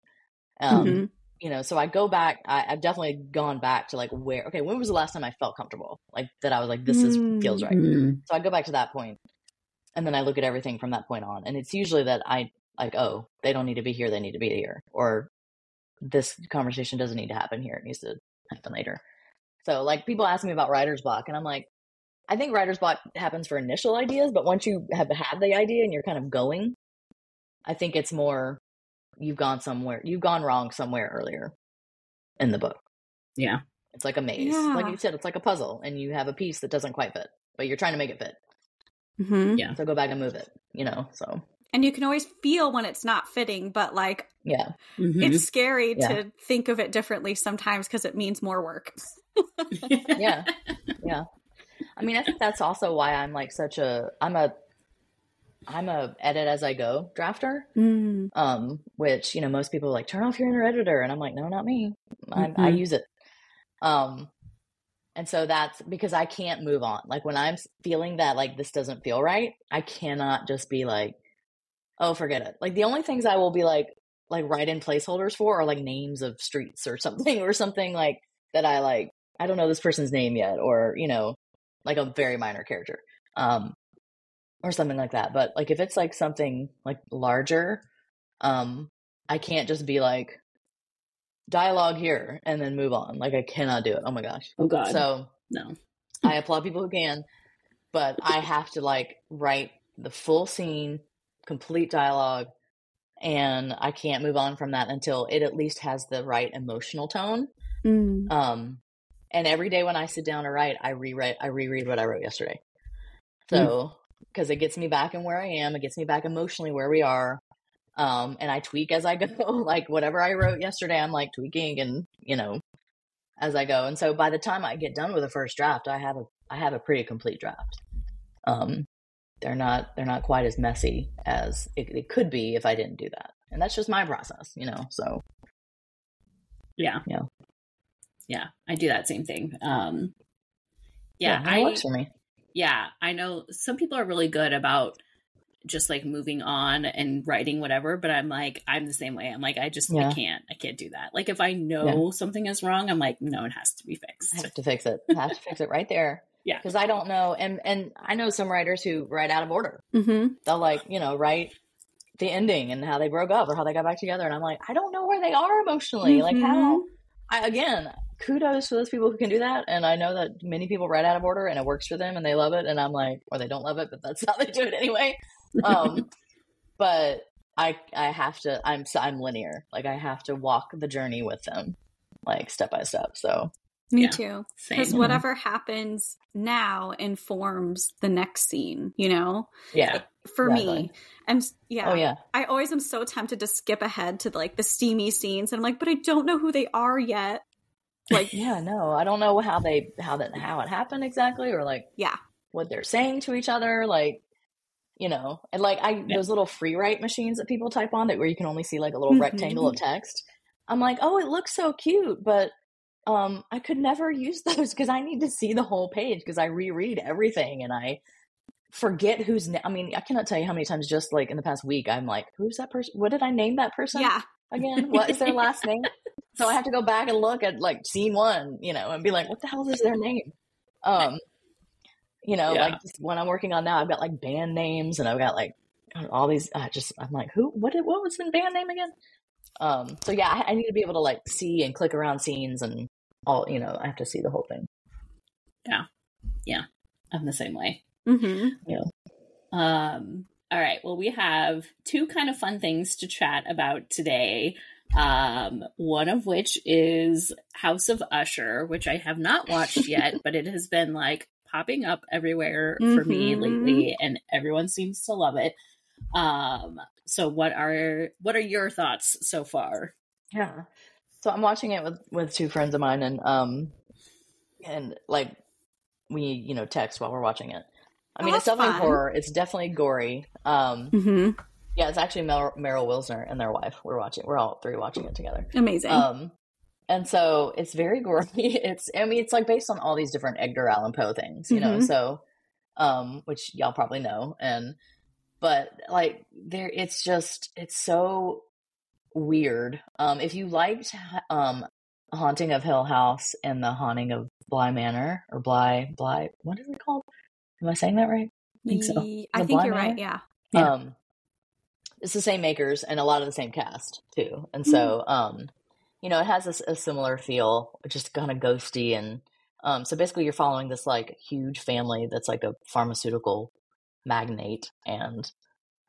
Um 0.61 1.01
Mhm. 1.01 1.11
You 1.41 1.49
know, 1.49 1.63
so 1.63 1.77
I 1.77 1.87
go 1.87 2.07
back 2.07 2.39
I, 2.45 2.65
I've 2.69 2.81
definitely 2.81 3.19
gone 3.31 3.59
back 3.59 3.89
to 3.89 3.97
like 3.97 4.11
where 4.11 4.45
okay, 4.45 4.61
when 4.61 4.77
was 4.77 4.87
the 4.87 4.93
last 4.93 5.13
time 5.13 5.23
I 5.23 5.31
felt 5.31 5.57
comfortable? 5.57 5.99
Like 6.13 6.29
that 6.43 6.53
I 6.53 6.59
was 6.59 6.69
like, 6.69 6.85
this 6.85 7.03
is 7.03 7.17
feels 7.41 7.63
right. 7.63 7.73
Mm. 7.73 8.21
So 8.25 8.35
I 8.35 8.39
go 8.39 8.51
back 8.51 8.65
to 8.65 8.73
that 8.73 8.93
point, 8.93 9.17
and 9.95 10.05
then 10.05 10.13
I 10.13 10.21
look 10.21 10.37
at 10.37 10.43
everything 10.43 10.77
from 10.77 10.91
that 10.91 11.07
point 11.07 11.25
on. 11.25 11.43
And 11.45 11.57
it's 11.57 11.73
usually 11.73 12.03
that 12.03 12.21
I 12.25 12.51
like, 12.77 12.95
oh, 12.95 13.27
they 13.41 13.53
don't 13.53 13.65
need 13.65 13.75
to 13.75 13.81
be 13.81 13.91
here; 13.91 14.11
they 14.11 14.19
need 14.19 14.33
to 14.33 14.39
be 14.39 14.49
here, 14.49 14.83
or 14.93 15.29
this 15.99 16.39
conversation 16.49 16.99
doesn't 16.99 17.17
need 17.17 17.29
to 17.29 17.33
happen 17.33 17.61
here; 17.61 17.75
it 17.75 17.83
needs 17.83 17.99
to 17.99 18.15
happen 18.51 18.73
later. 18.73 18.99
So, 19.65 19.81
like, 19.83 20.05
people 20.05 20.27
ask 20.27 20.43
me 20.43 20.51
about 20.51 20.69
writer's 20.69 21.01
block, 21.01 21.27
and 21.27 21.35
I'm 21.35 21.43
like, 21.43 21.67
I 22.29 22.37
think 22.37 22.53
writer's 22.53 22.79
block 22.79 22.99
happens 23.15 23.47
for 23.47 23.57
initial 23.57 23.95
ideas, 23.95 24.31
but 24.31 24.45
once 24.45 24.67
you 24.67 24.87
have 24.91 25.09
had 25.09 25.39
the 25.39 25.55
idea 25.55 25.83
and 25.83 25.91
you're 25.91 26.03
kind 26.03 26.17
of 26.17 26.29
going, 26.29 26.75
I 27.65 27.73
think 27.73 27.95
it's 27.95 28.13
more 28.13 28.59
you've 29.21 29.37
gone 29.37 29.61
somewhere, 29.61 30.01
you've 30.03 30.21
gone 30.21 30.41
wrong 30.43 30.71
somewhere 30.71 31.09
earlier 31.13 31.53
in 32.39 32.51
the 32.51 32.57
book. 32.59 32.77
Yeah. 33.35 33.59
It's 33.93 34.05
like 34.05 34.17
a 34.17 34.21
maze, 34.21 34.53
like 34.55 34.87
you 34.87 34.97
said, 34.97 35.13
it's 35.13 35.25
like 35.25 35.35
a 35.35 35.39
puzzle, 35.41 35.81
and 35.83 35.99
you 35.99 36.13
have 36.13 36.27
a 36.29 36.33
piece 36.33 36.61
that 36.61 36.71
doesn't 36.71 36.93
quite 36.93 37.13
fit, 37.13 37.27
but 37.57 37.67
you're 37.67 37.75
trying 37.77 37.91
to 37.93 37.97
make 37.97 38.09
it 38.09 38.19
fit. 38.19 38.35
mm-hmm. 39.19 39.57
Yeah. 39.57 39.73
So 39.75 39.83
go 39.85 39.95
back 39.95 40.09
and 40.11 40.19
move 40.19 40.35
it, 40.35 40.49
you 40.73 40.85
know. 40.85 41.07
So 41.13 41.41
and 41.73 41.83
you 41.85 41.91
can 41.91 42.03
always 42.03 42.25
feel 42.43 42.71
when 42.71 42.85
it's 42.85 43.05
not 43.05 43.27
fitting 43.29 43.69
but 43.71 43.93
like 43.95 44.27
yeah, 44.43 44.69
Mhm. 44.97 45.21
it's 45.23 45.45
scary 45.45 45.95
Yeah. 45.97 46.07
to 46.23 46.31
think 46.47 46.67
of 46.69 46.79
it 46.79 46.91
differently 46.91 47.35
sometimes 47.35 47.87
because 47.87 48.03
it 48.05 48.15
means 48.15 48.41
more 48.41 48.61
work 48.63 48.93
yeah, 50.17 50.43
yeah. 51.03 51.23
I 51.97 52.03
mean, 52.03 52.17
I 52.17 52.23
think 52.23 52.39
that's 52.39 52.59
also 52.61 52.93
why 52.95 53.13
I'm 53.13 53.33
like 53.33 53.51
such 53.51 53.77
a 53.77 54.09
I'm 54.21 54.35
a 54.35 54.53
I'm 55.67 55.89
a 55.89 56.15
edit 56.19 56.47
as 56.47 56.63
I 56.63 56.73
go 56.73 57.11
drafter. 57.15 57.61
Mm. 57.75 58.29
Um, 58.33 58.79
which 58.95 59.35
you 59.35 59.41
know 59.41 59.49
most 59.49 59.71
people 59.71 59.89
are 59.89 59.93
like 59.93 60.07
turn 60.07 60.23
off 60.23 60.39
your 60.39 60.49
inner 60.49 60.63
editor, 60.63 61.01
and 61.01 61.11
I'm 61.11 61.19
like 61.19 61.35
no, 61.35 61.47
not 61.47 61.65
me. 61.65 61.93
I, 62.31 62.45
I 62.45 62.71
Mhm. 62.71 62.77
use 62.77 62.91
it. 62.93 63.03
Um, 63.81 64.29
and 65.15 65.27
so 65.27 65.45
that's 65.45 65.81
because 65.81 66.13
I 66.13 66.25
can't 66.25 66.63
move 66.63 66.83
on. 66.83 67.01
Like 67.05 67.25
when 67.25 67.35
I'm 67.37 67.57
feeling 67.83 68.17
that 68.17 68.35
like 68.35 68.57
this 68.57 68.71
doesn't 68.71 69.03
feel 69.03 69.21
right, 69.21 69.53
I 69.69 69.81
cannot 69.81 70.47
just 70.47 70.69
be 70.69 70.85
like, 70.85 71.15
oh, 71.99 72.13
forget 72.13 72.43
it. 72.43 72.55
Like 72.61 72.73
the 72.75 72.85
only 72.85 73.01
things 73.01 73.25
I 73.25 73.35
will 73.35 73.51
be 73.51 73.63
like 73.63 73.87
like 74.29 74.45
write 74.49 74.69
in 74.69 74.79
placeholders 74.79 75.35
for 75.35 75.59
are 75.59 75.65
like 75.65 75.79
names 75.79 76.21
of 76.21 76.39
streets 76.39 76.87
or 76.87 76.97
something 77.05 77.41
or 77.41 77.53
something 77.53 77.93
like 77.93 78.19
that 78.53 78.65
I 78.65 78.79
like 78.79 79.11
I 79.39 79.47
don't 79.47 79.57
know 79.57 79.67
this 79.67 79.79
person's 79.81 80.11
name 80.11 80.35
yet 80.35 80.57
or 80.59 80.93
you 80.97 81.07
know 81.07 81.35
like 81.83 81.97
a 81.97 82.13
very 82.15 82.37
minor 82.37 82.63
character 82.63 82.99
um 83.35 83.73
or 84.63 84.71
something 84.71 84.97
like 84.97 85.11
that 85.11 85.33
but 85.33 85.53
like 85.55 85.71
if 85.71 85.79
it's 85.79 85.97
like 85.97 86.13
something 86.13 86.69
like 86.85 86.99
larger 87.11 87.81
um 88.41 88.89
I 89.27 89.37
can't 89.37 89.67
just 89.67 89.85
be 89.85 89.99
like 89.99 90.39
dialogue 91.49 91.97
here 91.97 92.39
and 92.43 92.61
then 92.61 92.75
move 92.75 92.93
on 92.93 93.17
like 93.17 93.33
I 93.33 93.41
cannot 93.41 93.83
do 93.83 93.93
it 93.93 94.03
oh 94.05 94.11
my 94.11 94.21
gosh 94.21 94.51
oh 94.57 94.67
God. 94.67 94.91
so 94.91 95.27
no. 95.51 95.75
I 96.23 96.35
applaud 96.35 96.63
people 96.63 96.81
who 96.81 96.89
can, 96.89 97.23
but 97.91 98.19
I 98.21 98.39
have 98.39 98.69
to 98.71 98.81
like 98.81 99.17
write 99.29 99.71
the 99.97 100.09
full 100.09 100.45
scene, 100.45 100.99
complete 101.45 101.91
dialogue, 101.91 102.47
and 103.21 103.75
I 103.77 103.91
can't 103.91 104.23
move 104.23 104.37
on 104.37 104.57
from 104.57 104.71
that 104.71 104.89
until 104.89 105.27
it 105.29 105.41
at 105.41 105.55
least 105.55 105.79
has 105.79 106.07
the 106.07 106.23
right 106.23 106.51
emotional 106.53 107.07
tone. 107.07 107.47
Mm. 107.85 108.31
Um, 108.31 108.77
and 109.31 109.47
every 109.47 109.69
day 109.69 109.83
when 109.83 109.95
I 109.95 110.05
sit 110.05 110.25
down 110.25 110.43
to 110.43 110.51
write, 110.51 110.77
I 110.81 110.91
rewrite, 110.91 111.37
I 111.41 111.47
reread 111.47 111.87
what 111.87 111.99
I 111.99 112.05
wrote 112.05 112.21
yesterday. 112.21 112.61
So, 113.49 113.93
because 114.27 114.49
it 114.49 114.57
gets 114.57 114.77
me 114.77 114.87
back 114.87 115.13
in 115.13 115.23
where 115.23 115.41
I 115.41 115.47
am, 115.47 115.75
it 115.75 115.81
gets 115.81 115.97
me 115.97 116.05
back 116.05 116.25
emotionally 116.25 116.71
where 116.71 116.89
we 116.89 117.01
are. 117.01 117.39
Um, 117.97 118.37
and 118.39 118.49
I 118.49 118.59
tweak 118.59 118.91
as 118.91 119.05
I 119.05 119.15
go. 119.17 119.43
like 119.45 119.89
whatever 119.89 120.21
I 120.21 120.33
wrote 120.33 120.61
yesterday, 120.61 120.99
I'm 120.99 121.11
like 121.11 121.31
tweaking 121.33 121.79
and 121.79 122.05
you 122.19 122.35
know, 122.35 122.59
as 123.39 123.55
I 123.55 123.65
go. 123.65 123.85
And 123.85 123.97
so 123.97 124.13
by 124.13 124.29
the 124.29 124.39
time 124.39 124.63
I 124.63 124.75
get 124.75 124.95
done 124.95 125.13
with 125.13 125.23
the 125.23 125.29
first 125.29 125.57
draft, 125.57 125.87
I 125.87 125.97
have 125.97 126.17
a 126.17 126.23
I 126.49 126.57
have 126.57 126.73
a 126.73 126.79
pretty 126.79 127.03
complete 127.03 127.39
draft. 127.39 127.81
Um, 128.45 128.85
they're 129.41 129.55
not 129.55 129.95
they're 129.95 130.05
not 130.05 130.23
quite 130.23 130.45
as 130.45 130.57
messy 130.57 131.09
as 131.25 131.67
it, 131.75 131.89
it 131.89 132.09
could 132.09 132.29
be 132.29 132.55
if 132.55 132.65
I 132.65 132.75
didn't 132.75 132.97
do 132.97 133.09
that. 133.09 133.31
And 133.51 133.61
that's 133.61 133.75
just 133.75 133.89
my 133.89 134.05
process, 134.05 134.51
you 134.55 134.65
know. 134.65 134.85
So 134.89 135.21
Yeah. 136.77 136.99
Yeah. 137.07 137.23
Yeah. 138.27 138.45
I 138.69 138.75
do 138.75 138.87
that 138.87 139.07
same 139.07 139.25
thing. 139.25 139.53
Um, 139.61 140.13
yeah. 141.19 141.41
it 141.41 141.47
I, 141.47 141.63
works 141.63 141.81
for 141.81 141.91
me. 141.91 142.09
Yeah, 142.53 142.87
I 143.01 143.13
know 143.13 143.45
some 143.49 143.77
people 143.77 143.97
are 143.97 144.05
really 144.05 144.27
good 144.27 144.53
about 144.53 144.97
just 145.65 145.89
like 145.89 146.03
moving 146.03 146.41
on 146.41 146.85
and 146.85 147.25
writing 147.27 147.59
whatever, 147.59 147.95
but 147.97 148.09
I'm 148.09 148.29
like, 148.29 148.63
I'm 148.67 148.85
the 148.87 148.93
same 148.93 149.13
way. 149.13 149.27
I'm 149.27 149.41
like, 149.41 149.57
I 149.59 149.69
just, 149.69 149.93
I 149.93 150.11
can't, 150.11 150.43
I 150.49 150.55
can't 150.55 150.77
do 150.77 150.89
that. 150.89 151.11
Like 151.13 151.29
if 151.29 151.39
I 151.39 151.53
know 151.53 152.09
something 152.11 152.47
is 152.47 152.63
wrong, 152.63 152.89
I'm 152.89 152.97
like, 152.97 153.17
no, 153.21 153.45
it 153.45 153.51
has 153.51 153.73
to 153.75 153.85
be 153.85 153.93
I 154.03 154.07
fixed. 154.07 154.35
have 154.43 154.53
to 154.55 154.63
fix 154.63 154.85
it. 154.87 155.01
I 155.09 155.13
have 155.21 155.29
to 155.29 155.41
fix 155.41 155.61
it 155.61 155.69
right 155.69 155.87
there. 155.87 156.23
Yeah. 156.43 156.57
Because 156.57 156.73
I 156.73 156.87
don't 156.87 157.07
know 157.07 157.35
and 157.35 157.59
and 157.63 157.91
I 157.95 158.15
know 158.15 158.31
some 158.31 158.51
writers 158.51 158.81
who 158.81 159.03
write 159.03 159.29
out 159.29 159.43
of 159.43 159.51
order. 159.51 159.83
hmm 159.93 160.29
They'll 160.43 160.57
like, 160.57 160.81
you 160.89 160.99
know, 160.99 161.15
write 161.15 161.53
the 162.17 162.31
ending 162.31 162.71
and 162.71 162.83
how 162.83 162.97
they 162.97 163.09
broke 163.09 163.29
up 163.29 163.47
or 163.47 163.55
how 163.55 163.63
they 163.63 163.73
got 163.73 163.83
back 163.83 163.99
together. 163.99 164.25
And 164.25 164.33
I'm 164.33 164.41
like, 164.41 164.57
I 164.67 164.73
don't 164.73 164.91
know 164.91 165.05
where 165.05 165.21
they 165.21 165.33
are 165.33 165.61
emotionally. 165.61 166.23
Like 166.23 166.37
how 166.39 166.81
I 167.29 167.45
again, 167.45 167.93
kudos 168.21 168.69
to 168.69 168.75
those 168.75 168.89
people 168.89 169.11
who 169.11 169.17
can 169.17 169.29
do 169.29 169.39
that. 169.39 169.65
And 169.67 169.85
I 169.85 169.95
know 169.95 170.13
that 170.15 170.31
many 170.43 170.67
people 170.67 170.87
write 170.87 171.05
out 171.05 171.17
of 171.17 171.23
order 171.23 171.47
and 171.47 171.59
it 171.59 171.65
works 171.65 171.87
for 171.87 171.97
them 171.97 172.17
and 172.17 172.25
they 172.25 172.35
love 172.35 172.53
it. 172.53 172.65
And 172.65 172.79
I'm 172.79 172.91
like, 172.91 173.21
or 173.31 173.37
they 173.37 173.47
don't 173.47 173.63
love 173.63 173.77
it, 173.77 173.89
but 173.91 174.01
that's 174.01 174.23
how 174.27 174.35
they 174.37 174.51
do 174.51 174.61
it 174.61 174.73
anyway. 174.73 175.17
Um, 175.63 176.09
but 176.77 177.21
I 177.57 177.77
I 177.93 178.11
have 178.11 178.39
to 178.41 178.61
I'm 178.65 178.85
I'm 178.97 179.19
linear. 179.19 179.65
Like 179.73 179.85
I 179.85 179.95
have 179.97 180.23
to 180.23 180.35
walk 180.35 180.69
the 180.73 180.87
journey 180.87 181.21
with 181.23 181.41
them, 181.43 181.75
like 182.25 182.49
step 182.49 182.71
by 182.71 182.83
step. 182.83 183.11
So 183.15 183.51
Me 183.91 184.03
Yeah. 184.03 184.09
too. 184.09 184.45
Because 184.69 184.93
whatever 184.93 185.35
happens 185.35 186.17
now 186.33 186.91
informs 186.91 187.93
the 188.01 188.09
next 188.09 188.47
scene, 188.49 188.93
you 188.95 189.09
know? 189.09 189.49
yeah. 189.73 190.01
For 190.35 190.49
Exactly. 190.49 190.75
me. 190.83 190.91
And 191.27 191.43
yeah, 191.67 191.89
Oh 191.89 191.95
yeah. 191.95 192.15
I 192.33 192.45
always 192.45 192.71
am 192.71 192.79
so 192.79 193.03
tempted 193.03 193.39
to 193.41 193.47
skip 193.47 193.81
ahead 193.81 194.21
to 194.21 194.29
like 194.29 194.55
the 194.55 194.63
steamy 194.63 195.11
scenes. 195.11 195.51
And 195.51 195.59
I'm 195.59 195.63
like, 195.63 195.79
but 195.79 195.89
I 195.89 195.95
don't 195.95 196.25
know 196.25 196.37
who 196.39 196.51
they 196.51 196.67
are 196.73 196.97
yet. 196.97 197.41
Like, 198.11 198.33
Yeah, 198.33 198.59
no, 198.59 198.91
I 198.91 199.03
don't 199.03 199.19
know 199.19 199.39
how 199.39 199.59
they 199.59 199.89
how 199.99 200.17
that 200.17 200.35
how 200.37 200.59
it 200.61 200.69
happened 200.69 201.03
exactly, 201.03 201.51
or 201.51 201.63
like 201.63 201.85
yeah. 201.95 202.15
what 202.51 202.69
they're 202.69 202.83
saying 202.83 203.21
to 203.21 203.33
each 203.33 203.49
other, 203.49 203.85
like 203.87 204.21
you 204.97 205.09
know, 205.09 205.41
and 205.51 205.61
like 205.61 205.79
I 205.81 206.03
Yeah. 206.07 206.17
those 206.17 206.29
little 206.29 206.45
free 206.45 206.75
write 206.75 207.01
machines 207.01 207.37
that 207.37 207.47
people 207.47 207.69
type 207.69 207.93
on 207.93 208.07
that 208.07 208.17
where 208.19 208.27
you 208.27 208.35
can 208.35 208.45
only 208.45 208.63
see 208.63 208.79
like 208.79 208.93
a 208.93 208.99
little 208.99 209.15
Mhm. 209.15 209.21
rectangle 209.21 209.67
of 209.67 209.75
text. 209.75 210.23
I'm 210.67 210.79
like, 210.79 210.99
oh, 211.01 211.17
it 211.17 211.27
looks 211.27 211.55
so 211.55 211.73
cute, 211.73 212.23
but 212.23 212.51
um, 213.07 213.43
I 213.51 213.57
could 213.59 213.77
never 213.77 214.11
use 214.11 214.43
those 214.45 214.69
because 214.71 214.89
I 214.89 215.01
need 215.01 215.21
to 215.21 215.29
see 215.29 215.53
the 215.53 215.63
whole 215.63 215.89
page 215.89 216.19
because 216.19 216.37
I 216.37 216.45
reread 216.45 216.99
everything 216.99 217.63
and 217.63 217.73
I 217.73 217.99
forget 218.71 219.21
who's. 219.21 219.49
Na- 219.49 219.59
I 219.63 219.69
mean, 219.69 219.93
I 219.95 220.01
cannot 220.01 220.27
tell 220.27 220.37
you 220.37 220.45
how 220.45 220.53
many 220.53 220.65
times 220.65 220.87
just 220.87 221.11
like 221.11 221.31
in 221.31 221.37
the 221.37 221.43
past 221.43 221.63
week 221.65 221.89
I'm 221.89 222.05
like, 222.05 222.27
who's 222.37 222.57
that 222.57 222.69
person? 222.71 222.93
What 222.95 223.09
did 223.11 223.23
I 223.23 223.31
name 223.31 223.55
that 223.55 223.73
person? 223.75 224.01
Yeah. 224.01 224.21
again? 224.53 224.89
What 224.91 225.09
is 225.09 225.17
their 225.17 225.33
last 225.33 225.65
name? 225.65 225.81
So 226.41 226.47
I 226.49 226.53
have 226.53 226.63
to 226.63 226.71
go 226.71 226.81
back 226.81 227.07
and 227.07 227.19
look 227.19 227.43
at 227.43 227.59
like 227.59 227.85
scene 227.85 228.13
one, 228.13 228.57
you 228.61 228.73
know, 228.73 228.89
and 228.89 229.03
be 229.03 229.11
like, 229.11 229.29
what 229.29 229.41
the 229.41 229.47
hell 229.47 229.67
is 229.69 229.79
their 229.79 229.95
name? 229.95 230.33
Um, 230.83 231.19
you 232.23 232.35
know, 232.35 232.55
Yeah. 232.55 232.61
like 232.61 232.81
just 232.81 232.95
when 232.99 233.19
I'm 233.19 233.27
working 233.27 233.53
on 233.53 233.63
now, 233.63 233.77
I've 233.77 233.87
got 233.87 233.99
like 233.99 234.19
band 234.19 234.55
names 234.55 234.97
and 234.97 235.07
I've 235.07 235.19
got 235.19 235.35
like 235.35 235.53
all 236.09 236.27
these. 236.27 236.49
I 236.55 236.69
just 236.69 236.93
I'm 236.97 237.11
like, 237.11 237.31
who? 237.33 237.49
What? 237.49 237.75
What 237.75 238.01
was 238.01 238.17
the 238.17 238.31
band 238.31 238.55
name 238.55 238.69
again? 238.71 238.89
Um, 239.59 239.97
so 240.03 240.13
yeah, 240.13 240.29
I, 240.29 240.51
I 240.51 240.55
need 240.55 240.65
to 240.65 240.73
be 240.73 240.81
able 240.81 240.93
to 240.95 240.99
like 240.99 241.21
see 241.27 241.61
and 241.63 241.75
click 241.75 241.93
around 241.93 242.19
scenes 242.19 242.63
and 242.63 242.87
all. 243.27 243.45
You 243.47 243.59
know, 243.59 243.77
I 243.79 243.85
have 243.85 243.97
to 243.97 244.05
see 244.07 244.21
the 244.21 244.31
whole 244.31 244.47
thing. 244.49 244.65
Yeah. 245.67 245.83
Yeah. 246.45 246.63
I'm 247.13 247.25
the 247.27 247.33
same 247.33 247.53
way. 247.53 247.83
Mm-hmm. 248.07 248.47
Yeah. 248.65 248.81
Um, 249.53 250.25
all 250.49 250.59
right. 250.59 250.79
Well, 250.83 250.97
we 250.97 251.11
have 251.11 251.67
two 251.85 252.07
kind 252.07 252.31
of 252.31 252.37
fun 252.37 252.59
things 252.59 252.95
to 252.97 253.07
chat 253.07 253.43
about 253.47 253.91
today. 253.91 254.55
Um, 254.95 255.63
one 255.77 256.09
of 256.09 256.25
which 256.25 256.57
is 256.65 257.31
House 257.53 257.89
of 257.89 258.03
Usher, 258.11 258.65
which 258.65 258.87
I 258.87 258.97
have 258.97 259.17
not 259.17 259.47
watched 259.49 259.87
yet, 259.87 260.15
but 260.23 260.35
it 260.35 260.47
has 260.47 260.67
been 260.67 260.93
like 260.93 261.27
popping 261.51 261.85
up 261.85 262.01
everywhere 262.11 262.77
for 262.93 263.03
me 263.05 263.35
Mhm. 263.35 263.41
lately, 263.41 263.95
and 263.99 264.19
everyone 264.31 264.67
seems 264.67 265.03
to 265.05 265.13
love 265.13 265.35
it. 265.37 265.55
Um, 266.13 266.79
so 267.05 267.27
what 267.29 267.53
are 267.53 268.09
what 268.21 268.35
are 268.35 268.39
your 268.41 268.69
thoughts 268.69 269.17
so 269.21 269.43
far? 269.43 269.93
Yeah. 270.33 270.63
So 271.21 271.29
I'm 271.29 271.41
watching 271.41 271.71
it 271.71 271.83
with 271.83 271.99
with 272.11 272.33
two 272.33 272.49
friends 272.49 272.73
of 272.73 272.81
mine, 272.81 273.03
and 273.03 273.19
um, 273.23 273.71
and 274.65 274.95
like 275.07 275.31
we 276.09 276.23
you 276.23 276.53
know 276.55 276.65
text 276.65 276.99
while 276.99 277.11
we're 277.11 277.21
watching 277.21 277.51
it. 277.51 277.63
I 278.15 278.23
Oh, 278.23 278.25
mean, 278.25 278.35
it's 278.35 278.45
definitely 278.45 278.71
fun. 278.71 278.81
horror. 278.81 279.11
It's 279.15 279.31
definitely 279.31 279.69
gory. 279.69 280.25
Um, 280.45 280.89
hmm 280.91 281.31
yeah, 281.75 281.89
it's 281.89 281.97
actually 281.97 282.23
Mel- 282.23 282.53
Meryl 282.57 282.87
Wilsner 282.87 283.25
and 283.29 283.39
their 283.39 283.51
wife. 283.51 283.75
We're 283.83 283.97
watching. 283.97 284.23
We're 284.25 284.37
all 284.37 284.59
three 284.61 284.75
watching 284.75 285.05
it 285.05 285.15
together. 285.15 285.47
Amazing. 285.53 285.91
Um, 285.91 286.31
and 286.89 287.07
so 287.07 287.53
it's 287.57 287.73
very 287.73 288.01
gory. 288.01 288.25
It's 288.35 288.89
I 288.95 289.05
mean, 289.05 289.21
it's 289.23 289.33
like 289.33 289.47
based 289.47 289.69
on 289.69 289.79
all 289.79 289.95
these 289.95 290.11
different 290.11 290.37
Edgar 290.39 290.67
Allan 290.67 290.91
Poe 290.93 291.13
things, 291.13 291.49
you 291.51 291.59
know. 291.59 291.77
Mhm. 291.77 291.87
So, 291.87 292.21
um, 292.77 293.21
which 293.25 293.51
y'all 293.55 293.71
probably 293.73 293.99
know, 293.99 294.35
and 294.39 294.75
but 295.39 295.69
like 295.89 296.23
there, 296.31 296.69
it's 296.73 297.03
just 297.03 297.49
it's 297.55 297.77
so 297.77 298.41
weird. 299.15 299.81
Um, 299.99 300.19
if 300.19 300.33
you 300.35 300.47
liked 300.47 300.93
um, 301.29 301.65
Haunting 302.13 302.51
of 302.51 302.63
Hill 302.63 302.83
House 302.83 303.33
and 303.43 303.63
the 303.63 303.71
Haunting 303.71 304.11
of 304.11 304.27
Bly 304.49 304.71
Manor 304.71 305.23
or 305.29 305.39
Bly 305.39 305.91
Bly, 305.95 306.29
what 306.41 306.59
is 306.59 306.67
it 306.67 306.79
called? 306.83 307.03
Am 307.61 307.69
I 307.69 307.73
saying 307.73 307.95
that 307.95 308.09
right? 308.09 308.29
I 308.65 308.69
think 308.69 308.83
so. 308.83 309.01
Ye- 309.01 309.27
I 309.33 309.39
The 309.41 309.47
think 309.47 309.57
Blind 309.61 309.65
you're 309.67 309.75
right. 309.75 309.97
Yeah. 309.97 310.19
Yeah. 310.53 310.73
Um, 310.73 310.95
it's 312.01 312.13
the 312.13 312.21
same 312.21 312.41
makers 312.41 312.83
and 312.83 312.99
a 312.99 313.03
lot 313.03 313.21
of 313.21 313.27
the 313.27 313.31
same 313.31 313.51
cast 313.51 314.01
too, 314.15 314.47
and 314.53 314.65
so 314.65 315.03
um, 315.07 315.49
you 316.01 316.09
know, 316.09 316.19
it 316.19 316.25
has 316.25 316.61
a 316.67 316.75
similar 316.75 317.17
feel, 317.17 317.79
just 317.87 318.13
kind 318.13 318.31
of 318.31 318.37
ghosty, 318.37 318.97
and 318.97 319.21
um, 319.63 319.85
so 319.85 319.95
basically 319.95 320.23
you're 320.23 320.33
following 320.33 320.67
this 320.67 320.87
like 320.87 321.17
huge 321.29 321.59
family 321.59 322.07
that's 322.11 322.27
like 322.27 322.43
a 322.43 322.55
pharmaceutical 322.65 323.51
magnate, 324.05 324.71
and 324.85 325.31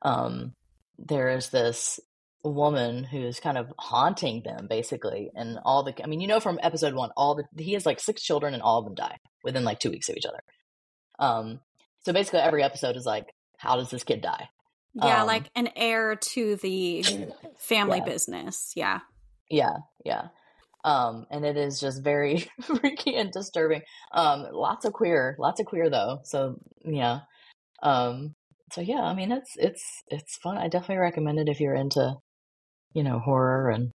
um, 0.03 0.55
there 0.99 1.31
is 1.31 1.49
this 1.49 1.99
woman 2.45 3.05
who's 3.05 3.39
kind 3.41 3.57
of 3.57 3.73
haunting 3.79 4.43
them 4.45 4.67
basically, 4.69 5.31
and 5.35 5.59
all 5.65 5.83
the 5.83 5.95
I 6.03 6.07
mean, 6.07 6.21
you 6.21 6.29
know, 6.29 6.41
from 6.41 6.61
episode 6.63 6.95
one, 6.95 7.11
all 7.17 7.35
the 7.35 7.45
he 7.63 7.73
has 7.73 7.87
like 7.87 8.01
six 8.01 8.23
children, 8.23 8.53
and 8.53 8.63
all 8.63 8.81
of 8.81 8.85
them 8.85 8.95
die 8.95 9.17
within 9.43 9.65
like 9.65 9.81
two 9.81 9.91
weeks 9.91 10.09
of 10.09 10.17
each 10.17 10.27
other. 10.27 10.43
Um, 11.19 11.61
so 12.05 12.13
basically 12.13 12.41
every 12.41 12.63
episode 12.63 12.97
is 12.97 13.07
like, 13.07 13.27
how 13.57 13.77
does 13.77 13.91
this 13.91 14.05
kid 14.05 14.21
die? 14.21 14.49
Yeah, 14.95 15.22
Um, 15.22 15.26
like 15.26 15.51
an 15.55 15.70
heir 15.76 16.16
to 16.16 16.57
the 16.57 17.03
family 17.59 17.99
Yeah. 17.99 18.05
business. 18.05 18.72
Yeah. 18.76 19.01
Yeah, 19.51 19.76
yeah. 20.05 20.28
Um, 20.84 21.26
and 21.30 21.45
it 21.45 21.57
is 21.57 21.78
just 21.80 22.03
very 22.03 22.51
freaky 22.62 23.14
and 23.16 23.30
disturbing. 23.32 23.82
Um, 24.12 24.47
lots 24.53 24.84
of 24.84 24.93
queer, 24.93 25.36
lots 25.38 25.61
of 25.61 25.66
queer 25.66 25.88
though. 25.90 26.18
So 26.24 26.57
yeah. 26.84 27.20
Um, 27.82 28.34
so 28.72 28.80
yeah, 28.80 29.03
I 29.03 29.14
mean 29.14 29.32
it's 29.32 29.51
it's 29.57 29.82
it's 30.09 30.38
fun. 30.43 30.59
I 30.59 30.68
definitely 30.68 30.99
recommend 30.99 31.38
it 31.38 31.49
if 31.49 31.61
you're 31.61 31.74
into, 31.74 32.14
you 32.95 33.03
know, 33.03 33.18
horror 33.18 33.70
and 33.70 33.90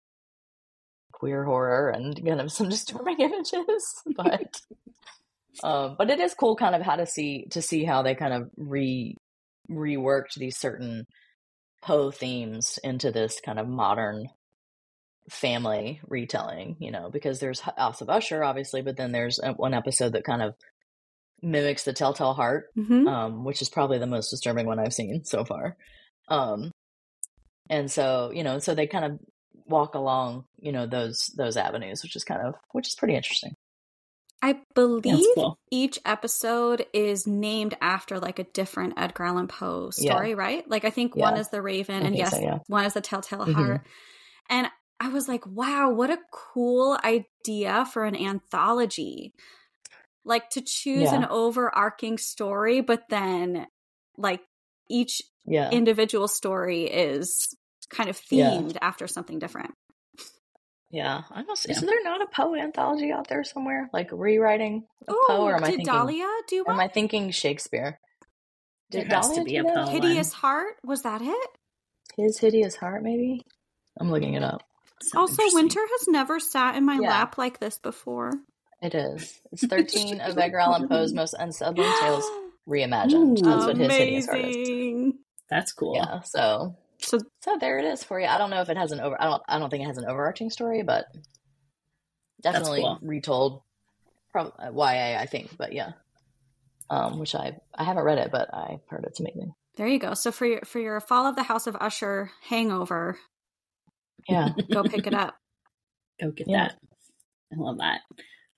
queer 1.13 1.43
horror 1.45 1.89
and 1.89 2.15
kind 2.25 2.41
of 2.41 2.51
some 2.57 2.69
disturbing 2.69 3.15
images. 3.19 3.83
But 4.15 4.53
um, 5.63 5.95
but 5.97 6.09
it 6.09 6.19
is 6.19 6.33
cool 6.33 6.55
kind 6.55 6.75
of 6.75 6.81
how 6.81 6.97
to 6.97 7.05
see 7.07 7.45
to 7.51 7.61
see 7.61 7.85
how 7.85 8.01
they 8.03 8.13
kind 8.15 8.33
of 8.33 8.49
re 8.57 9.15
reworked 9.69 10.35
these 10.35 10.57
certain 10.57 11.05
Poe 11.83 12.09
themes 12.11 12.79
into 12.83 13.11
this 13.11 13.39
kind 13.45 13.59
of 13.59 13.67
modern 13.67 14.29
family 15.29 16.01
retelling, 16.07 16.77
you 16.79 16.91
know, 16.91 17.09
because 17.11 17.39
there's 17.39 17.59
House 17.59 18.01
of 18.01 18.09
Usher, 18.09 18.43
obviously, 18.43 18.81
but 18.81 18.97
then 18.97 19.11
there's 19.11 19.39
uh, 19.39 19.53
one 19.53 19.73
episode 19.73 20.13
that 20.13 20.23
kind 20.23 20.41
of 20.41 20.55
mimics 21.41 21.83
the 21.83 21.93
Telltale 21.93 22.33
Heart, 22.33 22.67
hmm 22.75 23.07
um, 23.07 23.43
which 23.43 23.61
is 23.61 23.69
probably 23.69 23.99
the 23.99 24.07
most 24.07 24.29
disturbing 24.29 24.65
one 24.65 24.79
I've 24.79 24.93
seen 24.93 25.23
so 25.25 25.45
far. 25.45 25.77
Um, 26.27 26.71
and 27.69 27.91
so, 27.91 28.31
you 28.33 28.43
know, 28.43 28.59
so 28.59 28.75
they 28.75 28.87
kind 28.87 29.05
of 29.05 29.19
walk 29.65 29.95
along, 29.95 30.45
you 30.59 30.71
know, 30.71 30.87
those 30.87 31.31
those 31.37 31.57
avenues, 31.57 32.03
which 32.03 32.15
is 32.15 32.23
kind 32.23 32.41
of 32.41 32.55
which 32.71 32.87
is 32.87 32.95
pretty 32.95 33.15
interesting. 33.15 33.53
I 34.45 34.59
believe 34.75 35.25
cool. 35.33 35.57
each 35.71 35.97
episode 36.05 36.85
is 36.93 37.25
named 37.25 37.75
after 37.81 38.19
like 38.19 38.37
a 38.37 38.43
different 38.43 38.93
Edgar 38.95 39.23
Allan 39.25 39.47
Poe 39.47 39.89
Yeah. 39.97 40.11
story, 40.13 40.35
right? 40.35 40.69
Like 40.69 40.85
I 40.85 40.91
think 40.91 41.15
one 41.15 41.35
is 41.35 41.49
the 41.49 41.63
Raven, 41.63 42.03
I 42.03 42.05
and 42.05 42.15
yes, 42.15 42.29
so, 42.31 42.39
yeah. 42.39 42.59
one 42.67 42.85
is 42.85 42.93
the 42.93 43.01
Telltale 43.01 43.45
Mhm. 43.45 43.53
Heart. 43.55 43.87
And 44.47 44.67
I 44.99 45.09
was 45.09 45.27
like, 45.27 45.47
wow, 45.47 45.89
what 45.89 46.11
a 46.11 46.19
cool 46.31 46.95
idea 47.03 47.85
for 47.85 48.05
an 48.05 48.15
anthology. 48.15 49.33
Like 50.23 50.51
to 50.51 50.61
choose 50.61 51.11
Yeah. 51.11 51.15
an 51.15 51.25
overarching 51.25 52.19
story, 52.19 52.81
but 52.81 53.09
then 53.09 53.65
like 54.15 54.41
each 54.89 55.23
Yeah. 55.45 55.71
individual 55.71 56.27
story 56.27 56.83
is 56.83 57.47
kind 57.89 58.09
of 58.11 58.21
Yeah. 58.29 58.51
themed 58.51 58.77
after 58.79 59.07
something 59.07 59.39
different. 59.39 59.73
Yeah. 60.95 61.23
I 61.29 61.41
almost 61.41 61.65
Yeah. 61.67 61.73
Isn't 61.73 61.85
there 61.87 62.03
not 62.03 62.21
a 62.21 62.27
Poe 62.27 62.55
anthology 62.55 63.11
out 63.11 63.27
there 63.27 63.43
somewhere? 63.43 63.89
Like 63.93 64.09
rewriting 64.11 64.85
Poe 65.07 65.15
Oh, 65.29 65.43
or 65.45 65.55
am 65.55 65.63
I 65.63 65.67
did 65.71 65.77
thinking 65.77 65.85
Dahlia 65.93 66.27
do 66.47 66.63
am? 66.67 66.79
I 66.79 66.87
thinking 66.87 67.31
Shakespeare? 67.31 67.99
There 68.91 69.03
Did 69.03 69.11
has 69.11 69.29
to 69.29 69.35
Dahlia 69.35 69.43
be 69.45 69.57
a? 69.57 69.63
Poe 69.63 69.83
one. 69.83 69.87
Hideous 69.91 70.31
Heart? 70.33 70.75
Was 70.83 71.01
that 71.03 71.21
it? 71.21 71.49
His 72.17 72.37
hideous 72.39 72.75
heart, 72.77 73.03
maybe. 73.03 73.41
I'm 73.99 74.09
looking 74.09 74.35
it 74.35 74.43
up. 74.43 74.61
Sounds 75.01 75.37
Also. 75.37 75.55
Winter 75.55 75.81
has 75.81 76.07
never 76.07 76.39
sat 76.39 76.75
in 76.75 76.85
my 76.85 76.97
Yeah. 77.01 77.09
lap 77.09 77.37
like 77.37 77.59
this 77.59 77.77
before. 77.77 78.31
It 78.81 78.95
is. 78.95 79.41
It's 79.51 79.65
13 79.67 80.21
of 80.21 80.37
Edgar 80.37 80.59
Allan 80.59 80.87
Poe's 80.87 81.11
most 81.21 81.35
unsettling 81.37 81.91
tales 81.99 82.23
reimagined. 82.69 83.39
Ooh. 83.39 83.43
That's 83.43 83.65
what 83.65 83.77
his 83.77 83.91
hideous 83.93 84.25
heart 84.27 84.39
is. 84.45 85.13
That's 85.49 85.73
cool. 85.73 85.95
Yeah. 85.95 86.21
So, 86.21 86.75
So 86.99 87.19
so 87.41 87.57
there 87.59 87.77
it 87.79 87.85
is 87.85 88.03
for 88.03 88.19
you. 88.19 88.27
I 88.27 88.37
don't 88.37 88.49
know 88.49 88.61
if 88.61 88.69
it 88.69 88.77
has 88.77 88.91
an 88.91 88.99
over. 88.99 89.19
I 89.21 89.25
don't. 89.25 89.41
I 89.47 89.59
don't 89.59 89.69
think 89.69 89.83
it 89.83 89.87
has 89.87 89.97
an 89.97 90.05
overarching 90.05 90.49
story, 90.49 90.83
but 90.83 91.05
definitely 92.41 92.81
cool. 92.81 92.99
retold. 93.01 93.61
Probably 94.31 94.53
YA, 94.75 95.19
I 95.19 95.25
think, 95.27 95.55
but 95.57 95.73
yeah. 95.73 95.91
Um, 96.89 97.19
which 97.19 97.35
I 97.35 97.57
I 97.73 97.83
haven't 97.83 98.03
read 98.03 98.17
it, 98.19 98.31
but 98.31 98.53
I 98.53 98.79
heard 98.89 99.05
it's 99.07 99.19
amazing. 99.19 99.53
there 99.77 99.87
you 99.87 99.99
go. 99.99 100.13
So 100.13 100.31
for 100.31 100.45
your 100.45 100.61
for 100.65 100.79
your 100.79 100.99
Fall 100.99 101.25
of 101.25 101.35
the 101.35 101.43
House 101.43 101.67
of 101.67 101.75
Usher 101.79 102.31
hangover, 102.49 103.17
Yeah. 104.27 104.49
go 104.71 104.83
pick 104.83 105.07
it 105.07 105.13
up. 105.13 105.35
Go 106.21 106.31
get 106.31 106.47
Yeah. 106.47 106.69
that. 106.69 106.75
I 107.51 107.55
love 107.61 107.77
that. 107.79 107.99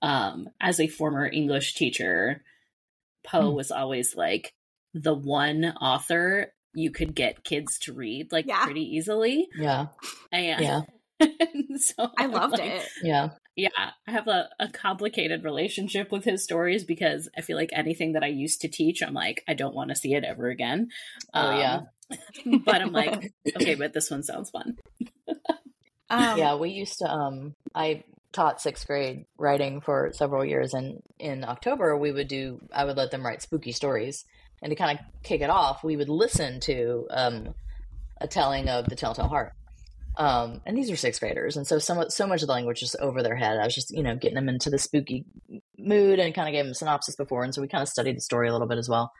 Um, 0.00 0.48
as 0.60 0.78
a 0.78 0.86
former 0.86 1.26
English 1.26 1.74
teacher, 1.74 2.42
Poe 3.26 3.50
Hmm. 3.50 3.56
was 3.56 3.72
always 3.72 4.14
like 4.14 4.54
the 4.94 5.14
one 5.14 5.64
author 5.64 6.52
you 6.78 6.90
could 6.90 7.14
get 7.14 7.44
kids 7.44 7.78
to 7.80 7.92
read 7.92 8.30
like 8.32 8.46
Yeah. 8.46 8.64
pretty 8.64 8.96
easily. 8.96 9.48
Yeah. 9.56 9.86
And 10.32 10.62
Yeah. 10.62 10.80
so 11.76 12.10
I 12.16 12.24
I'm 12.24 12.32
loved 12.32 12.58
like, 12.58 12.70
it. 12.70 12.88
Yeah. 13.02 13.30
Yeah, 13.56 13.70
I 14.06 14.10
have 14.12 14.28
a, 14.28 14.48
a 14.60 14.68
complicated 14.68 15.42
relationship 15.42 16.12
with 16.12 16.24
his 16.24 16.44
stories 16.44 16.84
because 16.84 17.28
I 17.36 17.40
feel 17.40 17.56
like 17.56 17.70
anything 17.72 18.12
that 18.12 18.22
I 18.22 18.28
used 18.28 18.60
to 18.60 18.68
teach, 18.68 19.02
I'm 19.02 19.14
like, 19.14 19.42
I 19.48 19.54
don't 19.54 19.74
want 19.74 19.90
to 19.90 19.96
see 19.96 20.14
it 20.14 20.22
ever 20.22 20.48
again. 20.48 20.90
Oh, 21.34 21.58
yeah. 21.58 21.80
Um, 22.46 22.62
but 22.64 22.80
I'm 22.80 22.92
like, 22.92 23.32
okay, 23.56 23.74
but 23.74 23.92
this 23.92 24.12
one 24.12 24.22
sounds 24.22 24.50
fun. 24.50 24.76
Um, 26.08 26.38
yeah, 26.38 26.54
we 26.54 26.70
used 26.70 27.00
to. 27.00 27.12
Um, 27.12 27.56
I 27.74 28.04
taught 28.32 28.60
sixth 28.60 28.86
grade 28.86 29.24
writing 29.36 29.80
for 29.80 30.10
several 30.12 30.44
years, 30.44 30.72
and 30.72 31.02
in 31.18 31.44
October 31.44 31.96
we 31.96 32.12
would 32.12 32.28
do. 32.28 32.60
I 32.72 32.84
would 32.84 32.96
let 32.96 33.10
them 33.10 33.26
write 33.26 33.42
spooky 33.42 33.72
stories, 33.72 34.24
and 34.62 34.70
to 34.70 34.76
kind 34.76 34.98
of 34.98 35.04
kick 35.22 35.40
it 35.40 35.50
off, 35.50 35.82
we 35.84 35.96
would 35.96 36.08
listen 36.08 36.60
to 36.60 37.06
um, 37.10 37.54
a 38.20 38.26
telling 38.26 38.68
of 38.68 38.86
the 38.88 38.96
Telltale 38.96 39.28
Heart. 39.28 39.52
Um, 40.16 40.60
and 40.66 40.76
these 40.76 40.90
are 40.90 40.96
sixth 40.96 41.20
graders, 41.20 41.56
and 41.56 41.64
so 41.66 41.78
so 41.78 42.06
so 42.08 42.26
much 42.26 42.42
of 42.42 42.48
the 42.48 42.52
language 42.52 42.82
is 42.82 42.96
over 43.00 43.22
their 43.22 43.36
head. 43.36 43.58
I 43.60 43.64
was 43.64 43.74
just 43.74 43.90
you 43.92 44.02
know 44.02 44.16
getting 44.16 44.34
them 44.34 44.48
into 44.48 44.68
the 44.68 44.78
spooky 44.78 45.24
mood, 45.78 46.18
and 46.18 46.34
kind 46.34 46.48
of 46.48 46.52
gave 46.52 46.64
them 46.64 46.72
a 46.72 46.74
synopsis 46.74 47.14
before, 47.14 47.44
and 47.44 47.54
so 47.54 47.62
we 47.62 47.68
kind 47.68 47.82
of 47.82 47.88
studied 47.88 48.16
the 48.16 48.20
story 48.20 48.48
a 48.48 48.52
little 48.52 48.66
bit 48.66 48.78
as 48.78 48.88
well. 48.88 49.12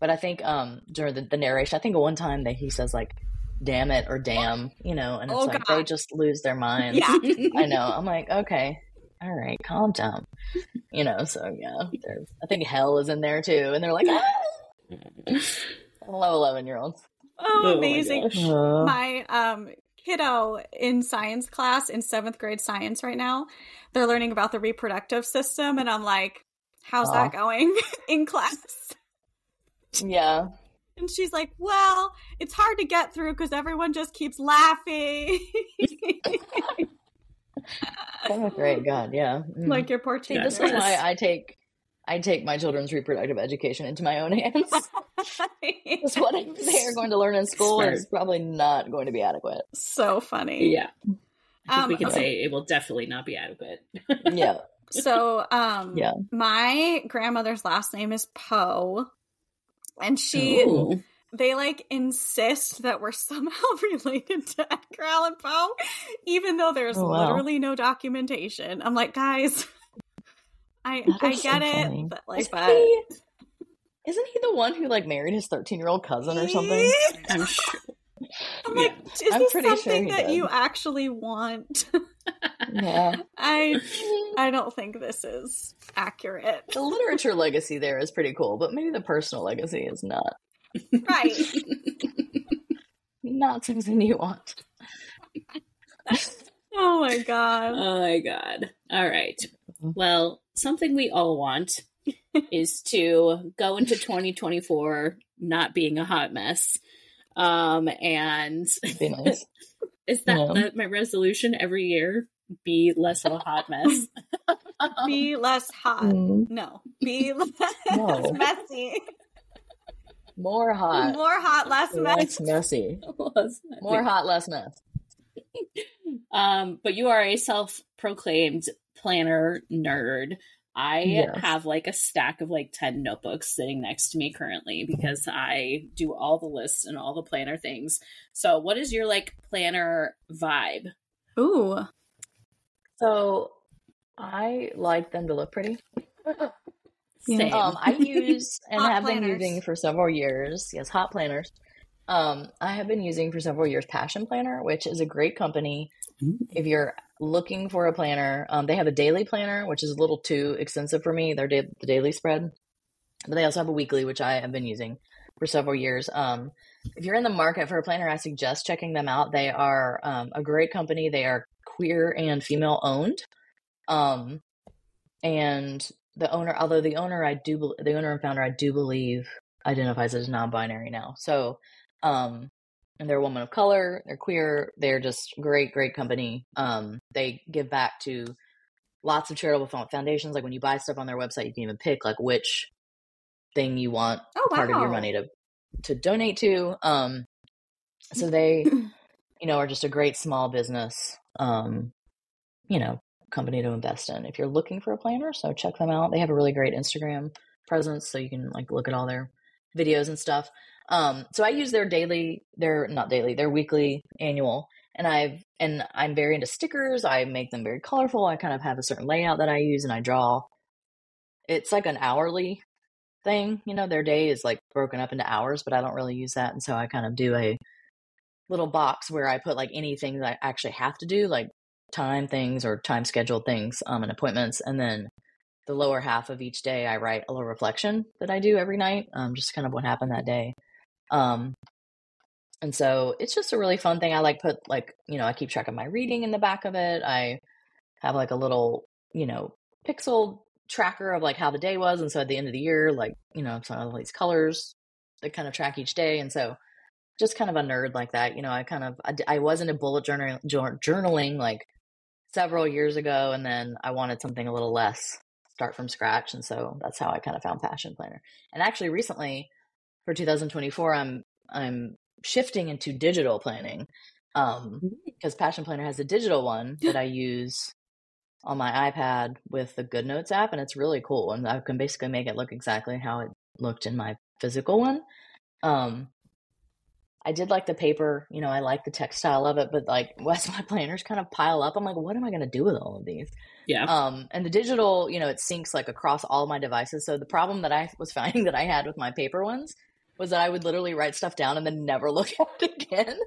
But 0.00 0.10
I 0.10 0.16
think 0.16 0.44
um, 0.44 0.80
during 0.90 1.14
the, 1.14 1.22
the 1.22 1.36
narration, 1.36 1.76
I 1.76 1.78
think 1.78 1.96
one 1.96 2.16
time 2.16 2.44
that 2.44 2.56
he 2.56 2.68
says 2.68 2.92
like 2.92 3.14
damn 3.62 3.92
it 3.92 4.06
or 4.08 4.18
damn, 4.18 4.72
you 4.82 4.96
know, 4.96 5.20
and 5.20 5.30
it's 5.30 5.40
Oh, 5.40 5.44
like 5.44 5.64
God. 5.64 5.78
they 5.78 5.84
just 5.84 6.12
lose 6.12 6.42
their 6.42 6.56
minds. 6.56 6.98
Yeah. 6.98 7.06
I 7.56 7.66
know. 7.66 7.80
I'm 7.94 8.04
like, 8.04 8.28
okay, 8.28 8.80
all 9.22 9.32
right, 9.32 9.58
calm 9.62 9.92
down. 9.92 10.26
You 10.92 11.04
know, 11.04 11.24
so 11.24 11.56
yeah, 11.56 11.76
I 12.42 12.46
think 12.48 12.66
hell 12.66 12.98
is 12.98 13.08
in 13.08 13.20
there 13.20 13.40
too, 13.40 13.70
and 13.72 13.82
they're 13.84 13.92
like, 13.92 14.08
ah! 14.10 14.20
hello, 16.04 16.34
eleven 16.34 16.66
year 16.66 16.76
olds. 16.76 17.02
Oh, 17.38 17.46
Oh 17.64 17.64
my 17.64 17.72
amazing. 17.78 18.22
gosh. 18.22 18.36
my 18.36 19.24
um 19.28 19.68
kiddo 20.04 20.58
in 20.72 21.02
science 21.02 21.48
class 21.48 21.88
in 21.88 22.02
seventh 22.02 22.38
grade 22.38 22.60
science 22.60 23.02
right 23.02 23.16
now 23.16 23.46
they're 23.94 24.06
learning 24.06 24.32
about 24.32 24.52
the 24.52 24.60
reproductive 24.60 25.24
system 25.24 25.78
and 25.78 25.88
i'm 25.88 26.02
like 26.02 26.44
how's 26.82 27.08
Aw. 27.08 27.12
that 27.14 27.32
going 27.32 27.74
in 28.08 28.26
class 28.26 28.58
yeah, 30.04 30.48
and 30.98 31.08
she's 31.10 31.32
like 31.32 31.52
well 31.56 32.12
it's 32.38 32.52
hard 32.52 32.76
to 32.78 32.84
get 32.84 33.14
through 33.14 33.32
because 33.32 33.50
everyone 33.52 33.94
just 33.94 34.12
keeps 34.12 34.38
laughing 34.38 35.38
seventh 38.26 38.54
grade. 38.54 38.84
God, 38.84 39.14
yeah. 39.14 39.42
Mm. 39.58 39.68
like 39.68 39.88
your 39.88 39.98
poor 40.00 40.22
See, 40.22 40.34
teacher 40.34 40.44
this 40.44 40.60
is 40.60 40.72
why 40.72 40.98
I 41.00 41.14
take 41.14 41.56
I 42.06 42.18
take 42.18 42.44
my 42.44 42.58
children's 42.58 42.92
reproductive 42.92 43.38
education 43.38 43.86
into 43.86 44.02
my 44.02 44.20
own 44.20 44.32
hands. 44.32 44.70
Because 45.62 46.16
what 46.16 46.34
they 46.34 46.84
are 46.86 46.92
going 46.94 47.10
to 47.10 47.16
learn 47.16 47.34
in 47.34 47.46
school 47.46 47.78
Smart. 47.80 47.94
is 47.94 48.04
probably 48.06 48.38
not 48.40 48.90
going 48.90 49.06
to 49.06 49.12
be 49.12 49.22
adequate. 49.22 49.62
so 49.72 50.20
funny. 50.20 50.72
Yeah. 50.72 50.88
I 51.68 51.74
think 51.76 51.82
Um, 51.84 51.88
we 51.88 51.96
can 51.96 52.06
okay. 52.08 52.14
say 52.14 52.42
it 52.42 52.52
will 52.52 52.64
definitely 52.64 53.06
not 53.06 53.24
be 53.24 53.36
adequate. 53.36 53.82
Yeah. 54.32 54.58
So, 54.90 55.44
um, 55.50 55.96
Yeah. 55.96 56.12
my 56.30 57.02
grandmother's 57.08 57.64
last 57.64 57.94
name 57.94 58.12
is 58.12 58.26
Poe, 58.34 59.06
and 60.02 60.20
she 60.20 60.60
Ooh. 60.60 61.02
they 61.32 61.54
like 61.54 61.86
insist 61.90 62.82
that 62.82 63.00
we're 63.00 63.12
somehow 63.12 63.62
related 63.92 64.46
to 64.48 64.72
Edgar 64.72 65.02
Allan 65.04 65.36
Poe, 65.42 65.70
even 66.26 66.58
though 66.58 66.72
there's 66.72 66.98
Oh, 66.98 67.08
wow. 67.08 67.28
literally 67.28 67.58
no 67.58 67.74
documentation. 67.74 68.82
I'm 68.82 68.94
like, 68.94 69.14
guys, 69.14 69.66
I 70.84 71.02
That 71.06 71.22
I 71.22 71.30
is 71.30 71.42
so 71.42 71.42
get 71.42 71.62
it, 71.62 72.08
but 72.08 72.22
like, 72.28 72.40
Isn't 72.40 72.50
but 72.52 72.70
he, 72.70 73.02
isn't 74.08 74.26
he 74.32 74.38
the 74.42 74.54
one 74.54 74.74
who 74.74 74.86
like 74.88 75.06
married 75.06 75.34
his 75.34 75.46
13 75.46 75.78
year 75.78 75.88
old 75.88 76.04
cousin 76.04 76.36
or 76.38 76.48
something? 76.48 76.92
I'm 77.30 77.46
sure. 77.46 77.80
I'm 78.66 78.74
like, 78.74 78.92
is 79.22 79.22
I'm 79.32 79.40
this 79.40 79.52
pretty 79.52 79.68
sure 79.68 79.76
something 79.76 80.04
he 80.04 80.10
that 80.12 80.26
did. 80.26 80.36
you 80.36 80.48
actually 80.48 81.08
want? 81.08 81.86
Yeah. 82.72 83.16
I 83.38 83.80
I 84.36 84.50
don't 84.50 84.74
think 84.74 85.00
this 85.00 85.24
is 85.24 85.74
accurate. 85.96 86.64
The 86.72 86.82
literature 86.82 87.34
legacy 87.34 87.78
there 87.78 87.98
is 87.98 88.10
pretty 88.10 88.34
cool, 88.34 88.56
but 88.58 88.72
maybe 88.72 88.90
the 88.90 89.00
personal 89.00 89.44
legacy 89.44 89.80
is 89.80 90.02
not 90.02 90.34
Right. 91.08 91.32
not 93.22 93.64
something 93.64 94.00
you 94.00 94.16
want. 94.16 94.54
Oh 96.74 97.00
my 97.00 97.18
god. 97.18 97.72
Oh 97.74 98.00
my 98.00 98.18
god. 98.20 98.70
All 98.90 99.08
right. 99.08 99.40
Well, 99.94 100.40
something 100.56 100.94
we 100.94 101.10
all 101.10 101.38
want 101.38 101.80
is 102.52 102.80
to 102.88 103.52
go 103.58 103.76
into 103.76 103.96
2024 103.96 105.18
not 105.38 105.74
being 105.74 105.98
a 105.98 106.04
hot 106.04 106.32
mess. 106.32 106.78
Um 107.36 107.88
and 108.00 108.66
Be 108.98 109.08
nice. 109.10 109.44
is 110.06 110.22
that, 110.24 110.38
Yeah. 110.38 110.52
that 110.62 110.76
my 110.76 110.84
resolution 110.86 111.54
every 111.58 111.84
year? 111.84 112.28
Be 112.64 112.92
less 112.96 113.24
of 113.24 113.32
a 113.32 113.38
hot 113.38 113.68
mess. 113.68 114.06
Be 115.06 115.36
less 115.36 115.70
hot. 115.70 116.02
Mm, 116.04 116.48
No. 116.50 116.80
Be 117.00 117.32
less 117.32 117.50
No. 117.94 118.32
messy. 118.32 119.00
More 120.36 120.72
hot, 120.74 121.14
More 121.14 121.40
hot, 121.40 121.68
less 121.68 121.94
less 121.94 122.40
messy. 122.40 122.44
messy. 122.44 123.00
More 123.80 124.02
hot, 124.02 124.26
less 124.26 124.48
mess. 124.48 124.76
Um, 126.32 126.80
but 126.82 126.94
you 126.94 127.08
are 127.08 127.22
a 127.22 127.36
self-proclaimed 127.36 128.64
planner 128.96 129.62
nerd. 129.70 130.36
I 130.76 131.02
Yes. 131.02 131.38
have 131.40 131.64
like 131.66 131.86
a 131.86 131.92
stack 131.92 132.40
of 132.40 132.50
like 132.50 132.70
10 132.72 133.02
notebooks 133.02 133.54
sitting 133.54 133.80
next 133.80 134.10
to 134.10 134.18
me 134.18 134.32
currently 134.32 134.84
because 134.88 135.28
I 135.30 135.84
do 135.94 136.12
all 136.12 136.38
the 136.38 136.46
lists 136.46 136.84
and 136.84 136.98
all 136.98 137.14
the 137.14 137.22
planner 137.22 137.56
things. 137.56 138.00
So, 138.32 138.58
what 138.58 138.76
is 138.76 138.92
your 138.92 139.06
like 139.06 139.34
planner 139.50 140.16
vibe? 140.32 140.86
Ooh. 141.38 141.78
So 142.98 143.50
I 144.18 144.70
like 144.74 145.10
them 145.12 145.28
to 145.28 145.34
look 145.34 145.52
pretty. 145.52 145.78
Yeah. 146.26 147.38
Same. 147.38 147.52
Um, 147.54 147.76
I 147.80 147.92
use 147.92 148.60
and 148.70 148.80
Hot 148.80 148.92
have 148.92 149.06
been 149.06 149.22
using 149.22 149.60
for 149.62 149.74
several 149.74 150.10
years. 150.10 150.70
Yes, 150.72 150.88
hot 150.88 151.10
planners. 151.10 151.50
Um, 152.06 152.48
I 152.60 152.72
have 152.74 152.86
been 152.86 153.00
using 153.00 153.32
for 153.32 153.40
several 153.40 153.66
years 153.66 153.86
Passion 153.86 154.26
Planner, 154.26 154.62
which 154.62 154.86
is 154.86 155.00
a 155.00 155.06
great 155.06 155.36
company. 155.36 155.90
Ooh. 156.22 156.38
If 156.50 156.66
you're 156.66 156.94
looking 157.20 157.68
for 157.68 157.86
a 157.86 157.92
planner, 157.92 158.46
um, 158.48 158.66
they 158.66 158.76
have 158.76 158.86
a 158.86 158.92
daily 158.92 159.24
planner, 159.24 159.66
which 159.66 159.82
is 159.82 159.90
a 159.90 160.00
little 160.00 160.18
too 160.18 160.56
extensive 160.58 161.02
for 161.02 161.12
me. 161.12 161.34
They're 161.34 161.48
da- 161.48 161.68
the 161.80 161.86
daily 161.86 162.12
spread, 162.12 162.50
but 163.26 163.34
they 163.34 163.44
also 163.44 163.60
have 163.60 163.68
a 163.68 163.72
weekly, 163.72 164.04
which 164.04 164.20
I 164.20 164.40
have 164.40 164.52
been 164.52 164.66
using 164.66 164.98
for 165.38 165.46
several 165.46 165.74
years. 165.74 166.08
Um, 166.12 166.50
if 166.96 167.04
you're 167.04 167.14
in 167.14 167.24
the 167.24 167.30
market 167.30 167.68
for 167.68 167.78
a 167.78 167.82
planner, 167.82 168.08
I 168.08 168.16
suggest 168.16 168.66
checking 168.66 168.92
them 168.92 169.08
out. 169.08 169.32
They 169.32 169.50
are 169.50 170.00
um, 170.02 170.30
a 170.34 170.42
great 170.42 170.72
company. 170.72 171.08
They 171.08 171.24
are 171.24 171.46
queer 171.64 172.14
and 172.16 172.42
female 172.42 172.80
owned. 172.82 173.18
Um, 173.88 174.40
and 175.22 175.86
the 176.16 176.30
owner, 176.30 176.54
although 176.56 176.80
the 176.80 176.96
owner, 176.96 177.24
I 177.24 177.34
do, 177.34 177.74
the 177.82 177.94
owner 177.94 178.12
and 178.12 178.20
founder, 178.20 178.42
I 178.42 178.50
do 178.50 178.72
believe 178.72 179.28
identifies 179.66 180.14
as 180.14 180.28
non-binary 180.28 180.90
now. 180.90 181.14
So, 181.16 181.58
um, 182.02 182.50
and 182.98 183.08
they're 183.08 183.18
a 183.18 183.22
woman 183.22 183.42
of 183.42 183.50
color. 183.50 184.02
They're 184.06 184.16
queer. 184.16 184.72
They're 184.76 185.00
just 185.00 185.34
great, 185.40 185.72
great 185.72 185.94
company. 185.94 186.46
Um, 186.56 187.00
they 187.12 187.42
give 187.50 187.70
back 187.70 188.00
to 188.00 188.26
lots 189.02 189.30
of 189.30 189.36
charitable 189.36 189.86
foundations. 189.90 190.34
Like 190.34 190.44
when 190.44 190.52
you 190.52 190.60
buy 190.60 190.78
stuff 190.78 190.98
on 190.98 191.06
their 191.06 191.18
website, 191.18 191.46
you 191.46 191.54
can 191.54 191.64
even 191.64 191.76
pick 191.76 192.04
like 192.04 192.18
which 192.18 192.70
thing 193.54 193.78
you 193.78 193.90
want 193.90 194.20
Oh 194.36 194.48
wow. 194.50 194.56
part 194.56 194.70
of 194.70 194.80
your 194.80 194.90
money 194.90 195.12
to 195.12 195.26
to 195.84 195.94
donate 195.94 196.38
to. 196.38 196.76
Um, 196.82 197.26
so 198.12 198.30
they, 198.30 198.64
you 199.40 199.46
know, 199.46 199.58
are 199.58 199.66
just 199.66 199.84
a 199.84 199.88
great 199.88 200.16
small 200.16 200.48
business, 200.48 201.16
um, 201.38 201.92
you 202.68 202.78
know, 202.78 203.00
company 203.30 203.62
to 203.62 203.70
invest 203.70 204.08
in. 204.08 204.24
If 204.24 204.38
you're 204.38 204.48
looking 204.48 204.80
for 204.80 204.92
a 204.92 204.98
planner, 204.98 205.32
so 205.32 205.52
check 205.52 205.78
them 205.78 205.90
out. 205.90 206.12
They 206.12 206.20
have 206.20 206.30
a 206.30 206.34
really 206.34 206.52
great 206.52 206.74
Instagram 206.74 207.34
presence, 207.66 208.08
so 208.08 208.18
you 208.18 208.30
can 208.30 208.50
like 208.50 208.70
look 208.70 208.88
at 208.88 208.94
all 208.94 209.06
their 209.06 209.30
videos 209.76 210.08
and 210.08 210.18
stuff. 210.18 210.48
Um, 210.88 211.24
so 211.34 211.44
I 211.44 211.48
use 211.48 211.70
their 211.70 211.88
daily, 211.88 212.42
their 212.56 212.86
not 212.88 213.08
daily, 213.08 213.34
their 213.34 213.50
weekly, 213.50 214.02
annual, 214.20 214.68
and 214.94 215.06
I've 215.06 215.42
and 215.58 215.84
I'm 215.94 216.14
very 216.14 216.34
into 216.34 216.46
stickers. 216.46 217.04
I 217.04 217.24
make 217.24 217.50
them 217.50 217.64
very 217.64 217.80
colorful. 217.80 218.26
I 218.26 218.36
kind 218.36 218.54
of 218.54 218.62
have 218.62 218.78
a 218.78 218.82
certain 218.82 219.06
layout 219.06 219.38
that 219.38 219.48
I 219.48 219.58
use, 219.58 219.84
and 219.84 219.92
I 219.92 220.00
draw. 220.00 220.42
It's 221.48 221.72
like 221.72 221.86
an 221.86 221.98
hourly 222.00 222.62
thing, 223.24 223.62
you 223.66 223.74
know. 223.74 223.86
Their 223.86 224.02
day 224.02 224.28
is 224.28 224.44
like 224.44 224.60
broken 224.74 225.00
up 225.00 225.12
into 225.12 225.30
hours, 225.30 225.62
but 225.62 225.72
I 225.72 225.80
don't 225.80 225.94
really 225.94 226.14
use 226.16 226.34
that, 226.34 226.52
and 226.52 226.62
so 226.62 226.74
I 226.74 226.86
kind 226.86 227.06
of 227.06 227.16
do 227.16 227.34
a 227.34 227.56
little 228.50 228.66
box 228.66 229.10
where 229.10 229.28
I 229.28 229.38
put 229.38 229.56
like 229.56 229.70
anything 229.72 230.20
that 230.20 230.38
I 230.42 230.46
actually 230.48 230.72
have 230.72 230.96
to 230.98 231.06
do, 231.06 231.28
like 231.28 231.48
time 231.92 232.28
things 232.28 232.64
or 232.64 232.80
time 232.80 233.04
scheduled 233.06 233.44
things, 233.46 233.82
um, 233.86 234.02
and 234.02 234.12
appointments, 234.12 234.60
and 234.60 234.78
then 234.78 235.08
the 235.66 235.74
lower 235.74 236.00
half 236.00 236.28
of 236.30 236.42
each 236.42 236.62
day 236.62 236.86
I 236.86 236.98
write 236.98 237.24
a 237.28 237.32
little 237.32 237.46
reflection 237.48 238.04
that 238.20 238.30
I 238.30 238.38
do 238.38 238.58
every 238.58 238.76
night, 238.76 239.06
um, 239.14 239.34
just 239.34 239.54
kind 239.54 239.66
of 239.66 239.72
what 239.72 239.84
happened 239.84 240.12
that 240.12 240.26
day. 240.26 240.54
Um, 241.10 241.54
and 242.62 242.74
so 242.74 243.14
it's 243.18 243.34
just 243.34 243.52
a 243.52 243.58
really 243.58 243.76
fun 243.76 244.00
thing. 244.00 244.14
I 244.14 244.20
like 244.20 244.40
put 244.40 244.68
like, 244.68 244.94
you 245.06 245.18
know, 245.18 245.26
I 245.26 245.32
keep 245.32 245.50
track 245.50 245.68
of 245.68 245.74
my 245.74 245.84
reading 245.84 246.22
in 246.22 246.30
the 246.30 246.38
back 246.38 246.64
of 246.64 246.74
it. 246.74 247.02
I 247.02 247.40
have 248.00 248.14
like 248.14 248.30
a 248.30 248.36
little, 248.36 248.84
you 249.12 249.26
know, 249.26 249.54
pixel 249.86 250.40
tracker 250.68 251.12
of 251.12 251.22
like 251.22 251.36
how 251.36 251.50
the 251.50 251.58
day 251.58 251.76
was. 251.76 252.00
And 252.00 252.10
so 252.10 252.20
at 252.20 252.28
the 252.28 252.36
end 252.36 252.46
of 252.46 252.52
the 252.52 252.58
year, 252.58 252.90
like, 252.92 253.14
you 253.34 253.42
know, 253.42 253.60
some 253.64 253.78
of 253.78 253.96
these 253.96 254.12
colors 254.12 254.74
that 255.20 255.34
kind 255.34 255.46
of 255.46 255.54
track 255.54 255.78
each 255.78 255.94
day. 255.94 256.20
And 256.20 256.32
so 256.32 256.56
just 257.18 257.36
kind 257.36 257.50
of 257.50 257.56
a 257.56 257.60
nerd 257.60 257.94
like 257.94 258.12
that, 258.12 258.34
you 258.34 258.42
know, 258.42 258.50
I 258.50 258.62
kind 258.62 258.82
of, 258.82 259.00
I 259.28 259.38
was 259.38 259.60
into 259.60 259.74
bullet 259.74 260.04
journal, 260.04 260.38
journaling 260.46 261.36
like 261.36 261.66
several 262.32 262.66
years 262.66 262.96
ago. 262.96 263.32
And 263.32 263.44
then 263.44 263.76
I 263.84 263.90
wanted 263.90 264.20
something 264.20 264.48
a 264.48 264.52
little 264.52 264.72
less 264.72 265.18
start 265.52 265.76
from 265.76 265.88
scratch. 265.88 266.34
And 266.34 266.44
so 266.44 266.78
that's 266.80 266.98
how 266.98 267.10
I 267.10 267.18
kind 267.18 267.36
of 267.36 267.42
found 267.42 267.60
Passion 267.60 267.94
Planner. 267.94 268.22
And 268.52 268.62
actually 268.62 268.88
recently 268.88 269.50
for 270.04 270.14
2024, 270.14 270.94
I'm, 270.94 271.22
I'm 271.50 271.96
shifting 272.22 272.68
into 272.68 272.92
digital 272.92 273.38
planning. 273.38 273.86
Um, 274.34 274.80
because 275.04 275.34
Passion 275.34 275.64
Planner 275.64 275.84
has 275.84 276.00
a 276.00 276.04
digital 276.04 276.44
one 276.44 276.76
that 276.82 276.96
I 276.96 277.02
use 277.04 277.72
on 278.42 278.58
my 278.58 278.90
iPad 278.90 279.36
with 279.48 279.74
the 279.76 279.84
GoodNotes 279.84 280.32
app, 280.32 280.52
and 280.52 280.60
it's 280.60 280.76
really 280.76 281.00
cool. 281.00 281.32
And 281.32 281.46
I 281.46 281.60
can 281.60 281.78
basically 281.78 282.08
make 282.08 282.26
it 282.26 282.36
look 282.36 282.52
exactly 282.52 282.98
how 282.98 283.20
it 283.20 283.30
looked 283.58 283.86
in 283.86 283.96
my 283.96 284.16
physical 284.40 284.80
one. 284.80 285.02
Um, 285.62 286.08
I 287.26 287.32
did 287.32 287.48
like 287.48 287.66
the 287.66 287.74
paper, 287.74 288.26
you 288.30 288.42
know, 288.42 288.50
I 288.50 288.60
like 288.60 288.84
the 288.84 288.90
textile 288.90 289.46
of 289.46 289.56
it, 289.56 289.70
but 289.72 289.86
like 289.86 290.14
as 290.30 290.48
my 290.48 290.60
planners 290.62 291.02
kind 291.02 291.20
of 291.20 291.30
pile 291.30 291.62
up, 291.62 291.74
I'm 291.76 291.84
like, 291.84 291.96
what 291.96 292.16
am 292.16 292.24
I 292.24 292.30
going 292.30 292.40
to 292.40 292.46
do 292.46 292.64
with 292.64 292.74
all 292.74 292.96
of 292.96 293.06
these? 293.06 293.30
Yeah. 293.66 293.84
Um, 293.84 294.28
and 294.30 294.44
the 294.44 294.50
digital, 294.50 295.08
you 295.08 295.20
know, 295.20 295.28
it 295.28 295.38
syncs 295.38 295.72
like 295.72 295.88
across 295.88 296.24
all 296.24 296.46
my 296.46 296.58
devices. 296.58 297.06
So 297.06 297.16
the 297.16 297.24
problem 297.24 297.62
that 297.62 297.72
I 297.72 297.88
was 297.98 298.12
finding 298.20 298.44
that 298.44 298.54
I 298.54 298.64
had 298.64 298.86
with 298.86 298.98
my 298.98 299.10
paper 299.10 299.42
ones 299.42 299.74
was 300.18 300.30
that 300.30 300.40
I 300.40 300.48
would 300.48 300.64
literally 300.64 300.94
write 300.94 301.14
stuff 301.14 301.36
down 301.36 301.56
and 301.56 301.66
then 301.66 301.84
never 301.84 302.10
look 302.12 302.28
at 302.38 302.62
it 302.62 302.82
again 302.82 303.18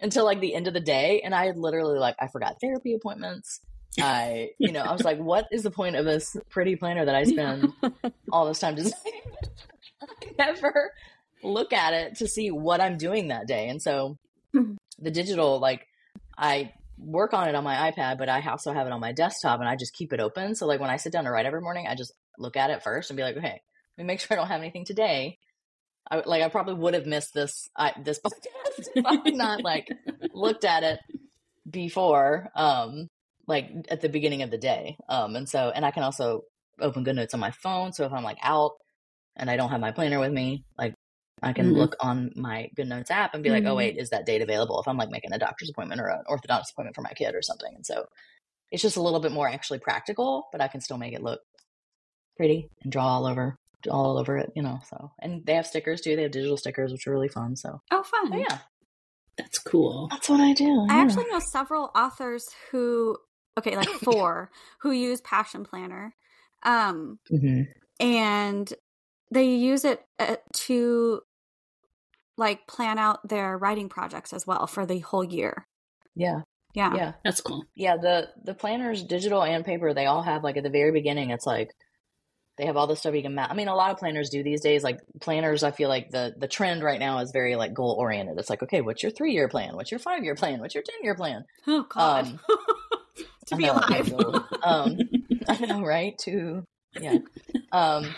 until 0.00 0.24
like 0.24 0.40
the 0.40 0.54
end 0.54 0.66
of 0.66 0.74
the 0.74 0.80
day. 0.80 1.20
And 1.24 1.34
I 1.34 1.46
had 1.46 1.56
literally 1.56 1.98
like 1.98 2.16
I 2.20 2.28
forgot 2.28 2.56
therapy 2.60 2.94
appointments. 2.94 3.60
I, 4.00 4.50
you 4.58 4.72
know, 4.72 4.82
I 4.82 4.92
was 4.92 5.04
like, 5.04 5.18
what 5.18 5.46
is 5.52 5.62
the 5.62 5.70
point 5.70 5.94
of 5.94 6.04
this 6.04 6.36
pretty 6.50 6.74
planner 6.74 7.04
that 7.04 7.14
I 7.14 7.24
spend 7.24 7.72
all 8.32 8.46
this 8.46 8.58
time 8.58 8.74
designing? 8.74 8.96
I 10.02 10.06
never 10.38 10.90
look 11.42 11.72
at 11.72 11.92
it 11.94 12.16
to 12.16 12.26
see 12.26 12.50
what 12.50 12.80
I'm 12.80 12.96
doing 12.96 13.28
that 13.28 13.46
day. 13.46 13.68
And 13.68 13.80
so 13.80 14.16
Mhm. 14.54 14.76
the 14.98 15.10
digital, 15.10 15.58
like 15.60 15.86
I 16.36 16.72
work 16.98 17.34
on 17.34 17.48
it 17.48 17.54
on 17.54 17.64
my 17.64 17.90
iPad, 17.90 18.18
but 18.18 18.28
I 18.28 18.40
also 18.48 18.72
have 18.72 18.86
it 18.86 18.92
on 18.92 19.00
my 19.00 19.12
desktop 19.12 19.60
and 19.60 19.68
I 19.68 19.76
just 19.76 19.94
keep 19.94 20.12
it 20.12 20.20
open. 20.20 20.54
So 20.54 20.66
like 20.66 20.80
when 20.80 20.90
I 20.90 20.96
sit 20.96 21.12
down 21.12 21.24
to 21.24 21.30
write 21.30 21.46
every 21.46 21.60
morning, 21.60 21.86
I 21.88 21.94
just 21.94 22.12
look 22.38 22.56
at 22.56 22.70
it 22.70 22.82
first 22.82 23.10
and 23.10 23.16
be 23.16 23.22
like, 23.22 23.36
okay, 23.36 23.60
let 23.96 24.04
me 24.04 24.04
make 24.04 24.20
sure 24.20 24.36
I 24.36 24.40
don't 24.40 24.48
have 24.48 24.60
anything 24.60 24.84
today. 24.84 25.38
I 26.10 26.22
like 26.24 26.42
I 26.42 26.48
probably 26.48 26.74
would 26.74 26.94
have 26.94 27.06
missed 27.06 27.34
this 27.34 27.68
I, 27.76 27.92
this 28.02 28.20
podcast 28.26 28.88
if 28.94 29.06
I 29.06 29.18
had 29.24 29.34
not 29.34 29.64
like 29.64 29.88
looked 30.32 30.64
at 30.64 30.82
it 30.82 30.98
before 31.70 32.48
um 32.54 33.08
like 33.46 33.70
at 33.88 34.00
the 34.00 34.08
beginning 34.08 34.42
of 34.42 34.50
the 34.50 34.58
day 34.58 34.96
um 35.08 35.36
and 35.36 35.48
so 35.48 35.70
and 35.74 35.84
I 35.84 35.90
can 35.90 36.02
also 36.02 36.42
open 36.80 37.04
GoodNotes 37.04 37.34
on 37.34 37.40
my 37.40 37.52
phone. 37.52 37.92
So 37.92 38.04
if 38.04 38.12
I'm 38.12 38.24
like 38.24 38.38
out 38.42 38.72
and 39.36 39.50
I 39.50 39.56
don't 39.56 39.70
have 39.70 39.80
my 39.80 39.92
planner 39.92 40.18
with 40.18 40.32
me, 40.32 40.64
like 40.76 40.94
I 41.42 41.52
can 41.52 41.72
Mhm. 41.72 41.76
look 41.76 41.96
on 42.00 42.32
my 42.36 42.70
GoodNotes 42.76 43.10
app 43.10 43.34
and 43.34 43.42
be 43.42 43.50
like, 43.50 43.64
oh 43.64 43.74
Mhm. 43.74 43.76
wait, 43.76 43.96
is 43.96 44.10
that 44.10 44.26
date 44.26 44.42
available? 44.42 44.80
If 44.80 44.88
I'm 44.88 44.96
like 44.96 45.10
making 45.10 45.32
a 45.32 45.38
doctor's 45.38 45.70
appointment 45.70 46.00
or 46.00 46.08
an 46.08 46.24
orthodontist 46.28 46.72
appointment 46.72 46.96
for 46.96 47.02
my 47.02 47.12
kid 47.12 47.34
or 47.34 47.42
something. 47.42 47.72
And 47.74 47.84
so 47.86 48.06
it's 48.70 48.82
just 48.82 48.96
a 48.96 49.02
little 49.02 49.20
bit 49.20 49.32
more 49.32 49.48
actually 49.48 49.78
practical, 49.78 50.48
but 50.52 50.60
I 50.60 50.68
can 50.68 50.80
still 50.80 50.98
make 50.98 51.12
it 51.12 51.22
look 51.22 51.40
pretty 52.36 52.68
and 52.82 52.90
draw 52.90 53.06
all 53.06 53.26
over 53.26 53.56
all 53.90 54.18
over 54.18 54.36
it, 54.38 54.52
you 54.56 54.62
know. 54.62 54.80
So 54.88 55.12
and 55.20 55.44
they 55.46 55.54
have 55.54 55.66
stickers 55.66 56.00
too. 56.00 56.16
They 56.16 56.22
have 56.22 56.30
digital 56.32 56.56
stickers, 56.56 56.92
which 56.92 57.06
are 57.06 57.12
really 57.12 57.28
fun. 57.28 57.56
So, 57.56 57.80
Oh, 57.90 58.02
fun. 58.02 58.30
so 58.32 58.36
yeah, 58.38 58.58
That's 59.38 59.58
cool. 59.58 60.08
that's 60.10 60.28
what 60.28 60.40
I 60.40 60.52
do. 60.52 60.86
I 60.90 60.96
yeah. 60.96 61.02
actually 61.02 61.26
know 61.30 61.40
several 61.52 61.90
authors 61.94 62.44
who, 62.70 63.16
okay, 63.58 63.76
like 63.76 63.88
four, 64.04 64.50
who 64.80 64.90
use 64.92 65.20
Passion 65.20 65.64
Planner. 65.64 66.14
Um, 66.62 67.18
Mhm. 67.30 67.66
and 68.00 68.72
they 69.30 69.54
use 69.54 69.84
it 69.84 70.02
uh, 70.18 70.36
to 70.54 71.20
like 72.36 72.66
plan 72.66 72.98
out 72.98 73.26
their 73.28 73.56
writing 73.56 73.88
projects 73.88 74.32
as 74.32 74.46
well 74.46 74.66
for 74.66 74.86
the 74.86 74.98
whole 75.00 75.24
year. 75.24 75.66
yeah, 76.16 76.40
Yeah. 76.74 76.94
yeah. 76.96 77.12
That's 77.24 77.40
cool. 77.40 77.64
Yeah, 77.76 77.96
the 77.96 78.30
the 78.42 78.54
planners, 78.54 79.04
digital 79.04 79.42
and 79.42 79.64
paper, 79.64 79.94
they 79.94 80.06
all 80.06 80.22
have 80.22 80.42
like 80.42 80.56
at 80.56 80.62
the 80.64 80.70
very 80.70 80.90
beginning, 80.90 81.30
it's 81.30 81.46
like 81.46 81.70
they 82.56 82.66
have 82.66 82.76
all 82.76 82.86
the 82.86 82.96
stuff 82.96 83.14
you 83.14 83.22
can 83.22 83.34
map. 83.34 83.50
I 83.50 83.54
mean, 83.54 83.68
a 83.68 83.74
lot 83.74 83.90
of 83.90 83.98
planners 83.98 84.30
do 84.30 84.42
these 84.42 84.60
days. 84.60 84.84
Like 84.84 85.00
planners, 85.20 85.62
I 85.62 85.72
feel 85.72 85.88
like 85.88 86.10
the 86.10 86.34
the 86.36 86.48
trend 86.48 86.82
right 86.82 87.00
now 87.00 87.18
is 87.18 87.32
very 87.32 87.56
like 87.56 87.74
goal 87.74 87.96
oriented. 87.98 88.38
It's 88.38 88.50
like, 88.50 88.62
okay, 88.62 88.80
what's 88.80 89.02
your 89.02 89.12
three 89.12 89.32
year 89.32 89.48
plan? 89.48 89.74
What's 89.74 89.90
your 89.90 90.00
five 90.00 90.22
year 90.22 90.34
plan? 90.34 90.60
What's 90.60 90.74
your 90.74 90.84
ten 90.84 91.02
year 91.02 91.14
plan? 91.14 91.44
Oh 91.66 91.86
God. 91.88 92.26
Um, 92.26 92.40
to 93.46 93.56
be 93.56 93.66
know, 93.66 93.72
alive. 93.72 94.12
um, 94.62 94.98
I 95.48 95.66
know, 95.66 95.82
right? 95.84 96.16
To 96.18 96.64
yeah. 97.00 97.18
Um, 97.72 98.14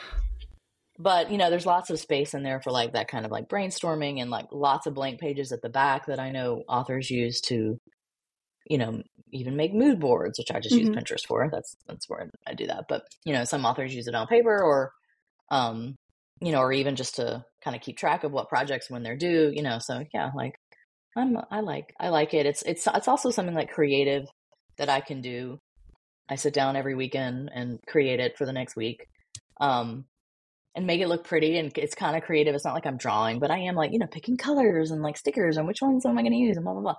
but 0.98 1.30
you 1.30 1.38
know, 1.38 1.50
there's 1.50 1.66
lots 1.66 1.90
of 1.90 1.98
space 1.98 2.34
in 2.34 2.42
there 2.42 2.60
for 2.60 2.70
like 2.70 2.92
that 2.92 3.08
kind 3.08 3.24
of 3.24 3.30
like 3.30 3.48
brainstorming 3.48 4.20
and 4.20 4.30
like 4.30 4.46
lots 4.52 4.86
of 4.86 4.94
blank 4.94 5.20
pages 5.20 5.52
at 5.52 5.62
the 5.62 5.68
back 5.68 6.06
that 6.06 6.18
I 6.18 6.30
know 6.30 6.62
authors 6.68 7.10
use 7.10 7.40
to, 7.42 7.78
you 8.68 8.78
know, 8.78 9.02
even 9.32 9.56
make 9.56 9.74
mood 9.74 10.00
boards, 10.00 10.38
which 10.38 10.50
I 10.52 10.60
just 10.60 10.76
Mhm. 10.76 10.78
use 10.78 10.88
Pinterest 10.90 11.26
for. 11.26 11.48
That's 11.52 11.76
that's 11.86 12.08
where 12.08 12.30
I 12.46 12.54
do 12.54 12.66
that. 12.68 12.86
But 12.88 13.04
you 13.24 13.32
know, 13.32 13.44
some 13.44 13.64
authors 13.64 13.94
use 13.94 14.08
it 14.08 14.14
on 14.14 14.26
paper 14.26 14.62
or, 14.62 14.92
um, 15.50 15.96
you 16.40 16.52
know, 16.52 16.60
or 16.60 16.72
even 16.72 16.96
just 16.96 17.16
to 17.16 17.44
kind 17.64 17.76
of 17.76 17.82
keep 17.82 17.98
track 17.98 18.24
of 18.24 18.32
what 18.32 18.48
projects 18.48 18.90
when 18.90 19.02
they're 19.02 19.16
due. 19.16 19.50
You 19.54 19.62
know, 19.62 19.78
so 19.80 20.04
yeah, 20.14 20.30
like 20.36 20.54
I'm 21.16 21.36
I 21.50 21.60
like 21.60 21.94
I 22.00 22.10
like 22.10 22.34
it. 22.34 22.46
It's 22.46 22.62
it's 22.62 22.86
it's 22.94 23.08
also 23.08 23.30
something 23.30 23.54
like 23.54 23.70
creative 23.70 24.26
that 24.78 24.88
I 24.90 25.00
can 25.00 25.22
do. 25.22 25.58
I 26.28 26.36
sit 26.36 26.54
down 26.54 26.76
every 26.76 26.94
weekend 26.94 27.50
and 27.54 27.78
create 27.86 28.20
it 28.20 28.36
for 28.38 28.46
the 28.46 28.52
next 28.52 28.76
week. 28.76 29.06
Um 29.60 30.06
and 30.74 30.86
make 30.86 31.00
it 31.00 31.08
look 31.08 31.24
pretty 31.24 31.58
and 31.58 31.76
it's 31.78 31.94
kind 31.94 32.16
of 32.16 32.22
creative. 32.22 32.54
It's 32.54 32.64
not 32.64 32.74
like 32.74 32.86
I'm 32.86 32.98
drawing, 32.98 33.40
but 33.40 33.50
I 33.50 33.58
am 33.60 33.74
like, 33.74 33.92
you 33.92 33.98
know, 33.98 34.06
picking 34.06 34.36
colors 34.36 34.90
and 34.90 35.02
like 35.02 35.16
stickers 35.16 35.56
and 35.56 35.66
which 35.66 35.80
ones 35.82 36.04
am 36.06 36.18
I 36.18 36.22
going 36.22 36.32
to 36.32 36.38
use 36.38 36.56
and 36.56 36.64
blah 36.64 36.74
blah 36.74 36.82
blah. 36.82 36.96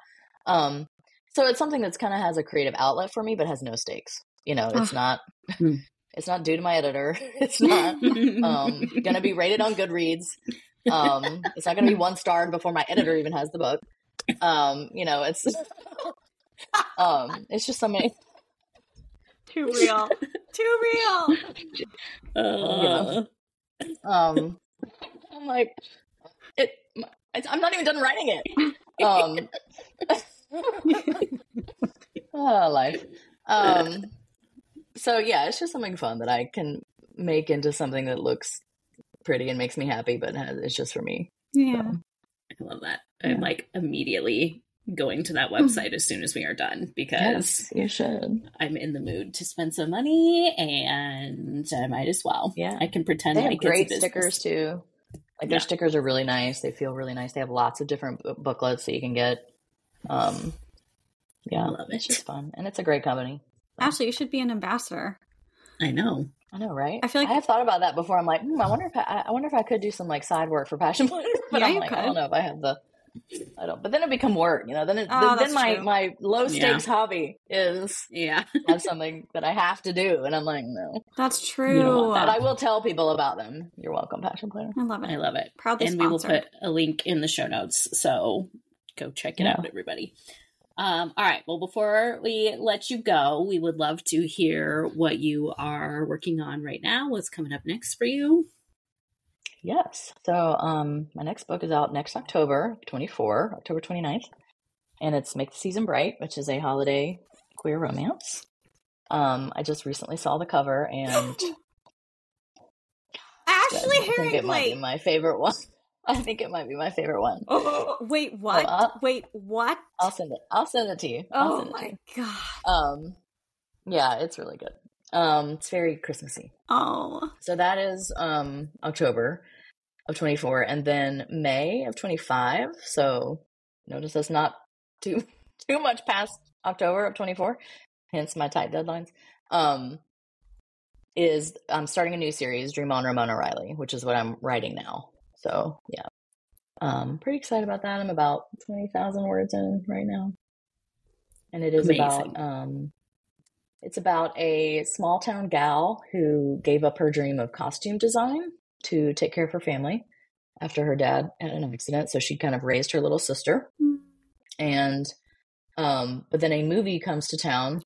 Um 0.47 0.87
so 1.33 1.45
it's 1.47 1.59
something 1.59 1.81
that's 1.81 1.97
kind 1.97 2.13
of 2.13 2.19
has 2.19 2.37
a 2.37 2.43
creative 2.43 2.73
outlet 2.77 3.11
for 3.13 3.21
me 3.23 3.35
but 3.35 3.47
has 3.47 3.61
no 3.61 3.75
stakes. 3.75 4.21
You 4.45 4.55
know, 4.55 4.69
it's 4.73 4.93
Ah. 4.93 4.95
not 4.95 5.19
Hmm. 5.57 5.75
it's 6.17 6.27
not 6.27 6.43
due 6.43 6.55
to 6.57 6.61
my 6.63 6.75
editor. 6.75 7.17
It's 7.41 7.61
not 7.61 7.95
um 7.95 8.79
going 9.03 9.15
to 9.15 9.21
be 9.21 9.33
rated 9.33 9.61
on 9.61 9.75
Goodreads. 9.75 10.25
Um 10.89 11.43
it's 11.55 11.65
not 11.65 11.75
going 11.75 11.85
to 11.85 11.91
be 11.91 11.95
one 11.99 12.15
starred 12.15 12.51
before 12.51 12.71
my 12.73 12.85
editor 12.87 13.15
even 13.15 13.33
has 13.33 13.49
the 13.51 13.59
book. 13.59 13.81
Um, 14.41 14.89
you 14.93 15.05
know, 15.05 15.23
it's 15.23 15.45
um 16.97 17.45
it's 17.49 17.65
just 17.65 17.79
something 17.79 18.09
Too 19.47 19.65
real. 19.67 20.09
Too 20.53 20.79
real. 20.83 21.37
Uh, 22.35 23.23
um 24.03 24.57
i'm 25.31 25.45
like 25.45 25.73
it 26.57 26.71
it's- 27.33 27.45
i'm 27.49 27.59
not 27.61 27.73
even 27.73 27.85
done 27.85 27.99
writing 28.01 28.29
it 28.29 29.03
um 29.03 29.47
oh 32.33 32.69
life 32.71 33.03
um 33.47 34.05
so 34.95 35.17
yeah 35.17 35.45
it's 35.45 35.59
just 35.59 35.71
something 35.71 35.97
fun 35.97 36.19
that 36.19 36.29
i 36.29 36.49
can 36.51 36.81
make 37.15 37.49
into 37.49 37.71
something 37.71 38.05
that 38.05 38.19
looks 38.19 38.59
pretty 39.25 39.49
and 39.49 39.57
makes 39.57 39.77
me 39.77 39.85
happy 39.87 40.17
but 40.17 40.35
has, 40.35 40.57
it's 40.57 40.75
just 40.75 40.93
for 40.93 41.01
me 41.01 41.31
Yeah. 41.53 41.81
So, 41.81 42.65
I 42.65 42.69
love 42.73 42.81
that. 42.81 42.99
Yeah. 43.23 43.31
I'm 43.31 43.41
like 43.41 43.67
immediately 43.73 44.63
going 44.95 45.23
to 45.25 45.33
that 45.33 45.49
website 45.51 45.91
as 45.93 46.05
soon 46.07 46.23
as 46.23 46.33
we 46.33 46.45
are 46.45 46.53
done 46.53 46.93
because 46.95 47.19
yes 47.21 47.71
you 47.75 47.87
should 47.89 48.49
I'm 48.59 48.77
in 48.77 48.93
the 48.93 49.01
mood 49.01 49.33
to 49.35 49.45
spend 49.45 49.73
some 49.73 49.89
money 49.89 50.53
and 50.57 51.67
I 51.75 51.87
might 51.87 52.07
as 52.07 52.21
well. 52.23 52.53
Yeah. 52.55 52.77
I 52.79 52.87
can 52.87 53.03
pretend 53.03 53.35
they 53.37 53.41
have 53.41 53.51
like 53.51 53.57
it's 53.61 53.65
a 53.65 53.67
great 53.67 53.89
stickers 53.91 54.39
too 54.39 54.81
like 55.41 55.49
their 55.49 55.57
Yeah. 55.57 55.59
stickers 55.59 55.93
are 55.95 56.01
really 56.01 56.23
nice 56.23 56.61
they 56.61 56.71
feel 56.71 56.93
really 56.93 57.13
nice 57.13 57.33
they 57.33 57.41
have 57.41 57.49
lots 57.49 57.81
of 57.81 57.87
different 57.87 58.23
bu- 58.23 58.35
booklets 58.35 58.85
that 58.85 58.93
you 58.93 59.01
can 59.01 59.13
get 59.13 59.39
um 60.09 60.53
yeah 61.49 61.65
I 61.65 61.69
love 61.69 61.87
it's 61.89 62.05
it. 62.05 62.09
just 62.09 62.25
fun 62.25 62.51
and 62.55 62.67
it's 62.67 62.79
a 62.79 62.83
great 62.83 63.03
company 63.03 63.41
Ashley, 63.79 64.07
you 64.07 64.11
should 64.11 64.31
be 64.31 64.39
an 64.39 64.49
ambassador. 64.49 65.19
I 65.79 65.91
know. 65.91 66.29
I 66.51 66.57
know, 66.57 66.73
right? 66.73 66.99
I 67.03 67.07
feel 67.07 67.21
like- 67.21 67.29
I 67.29 67.33
have 67.33 67.45
thought 67.45 67.61
about 67.61 67.81
that 67.81 67.93
before. 67.93 68.17
I'm 68.17 68.25
like, 68.25 68.41
hmm, 68.41 68.59
I 68.59 68.67
wonder 68.67 68.87
if 68.87 68.97
I, 68.97 69.25
I 69.27 69.31
wonder 69.31 69.47
if 69.47 69.53
I 69.53 69.61
could 69.61 69.81
do 69.81 69.91
some 69.91 70.07
like 70.07 70.23
side 70.23 70.49
work 70.49 70.67
for 70.67 70.79
Passion 70.79 71.07
Planner. 71.07 71.27
But 71.51 71.59
Yeah, 71.61 71.67
I'm 71.67 71.73
you 71.75 71.79
like, 71.81 71.91
I 71.91 72.01
don't 72.01 72.15
know 72.15 72.25
if 72.25 72.33
I 72.33 72.39
have 72.41 72.59
the. 72.59 72.79
I 73.55 73.67
don't. 73.67 73.83
But 73.83 73.91
then 73.91 74.01
it 74.01 74.09
become 74.09 74.33
work, 74.33 74.63
you 74.67 74.73
know. 74.73 74.85
Then 74.87 74.97
it, 74.97 75.07
Oh, 75.11 75.35
then, 75.37 75.53
my 75.53 75.75
true. 75.75 75.83
my 75.83 76.15
low 76.19 76.47
stakes 76.47 76.85
hobby 76.87 77.37
is 77.51 78.07
Yeah. 78.09 78.45
have 78.67 78.81
something 78.81 79.27
that 79.35 79.43
I 79.43 79.53
have 79.53 79.79
to 79.83 79.93
do, 79.93 80.23
and 80.23 80.35
I'm 80.35 80.43
like, 80.45 80.65
no. 80.65 81.03
That's 81.15 81.47
true. 81.47 81.83
want 82.07 82.13
But 82.25 82.29
I 82.29 82.39
will 82.39 82.55
tell 82.55 82.81
people 82.81 83.11
about 83.11 83.37
them. 83.37 83.71
You're 83.77 83.93
welcome, 83.93 84.21
Passion 84.23 84.49
Planner. 84.49 84.73
I 84.75 84.83
love 84.83 85.03
it. 85.03 85.09
I 85.11 85.17
love 85.17 85.35
it. 85.35 85.51
Proudly 85.59 85.85
and 85.85 85.99
we 85.99 86.07
will 86.07 86.17
put 86.17 86.45
a 86.63 86.71
link 86.71 87.05
in 87.05 87.21
the 87.21 87.27
show 87.27 87.45
notes. 87.45 87.87
So 87.99 88.49
go 88.97 89.11
check 89.11 89.39
it 89.39 89.43
Yeah. 89.43 89.55
out, 89.57 89.65
everybody. 89.65 90.13
Um, 90.77 91.13
all 91.17 91.25
right. 91.25 91.43
Well, 91.47 91.59
before 91.59 92.19
we 92.21 92.55
let 92.59 92.89
you 92.89 93.01
go, 93.01 93.45
we 93.47 93.57
would 93.57 93.77
love 93.77 94.03
to 94.05 94.27
hear 94.27 94.85
what 94.87 95.17
you 95.19 95.53
are 95.57 96.05
working 96.05 96.39
on 96.39 96.63
right 96.63 96.81
now. 96.83 97.09
What's 97.09 97.29
coming 97.29 97.53
up 97.53 97.61
next 97.65 97.95
for 97.95 98.05
you? 98.05 98.47
Yes. 99.63 100.13
So 100.25 100.33
um, 100.33 101.07
my 101.15 101.23
next 101.23 101.47
book 101.47 101.63
is 101.63 101.71
out 101.71 101.93
next 101.93 102.15
October, 102.15 102.77
24, 102.85 103.55
October 103.57 103.81
29th, 103.81 104.25
and 105.01 105.15
it's 105.15 105.35
Make 105.35 105.49
the 105.51 105.57
Season 105.57 105.85
Bright, 105.85 106.15
which 106.19 106.37
is 106.37 106.47
a 106.47 106.59
holiday 106.59 107.19
queer 107.55 107.79
romance. 107.79 108.45
Um, 109.09 109.51
I 109.55 109.63
just 109.63 109.85
recently 109.85 110.17
saw 110.17 110.37
the 110.37 110.45
cover 110.45 110.87
and 110.87 111.35
Ashley 113.47 113.97
I 113.97 114.11
think 114.15 114.33
it 114.33 114.45
might 114.45 114.73
be 114.75 114.79
my 114.79 114.97
favorite 114.97 115.39
one. 115.39 115.53
I 116.07 116.15
think 116.15 116.41
it 116.41 116.49
might 116.49 116.67
be 116.69 116.75
my 116.75 116.89
favorite 116.89 117.21
one. 117.21 117.43
Oh, 117.47 117.97
wait, 118.01 118.37
what? 118.39 118.65
uh, 118.67 118.89
wait, 119.01 119.25
what? 119.33 119.77
I'll 119.99 120.11
send 120.11 120.31
it. 120.31 120.39
I'll 120.51 120.65
send 120.65 120.89
it 120.89 120.99
to 120.99 121.07
you. 121.07 121.23
I'll 121.31 121.53
Oh 121.53 121.57
send 121.59 121.69
it 121.69 121.73
to 121.73 121.81
my 121.81 121.97
god. 122.15 122.71
Um, 122.71 123.15
yeah, 123.85 124.19
it's 124.19 124.37
really 124.39 124.57
good. 124.57 124.73
Um, 125.13 125.51
it's 125.51 125.69
very 125.69 125.95
Christmassy. 125.97 126.51
Oh. 126.69 127.29
So 127.41 127.55
that 127.55 127.77
is 127.77 128.13
um 128.17 128.69
October 128.83 129.43
of 130.07 130.15
24, 130.15 130.61
and 130.61 130.85
then 130.85 131.25
May 131.29 131.85
of 131.85 131.95
25. 131.95 132.69
So 132.83 133.41
notice 133.87 134.13
that's 134.13 134.29
not 134.29 134.55
too 135.01 135.23
too 135.67 135.79
much 135.79 136.05
past 136.05 136.39
October 136.65 137.05
of 137.05 137.15
24. 137.15 137.57
Hence 138.11 138.35
my 138.35 138.47
tight 138.47 138.71
deadlines. 138.71 139.09
Um, 139.51 139.99
is 141.15 141.53
I'm 141.67 141.87
starting 141.87 142.13
a 142.13 142.17
new 142.17 142.31
series, 142.31 142.73
Dream 142.73 142.91
on 142.91 143.03
Ramona 143.03 143.35
Riley, 143.35 143.73
which 143.75 143.93
is 143.93 144.05
what 144.05 144.15
I'm 144.15 144.37
writing 144.41 144.75
now. 144.75 145.09
So 145.41 145.79
yeah, 145.89 146.07
um, 146.81 147.19
pretty 147.19 147.37
excited 147.37 147.63
about 147.63 147.83
that. 147.83 147.99
I'm 147.99 148.09
about 148.09 148.43
20,000 148.65 149.23
words 149.23 149.53
in 149.53 149.83
right 149.87 150.05
now, 150.05 150.33
and 151.53 151.63
it 151.63 151.73
is 151.73 151.85
Amazing. 151.85 152.01
about 152.01 152.39
um, 152.39 152.91
it's 153.81 153.97
about 153.97 154.37
a 154.37 154.83
small 154.85 155.19
town 155.19 155.49
gal 155.49 156.03
who 156.11 156.59
gave 156.63 156.83
up 156.83 156.97
her 156.97 157.11
dream 157.11 157.39
of 157.39 157.51
costume 157.51 157.97
design 157.97 158.51
to 158.83 159.13
take 159.13 159.33
care 159.33 159.45
of 159.45 159.51
her 159.51 159.59
family 159.59 160.05
after 160.59 160.85
her 160.85 160.95
dad 160.95 161.29
had 161.39 161.51
an 161.51 161.63
accident. 161.71 162.09
So 162.09 162.19
she 162.19 162.37
kind 162.37 162.55
of 162.55 162.63
raised 162.63 162.91
her 162.91 163.01
little 163.01 163.19
sister. 163.19 163.69
And, 164.59 165.05
um, 165.77 166.25
but 166.31 166.39
then 166.39 166.51
a 166.51 166.63
movie 166.63 166.99
comes 166.99 167.27
to 167.27 167.37
town, 167.37 167.83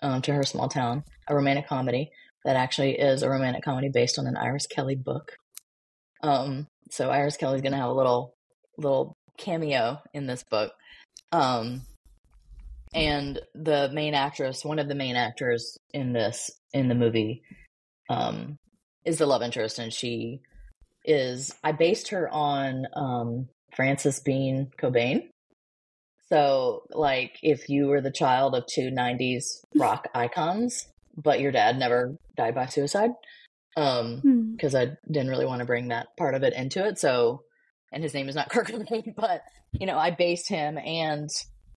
um, 0.00 0.22
to 0.22 0.32
her 0.32 0.44
small 0.44 0.68
town, 0.68 1.04
a 1.28 1.34
romantic 1.34 1.68
comedy 1.68 2.10
that 2.44 2.56
actually 2.56 2.98
is 2.98 3.22
a 3.22 3.28
romantic 3.28 3.62
comedy 3.62 3.90
based 3.90 4.18
on 4.18 4.26
an 4.26 4.36
Iris 4.36 4.66
Kelly 4.66 4.96
book. 4.96 5.36
Um, 6.22 6.68
so 6.90 7.10
Iris 7.10 7.36
Kelly's 7.36 7.62
going 7.62 7.72
to 7.72 7.78
have 7.78 7.90
a 7.90 7.94
little, 7.94 8.34
little 8.78 9.16
cameo 9.38 10.00
in 10.12 10.26
this 10.26 10.44
book. 10.44 10.72
Um, 11.32 11.82
and 12.94 13.40
the 13.54 13.90
main 13.92 14.14
actress, 14.14 14.64
one 14.64 14.78
of 14.78 14.88
the 14.88 14.94
main 14.94 15.16
actors 15.16 15.76
in 15.92 16.12
this 16.12 16.50
in 16.72 16.88
the 16.88 16.94
movie, 16.94 17.42
um, 18.08 18.56
is 19.04 19.18
the 19.18 19.26
love 19.26 19.42
interest, 19.42 19.78
and 19.78 19.92
she 19.92 20.40
is. 21.04 21.52
I 21.62 21.72
based 21.72 22.08
her 22.10 22.28
on 22.30 22.86
um, 22.94 23.48
Frances 23.74 24.20
Bean 24.20 24.70
Cobain. 24.80 25.28
So, 26.28 26.84
like, 26.90 27.36
if 27.42 27.68
you 27.68 27.88
were 27.88 28.00
the 28.00 28.12
child 28.12 28.54
of 28.54 28.64
two 28.66 28.90
'90s 28.90 29.64
rock 29.74 30.08
icons, 30.14 30.86
but 31.16 31.40
your 31.40 31.52
dad 31.52 31.78
never 31.78 32.16
died 32.36 32.54
by 32.54 32.66
suicide. 32.66 33.10
Um, 33.76 34.20
Hmm. 34.20 34.52
because 34.52 34.74
I 34.74 34.96
didn't 35.10 35.30
really 35.30 35.46
want 35.46 35.58
to 35.60 35.64
bring 35.66 35.88
that 35.88 36.16
part 36.16 36.34
of 36.34 36.44
it 36.44 36.52
into 36.54 36.86
it. 36.86 36.98
So, 36.98 37.42
and 37.92 38.02
his 38.02 38.14
name 38.14 38.28
is 38.28 38.36
not 38.36 38.48
Kurt 38.50 38.68
Cobain, 38.68 39.14
but 39.16 39.42
you 39.72 39.86
know, 39.86 39.98
I 39.98 40.10
based 40.12 40.48
him 40.48 40.78
and 40.78 41.28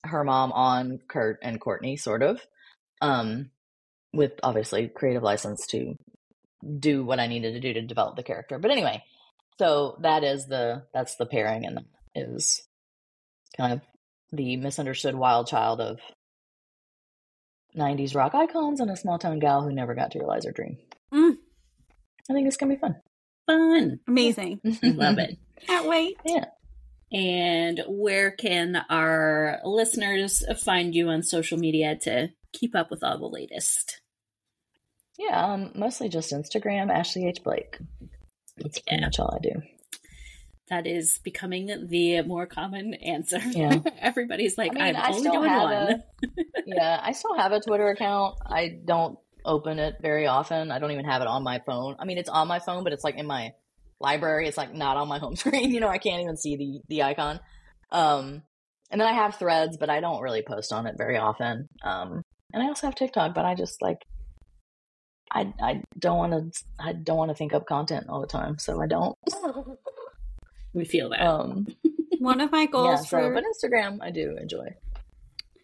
her 0.03 0.23
mom 0.23 0.51
on 0.51 0.99
Kurt 1.07 1.39
and 1.41 1.59
Courtney, 1.59 1.97
sort 1.97 2.21
of, 2.21 2.39
um, 3.01 3.49
with 4.13 4.33
obviously 4.43 4.87
creative 4.87 5.23
license 5.23 5.65
to 5.67 5.95
do 6.79 7.03
what 7.03 7.19
I 7.19 7.27
needed 7.27 7.53
to 7.53 7.59
do 7.59 7.73
to 7.73 7.81
develop 7.81 8.15
the 8.15 8.23
character. 8.23 8.59
But 8.59 8.71
anyway, 8.71 9.03
so 9.57 9.97
that 10.01 10.23
is 10.23 10.45
the 10.45 10.83
that's 10.93 11.15
the 11.15 11.25
pairing, 11.25 11.65
and 11.65 11.79
is 12.13 12.61
kind 13.57 13.73
of 13.73 13.81
the 14.31 14.57
misunderstood 14.57 15.15
wild 15.15 15.47
child 15.47 15.81
of 15.81 15.99
90s 17.75 18.15
rock 18.15 18.33
icons 18.35 18.79
and 18.79 18.89
a 18.89 18.95
small 18.95 19.19
town 19.19 19.39
gal 19.39 19.61
who 19.63 19.71
never 19.71 19.95
got 19.95 20.11
to 20.11 20.19
realize 20.19 20.45
her 20.45 20.51
dream. 20.51 20.77
Mm. 21.13 21.37
I 22.29 22.33
think 22.33 22.47
it's 22.47 22.57
gonna 22.57 22.73
be 22.75 22.79
fun. 22.79 22.95
Fun. 23.47 23.99
Amazing. 24.07 24.59
Love 24.83 25.17
it. 25.19 25.37
Can't 25.65 25.87
wait. 25.87 26.17
Yeah. 26.25 26.45
And 27.11 27.81
where 27.87 28.31
can 28.31 28.75
our 28.89 29.59
listeners 29.63 30.43
find 30.63 30.93
you 30.93 31.07
on 31.09 31.23
social 31.23 31.57
media 31.57 31.95
to 32.01 32.29
keep 32.51 32.75
up 32.75 32.91
with 32.91 33.03
all 33.03 33.17
the 33.17 33.27
latest? 33.29 34.01
Yeah, 35.17 35.45
um, 35.53 35.71
mostly 35.73 36.09
just 36.09 36.31
Instagram, 36.33 36.91
Ashley 36.91 37.25
H. 37.27 37.43
Blake. 37.43 37.77
That's 38.57 38.79
pretty 38.79 38.99
Yeah. 39.01 39.05
much 39.07 39.19
all 39.19 39.33
I 39.33 39.39
do. 39.39 39.61
That 40.69 40.85
is 40.85 41.19
becoming 41.23 41.87
the 41.87 42.21
more 42.23 42.45
common 42.45 42.93
answer. 42.95 43.39
Yeah. 43.39 43.79
Everybody's 43.99 44.57
like, 44.57 44.71
I 44.77 44.87
mean, 44.87 44.95
I'm 44.97 45.13
I 45.13 45.15
only 45.15 45.29
doing 45.29 45.51
one. 45.51 45.73
a 45.73 46.03
yeah, 46.67 46.99
I 47.01 47.13
still 47.13 47.35
have 47.37 47.53
a 47.53 47.61
Twitter 47.61 47.87
account. 47.87 48.35
I 48.45 48.77
don't 48.83 49.17
open 49.47 49.79
it 49.79 49.95
very 50.01 50.27
often. 50.27 50.71
I 50.71 50.79
don't 50.79 50.91
even 50.91 51.05
have 51.05 51.21
it 51.21 51.27
on 51.27 51.43
my 51.43 51.59
phone. 51.65 51.95
I 51.99 52.05
mean, 52.05 52.17
it's 52.17 52.29
on 52.29 52.47
my 52.47 52.59
phone, 52.59 52.83
but 52.83 52.93
it's 52.93 53.03
like 53.03 53.15
in 53.15 53.25
my 53.25 53.53
library. 53.99 54.47
It's 54.47 54.57
like 54.57 54.73
not 54.73 54.97
on 54.97 55.07
my 55.07 55.17
home 55.17 55.35
screen. 55.41 55.71
You 55.71 55.79
know, 55.79 55.89
I 55.89 55.97
can't 55.97 56.21
even 56.21 56.37
see 56.37 56.55
the 56.55 56.81
the 56.89 57.03
icon. 57.03 57.39
Um, 57.91 58.43
and 58.91 59.01
then 59.01 59.07
I 59.07 59.13
have 59.13 59.35
Threads, 59.35 59.77
but 59.77 59.89
I 59.89 59.99
don't 59.99 60.21
really 60.21 60.43
post 60.43 60.71
on 60.71 60.85
it 60.85 60.95
very 60.97 61.17
often. 61.17 61.67
Um, 61.83 62.21
and 62.53 62.63
I 62.63 62.67
also 62.67 62.87
have 62.87 62.95
TikTok, 62.95 63.33
but 63.33 63.45
I 63.45 63.55
just 63.55 63.81
like 63.81 64.05
I 65.31 65.53
I 65.61 65.81
don't 65.97 66.17
want 66.17 66.53
to 66.53 66.63
I 66.79 66.93
don't 66.93 67.17
want 67.17 67.29
to 67.29 67.35
think 67.35 67.53
up 67.53 67.65
content 67.65 68.07
all 68.09 68.21
the 68.21 68.27
time, 68.27 68.59
so 68.59 68.81
I 68.81 68.87
don't. 68.87 69.17
We 70.73 70.85
feel 70.85 71.09
that. 71.09 71.21
Um, 71.21 71.65
One 72.19 72.39
of 72.39 72.51
my 72.51 72.61
yeah, 72.61 72.67
goals 72.67 73.09
so 73.09 73.17
for 73.17 73.33
but 73.33 73.43
Instagram 73.43 73.97
I 74.01 74.11
do 74.11 74.37
enjoy. 74.39 74.75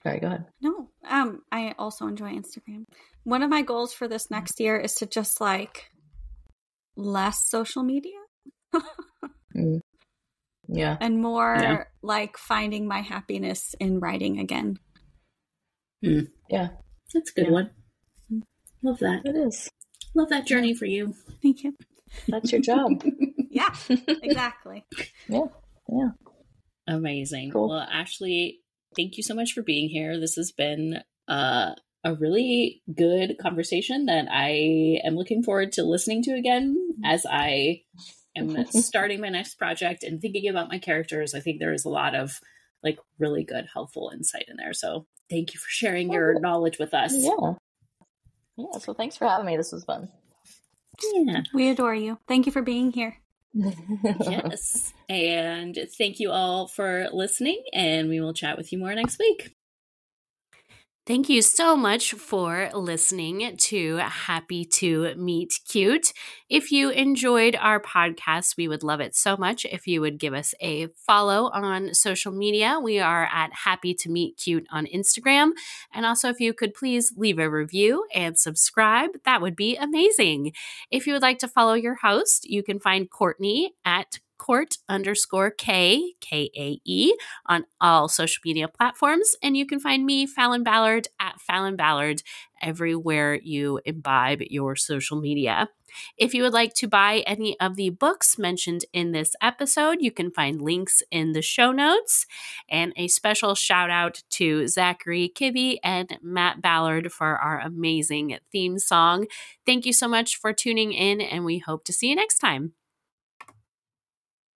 All 0.06 0.12
right, 0.12 0.22
go 0.22 0.28
ahead. 0.28 0.46
no, 0.62 0.90
um, 1.08 1.42
I 1.52 1.74
also 1.80 2.08
enjoy 2.08 2.32
Instagram. 2.34 2.84
One 3.24 3.42
of 3.42 3.50
my 3.50 3.62
goals 3.62 3.94
for 3.94 4.08
this 4.08 4.30
next 4.30 4.60
year 4.60 4.78
is 4.78 4.96
to 4.96 5.06
just 5.06 5.40
like 5.40 5.90
less 6.98 7.48
social 7.50 7.84
media 7.84 8.12
Mm. 9.56 9.80
Yeah. 10.68 10.98
and 11.00 11.22
more 11.22 11.56
Yeah. 11.60 11.84
like 12.02 12.38
finding 12.38 12.88
my 12.88 13.02
happiness 13.02 13.76
in 13.80 14.00
writing 14.00 14.40
again. 14.40 14.78
Yeah, 16.02 16.70
That's 17.14 17.32
a 17.32 17.34
good 17.36 17.46
yeah. 17.46 17.52
one. 17.52 17.72
Love 18.82 19.00
that. 19.00 19.22
it 19.26 19.36
is. 19.36 19.70
Love 20.16 20.30
that 20.30 20.46
journey 20.48 20.74
for 20.74 20.86
you. 20.86 21.14
Thank 21.42 21.64
you. 21.64 21.76
That's 22.28 22.52
your 22.52 22.62
job. 22.62 23.04
Yeah, 23.54 23.70
exactly. 24.24 24.84
yeah. 25.30 25.46
Yeah. 25.88 26.10
Amazing. 26.88 27.52
Cool. 27.52 27.70
Well, 27.70 27.82
Ashley, 27.82 28.62
thank 28.96 29.18
you 29.18 29.24
so 29.24 29.34
much 29.36 29.54
for 29.54 29.62
being 29.62 29.90
here. 29.90 30.20
This 30.20 30.36
has 30.36 30.52
been 30.52 31.00
uh, 31.28 31.72
a 32.04 32.14
really 32.16 32.82
good 32.94 33.38
conversation 33.42 34.06
that 34.08 34.28
I 34.32 35.00
am 35.04 35.16
looking 35.16 35.44
forward 35.44 35.72
to 35.74 35.84
listening 35.84 36.24
to 36.24 36.32
again 36.34 36.76
as 37.04 37.26
I 37.30 37.82
am 38.36 38.66
starting 38.72 39.22
my 39.22 39.30
next 39.30 39.56
project 39.56 40.04
and 40.04 40.22
thinking 40.22 40.50
about 40.50 40.70
my 40.70 40.80
characters. 40.80 41.34
I 41.34 41.40
think 41.40 41.60
there 41.60 41.74
is 41.74 41.86
a 41.86 41.90
lot 41.90 42.16
of 42.16 42.40
like 42.84 43.00
really 43.20 43.44
good, 43.44 43.68
helpful 43.74 44.12
insight 44.14 44.46
in 44.50 44.58
there. 44.58 44.74
So 44.74 45.06
thank 45.30 45.54
you 45.54 45.60
for 45.60 45.70
sharing 45.70 46.12
your 46.12 46.36
Oh. 46.36 46.40
knowledge 46.40 46.80
with 46.80 46.94
us. 46.94 47.14
Yeah. 47.16 47.54
Yeah. 48.58 48.78
So 48.80 48.94
thanks 48.94 49.16
for 49.18 49.28
having 49.28 49.46
me. 49.46 49.56
This 49.58 49.72
was 49.72 49.84
fun. 49.86 50.10
Yeah. 51.14 51.42
We 51.54 51.70
adore 51.70 51.96
you. 51.96 52.20
Thank 52.28 52.46
you 52.46 52.52
for 52.52 52.62
being 52.62 52.92
here. 52.92 53.18
Yes. 53.54 54.94
And 55.10 55.78
thank 55.98 56.20
you 56.20 56.32
all 56.32 56.68
for 56.68 57.08
listening, 57.12 57.62
and 57.72 58.10
we 58.10 58.20
will 58.20 58.34
chat 58.34 58.58
with 58.58 58.72
you 58.72 58.80
more 58.80 58.96
next 58.96 59.20
week. 59.20 59.54
Thank 61.06 61.28
you 61.28 61.42
so 61.42 61.76
much 61.76 62.14
for 62.14 62.70
listening 62.74 63.58
to 63.58 63.98
Happy 63.98 64.64
to 64.76 65.14
Meet 65.16 65.60
Cute. 65.68 66.14
If 66.50 66.72
you 66.72 66.92
enjoyed 66.92 67.58
our 67.60 67.82
podcast, 67.82 68.56
we 68.56 68.70
would 68.70 68.84
love 68.84 69.02
it 69.02 69.14
so 69.14 69.36
much 69.36 69.66
if 69.66 69.86
you 69.86 70.00
would 70.00 70.18
give 70.18 70.34
us 70.34 70.54
a 70.62 70.88
follow 71.06 71.50
on 71.54 71.94
social 71.94 72.32
media. 72.32 72.80
We 72.82 73.00
are 73.00 73.26
at 73.26 73.52
Happy 73.52 73.94
to 73.96 74.10
Meet 74.10 74.38
Cute 74.38 74.66
on 74.72 74.86
Instagram. 74.86 75.52
And 75.94 76.06
also, 76.06 76.30
if 76.30 76.40
you 76.40 76.54
could 76.54 76.74
please 76.74 77.12
leave 77.18 77.38
a 77.38 77.50
review 77.50 78.06
and 78.16 78.40
subscribe, 78.40 79.10
that 79.26 79.42
would 79.42 79.58
be 79.58 79.76
amazing. 79.76 80.54
If 80.90 81.06
you 81.06 81.12
would 81.12 81.22
like 81.22 81.40
to 81.40 81.50
follow 81.50 81.74
your 81.74 81.96
host, 81.96 82.50
you 82.50 82.64
can 82.64 82.80
find 82.80 83.10
Courtney 83.10 83.74
at 83.84 84.20
court 84.38 84.78
underscore 84.90 85.52
K, 85.52 86.14
K 86.22 86.50
A 86.56 86.80
E, 86.86 87.14
on 87.46 87.66
all 87.80 88.08
social 88.08 88.42
media 88.46 88.68
platforms. 88.68 89.36
And 89.42 89.56
you 89.56 89.66
can 89.66 89.80
find 89.80 90.06
me, 90.06 90.26
Falon 90.26 90.64
Ballard, 90.64 91.08
at 91.20 91.40
Falon 91.40 91.76
Ballard, 91.76 92.24
everywhere 92.62 93.40
you 93.44 93.80
imbibe 93.86 94.42
your 94.42 94.76
social 94.76 95.20
media. 95.20 95.70
If 96.18 96.34
you 96.34 96.42
would 96.44 96.54
like 96.54 96.74
to 96.76 96.88
buy 96.88 97.24
any 97.28 97.60
of 97.60 97.76
the 97.76 97.92
books 97.92 98.40
mentioned 98.40 98.86
in 98.94 99.12
this 99.12 99.36
episode, 99.42 99.98
you 100.00 100.12
can 100.12 100.32
find 100.32 100.62
links 100.62 101.04
in 101.12 101.34
the 101.34 101.42
show 101.42 101.72
notes. 101.72 102.26
And 102.70 102.94
a 102.96 103.08
special 103.08 103.54
shout 103.54 103.92
out 103.92 104.24
to 104.32 104.68
Zachary 104.68 105.32
Kibbe 105.34 105.78
and 105.84 106.18
Matt 106.22 106.62
Ballard 106.62 107.12
for 107.12 107.38
our 107.38 107.60
amazing 107.60 108.38
theme 108.52 108.80
song. 108.80 109.28
Thank 109.66 109.86
you 109.86 109.94
so 109.94 110.08
much 110.08 110.36
for 110.36 110.52
tuning 110.52 110.94
in, 110.94 111.22
and 111.22 111.46
we 111.46 111.60
hope 111.60 111.84
to 111.86 111.94
see 111.94 112.10
you 112.10 112.16
next 112.16 112.40
time. 112.40 112.74